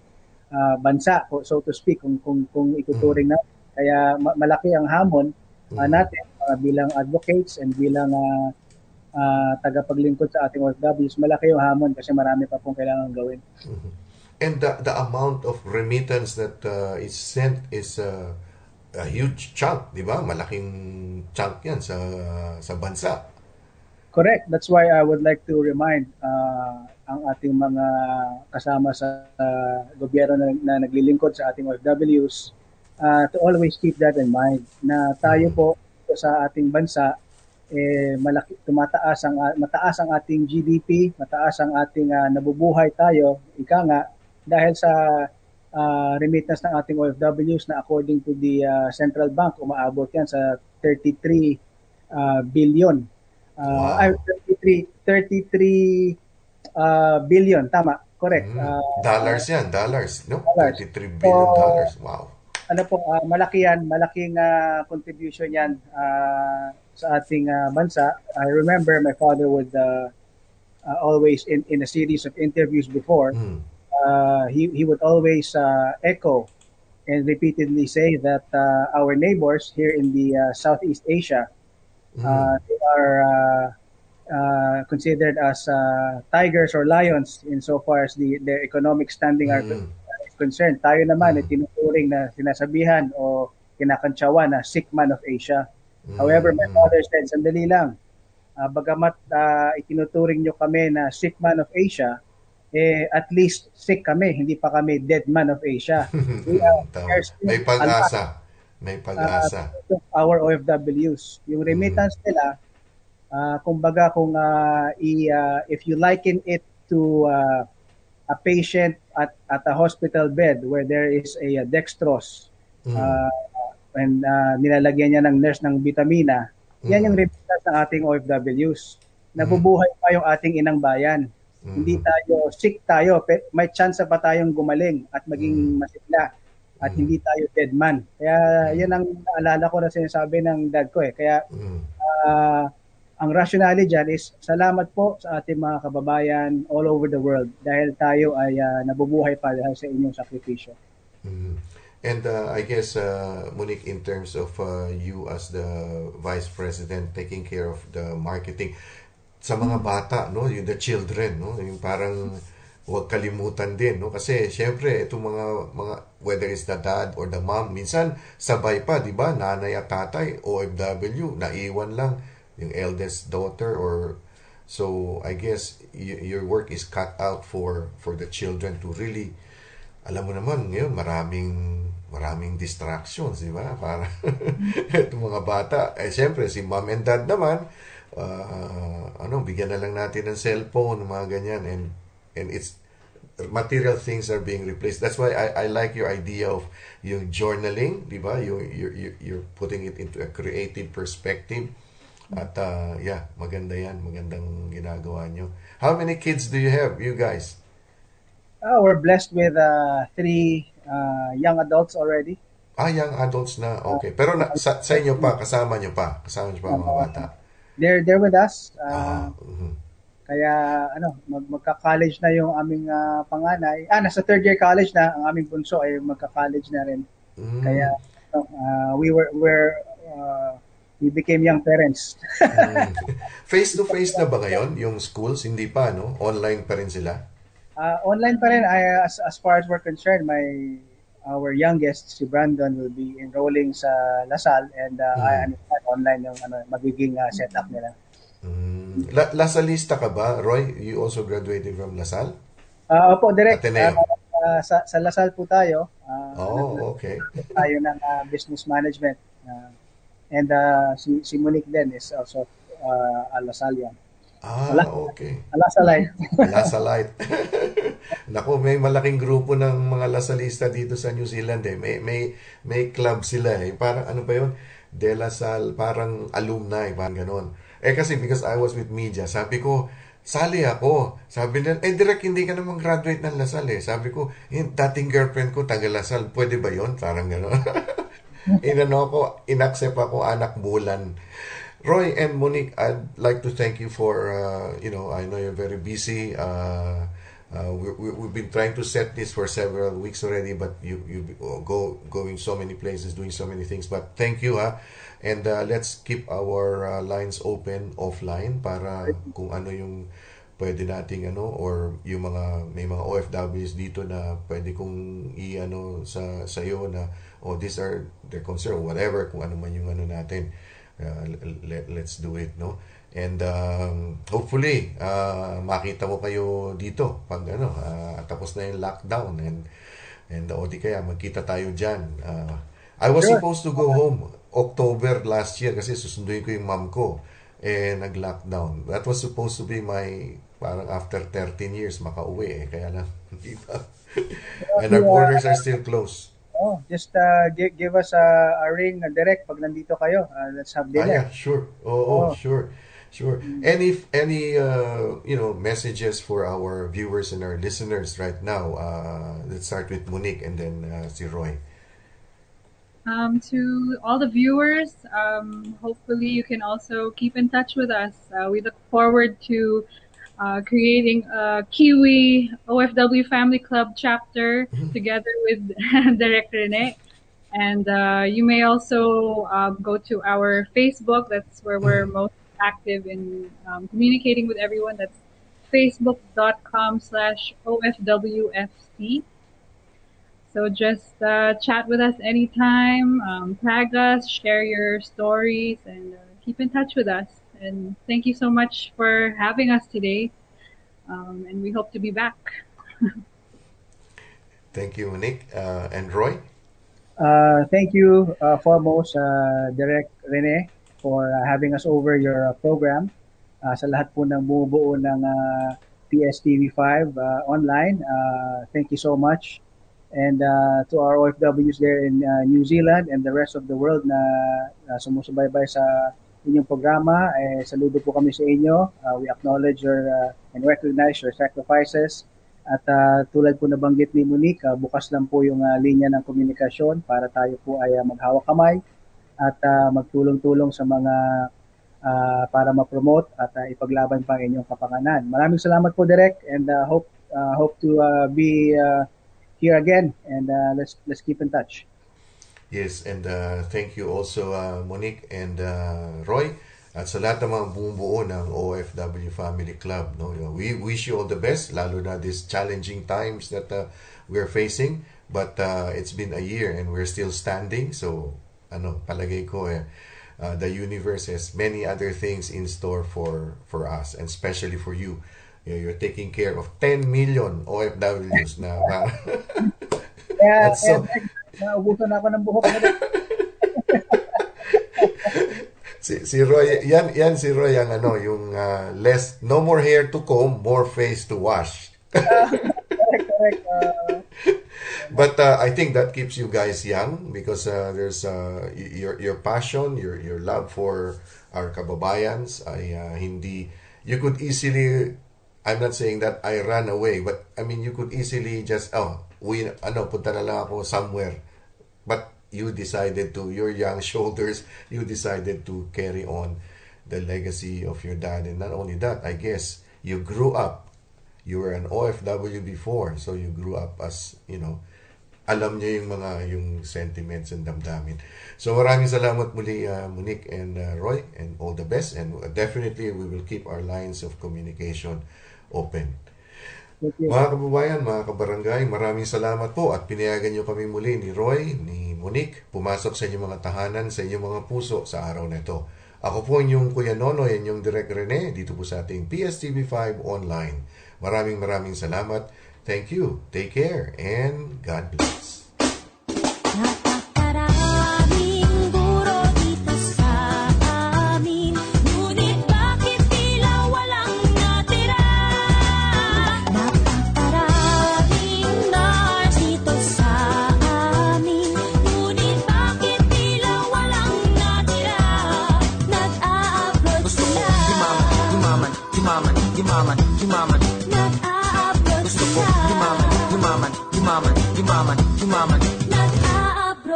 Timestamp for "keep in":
367.11-367.49, 396.45-396.69, 451.21-451.51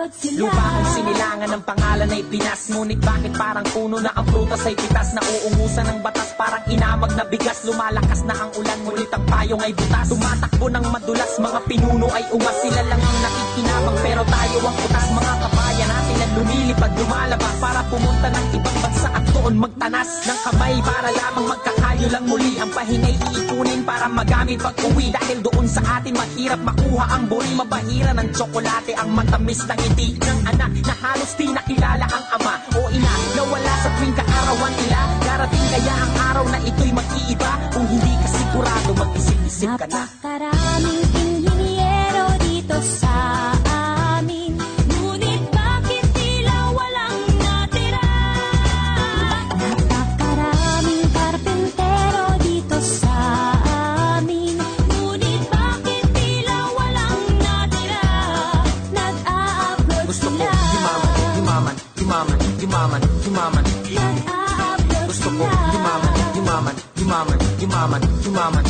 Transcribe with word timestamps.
Nag-a-upload 0.05 0.21
sila 0.21 0.37
Lupa 0.45 0.65
kong 0.69 0.89
sinilangan 0.93 1.51
ng 1.57 1.63
pangalan 1.65 2.13
ay 2.13 2.23
Pinas 2.29 2.63
Ngunit 2.69 3.01
bakit 3.01 3.33
parang 3.41 3.65
puno 3.73 3.97
na 4.05 4.13
ang 4.13 4.27
prutas 4.29 4.61
ay 4.69 4.77
pitas? 4.77 5.17
Nauungusan 5.17 5.87
ng 5.89 5.99
batas 6.05 6.29
parang 6.37 6.65
inamag 6.69 7.13
na 7.17 7.25
bigas. 7.25 7.65
Lumalakas 7.65 8.21
na 8.29 8.37
ang 8.37 8.53
ulan 8.61 8.79
ngunit 8.85 9.09
ang 9.09 9.25
payong 9.25 9.63
ay 9.65 9.73
butas. 9.73 10.13
Tumatakbo 10.13 10.67
ng 10.69 10.87
madulas 10.93 11.33
mga 11.41 11.61
pinuno 11.65 12.07
ay 12.13 12.25
umas. 12.37 12.57
Sila 12.61 12.83
lang 12.85 13.01
ang 13.01 13.19
nakikinabang 13.25 13.99
pero 14.05 14.23
tayo 14.29 14.57
ang 14.61 14.77
utas 14.77 15.07
Mga 15.09 15.35
kabayan 15.41 15.89
natin 15.89 16.17
ang 16.21 16.33
lumilipad 16.37 16.93
lumalabas. 17.01 17.55
Para 17.65 17.81
pumunta 17.89 18.29
ng 18.29 18.47
ibang 18.61 18.79
bansa 18.85 19.09
at 19.09 19.25
doon 19.33 19.55
magtanas 19.57 20.11
Ng 20.29 20.41
kamay. 20.45 20.75
Para 20.85 21.09
lamang 21.17 21.47
magkakayo 21.49 22.07
lang 22.13 22.25
muli 22.29 22.53
Ang 22.61 22.71
pahingay 22.77 23.15
iipunin 23.17 23.81
para 23.89 24.07
magamit 24.11 24.61
pag 24.61 24.77
uwi. 24.85 25.09
Dahil 25.15 25.39
doon 25.41 25.65
sa 25.65 25.81
atin 25.97 26.13
mahirap 26.13 26.61
makuha 26.61 27.05
ang 27.09 27.25
buri 27.31 27.53
Mabahira 27.57 28.13
ng 28.13 28.29
tsokolate. 28.35 28.93
Ang 28.99 29.17
matamis 29.17 29.63
na 29.65 29.79
ngiti 29.95 30.19
Ng 30.19 30.41
anak 30.51 30.71
na 30.83 30.95
halos 30.99 31.33
di 31.39 31.47
nakilala 31.55 32.07
ang 32.11 32.25
ama 32.35 32.55
o 32.75 32.91
ina. 32.91 33.15
Nawala 33.39 33.75
sa 33.79 33.89
tuwing 33.95 34.15
kaarawan 34.19 34.75
nila. 34.75 35.01
Darating 35.23 35.67
kaya 35.71 35.95
ang 35.95 36.13
araw 36.35 36.47
na 36.51 36.59
ito'y 36.59 36.91
mag-iiba. 36.91 37.53
Kung 37.71 37.87
hindi 37.87 38.13
ka 38.19 38.29
sigurado 38.29 38.91
mag-isip-isip 38.99 39.71
ka 39.79 39.87
na. 39.87 40.03
Napakaraming 40.05 41.24
yumaman, 68.35 68.67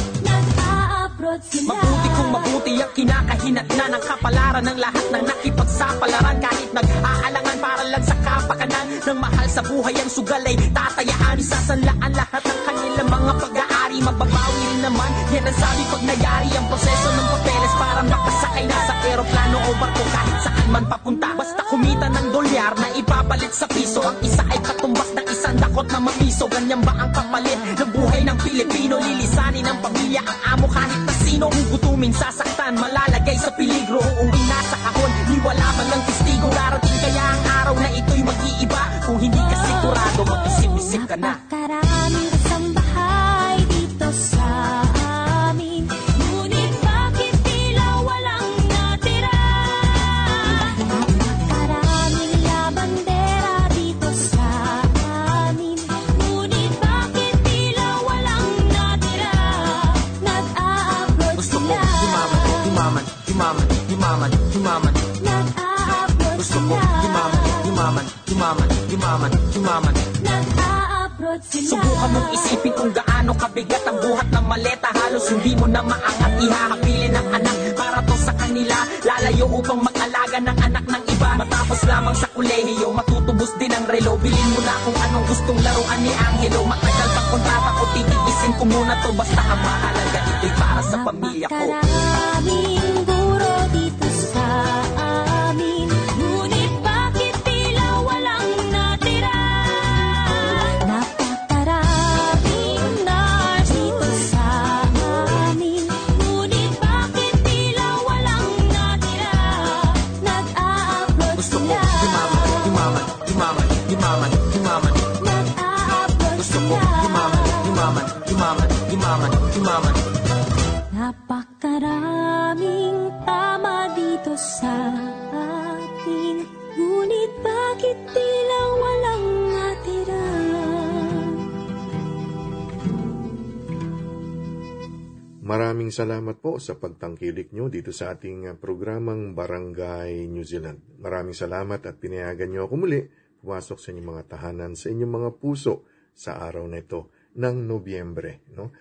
Mabuti 1.64 2.08
kung 2.14 2.30
mabuti 2.30 2.72
ang 2.78 2.92
kinakahinat 2.92 3.66
na 3.74 3.96
ng 3.96 4.02
kapalaran 4.06 4.64
ng 4.70 4.78
lahat 4.78 5.06
ng 5.08 5.24
nakipagsapalaran 5.24 6.36
kahit 6.36 6.70
nag-aalangan 6.70 7.58
para 7.58 7.84
lang 7.88 8.04
sa 8.04 8.14
kapakanan 8.22 8.86
ng 9.02 9.18
mahal 9.18 9.46
sa 9.48 9.64
buhay 9.64 9.96
ang 9.98 10.10
sugal 10.12 10.44
ay 10.44 10.54
tatayaan. 10.70 11.40
Isasanlaan 11.40 12.12
lahat 12.12 12.42
ng 12.44 12.60
kanilang 12.68 13.08
mga 13.08 13.32
pag-aari. 13.40 13.98
Mababawi 14.04 14.62
rin 14.68 14.80
naman 14.84 15.10
yan 15.32 15.48
ang 15.48 15.58
sabi 15.58 15.82
pag 15.90 16.02
nayari 16.06 16.48
ang 16.54 16.66
proseso 16.70 17.08
ng 17.08 17.26
papeles 17.34 17.74
para 17.80 18.00
makasakay. 18.04 18.64
Na 18.68 18.78
sa 18.84 18.94
eroplano 19.08 19.56
o 19.58 19.70
barko 19.80 20.04
kahit 20.12 20.38
saan 20.44 20.68
man 20.70 20.84
papunta. 20.86 21.28
Basta 21.34 21.62
kumita 21.66 22.06
ng 22.12 22.26
dolyar 22.30 22.76
na 22.78 22.88
ipapalit 22.94 23.50
sa 23.50 23.66
piso. 23.66 24.04
Ang 24.04 24.22
isa 24.22 24.44
ay 24.44 24.60
katumbas 24.60 25.10
ng 25.16 25.26
isang 25.32 25.56
dakot 25.56 25.88
na 25.88 25.98
mapiso. 25.98 26.46
Ganyan 26.52 26.84
ba 26.84 26.94
ang 26.94 27.10
kapalit 27.10 27.58
ng 27.80 27.90
buhay 27.90 28.22
ng 28.28 28.38
Pilipino? 28.44 29.00
Lilisanin 29.00 29.23
ng 29.64 29.78
pamilya 29.80 30.20
ang 30.20 30.38
amo 30.56 30.66
kahit 30.68 31.00
na 31.08 31.14
sino. 31.24 31.46
Gugutumin 31.48 32.12
sasaktan 32.12 32.76
malalagay 32.76 33.36
sa 33.40 33.50
peligro. 33.56 34.00
Uuwi 34.00 34.42
na 34.44 34.58
sa 34.68 34.76
kahon 34.76 35.12
di 35.28 35.36
wala 35.40 35.68
man 35.80 35.86
lang 35.88 36.02
testigo. 36.04 36.48
Darating 36.52 36.98
kaya 37.00 37.24
ang 37.24 37.42
araw 37.64 37.74
na 37.80 37.88
ito'y 37.88 38.22
mag-iiba. 38.22 38.82
Kung 39.08 39.18
hindi 39.20 39.40
ka 39.40 39.56
sigurado 39.64 40.20
mag-isip-isip 40.28 41.02
ka 41.08 41.16
na 41.16 41.43
yumaman, 69.64 69.96
Subukan 71.40 72.10
mong 72.12 72.28
isipin 72.36 72.72
kung 72.76 72.92
gaano 72.92 73.32
kabigat 73.32 73.80
ang 73.88 73.96
buhat 73.96 74.28
ng 74.28 74.44
maleta. 74.44 74.92
Halos 74.92 75.24
hindi 75.32 75.56
mo 75.56 75.64
na 75.66 75.80
maangat. 75.80 76.36
Ihahabilin 76.36 77.10
ng 77.16 77.28
anak 77.32 77.56
Para 77.74 77.98
to 78.04 78.14
sa 78.20 78.32
kanila. 78.36 78.76
Lalayo 79.02 79.48
upang 79.48 79.80
mag-alaga 79.80 80.38
ng 80.38 80.58
anak 80.62 80.84
ng 80.84 81.02
iba. 81.10 81.30
Matapos 81.40 81.80
lamang 81.88 82.14
sa 82.14 82.28
kolehiyo 82.36 82.92
Matutubos 82.92 83.50
din 83.56 83.72
ang 83.72 83.88
relo. 83.88 84.14
Bilin 84.20 84.48
mo 84.52 84.60
na 84.62 84.74
kung 84.84 84.98
anong 85.00 85.26
gustong 85.32 85.60
laruan 85.64 86.00
ni 86.04 86.12
Angelo. 86.12 86.60
Matagal 86.68 87.08
pang 87.16 87.28
kontrata 87.32 87.70
ko 87.72 87.84
titiisin 87.96 88.52
ko 88.60 88.64
muna 88.68 88.94
to. 89.00 89.10
Basta 89.16 89.42
ang 89.42 89.60
mahalaga 89.64 90.18
ito'y 90.28 90.52
para 90.60 90.82
sa 90.84 90.96
pamilya 91.02 91.48
ko. 91.48 91.64
Napakaraming 91.66 92.63
salamat 135.94 136.42
po 136.42 136.58
sa 136.58 136.74
pagtangkilik 136.74 137.54
nyo 137.54 137.70
dito 137.70 137.94
sa 137.94 138.18
ating 138.18 138.50
uh, 138.50 138.58
programang 138.58 139.38
Barangay 139.38 140.26
New 140.26 140.42
Zealand. 140.42 140.82
Maraming 140.98 141.38
salamat 141.38 141.78
at 141.86 142.02
pinayagan 142.02 142.50
nyo 142.50 142.66
ako 142.66 142.74
muli 142.74 143.06
pumasok 143.38 143.78
sa 143.78 143.94
inyong 143.94 144.08
mga 144.10 144.24
tahanan, 144.26 144.72
sa 144.74 144.90
inyong 144.90 145.12
mga 145.14 145.30
puso 145.38 145.86
sa 146.10 146.42
araw 146.42 146.66
na 146.66 146.82
ito 146.82 147.14
ng 147.38 147.56
Nobyembre. 147.62 148.42
No? 148.58 148.74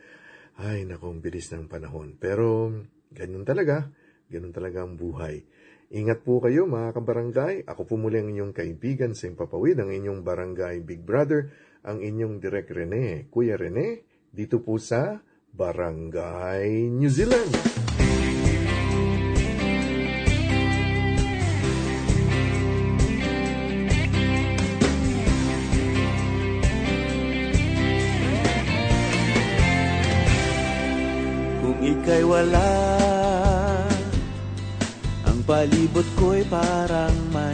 Ay, 0.58 0.90
naku, 0.90 1.14
bilis 1.22 1.54
ng 1.54 1.70
panahon. 1.70 2.18
Pero 2.18 2.74
ganun 3.14 3.46
talaga, 3.46 3.94
ganun 4.26 4.56
talaga 4.56 4.82
ang 4.82 4.98
buhay. 4.98 5.46
Ingat 5.94 6.26
po 6.26 6.42
kayo 6.42 6.66
mga 6.66 6.98
kabarangay. 6.98 7.70
Ako 7.70 7.86
po 7.86 8.02
muli 8.02 8.18
ang 8.18 8.34
inyong 8.34 8.58
kaibigan 8.58 9.14
sa 9.14 9.30
Impapawid, 9.30 9.78
ang 9.78 9.94
inyong 9.94 10.26
barangay 10.26 10.82
Big 10.82 11.06
Brother, 11.06 11.54
ang 11.86 12.02
inyong 12.02 12.42
Direk 12.42 12.74
Rene, 12.74 13.30
Kuya 13.30 13.54
Rene, 13.54 14.02
dito 14.34 14.66
po 14.66 14.82
sa 14.82 15.22
Barangay 15.54 16.90
New 16.90 17.14
Zealand. 17.14 17.46
Kung 31.62 31.80
ika'y 31.86 32.26
wala 32.26 32.74
Ang 35.30 35.38
palibot 35.46 36.08
ko'y 36.18 36.42
parang 36.50 37.14
may 37.30 37.54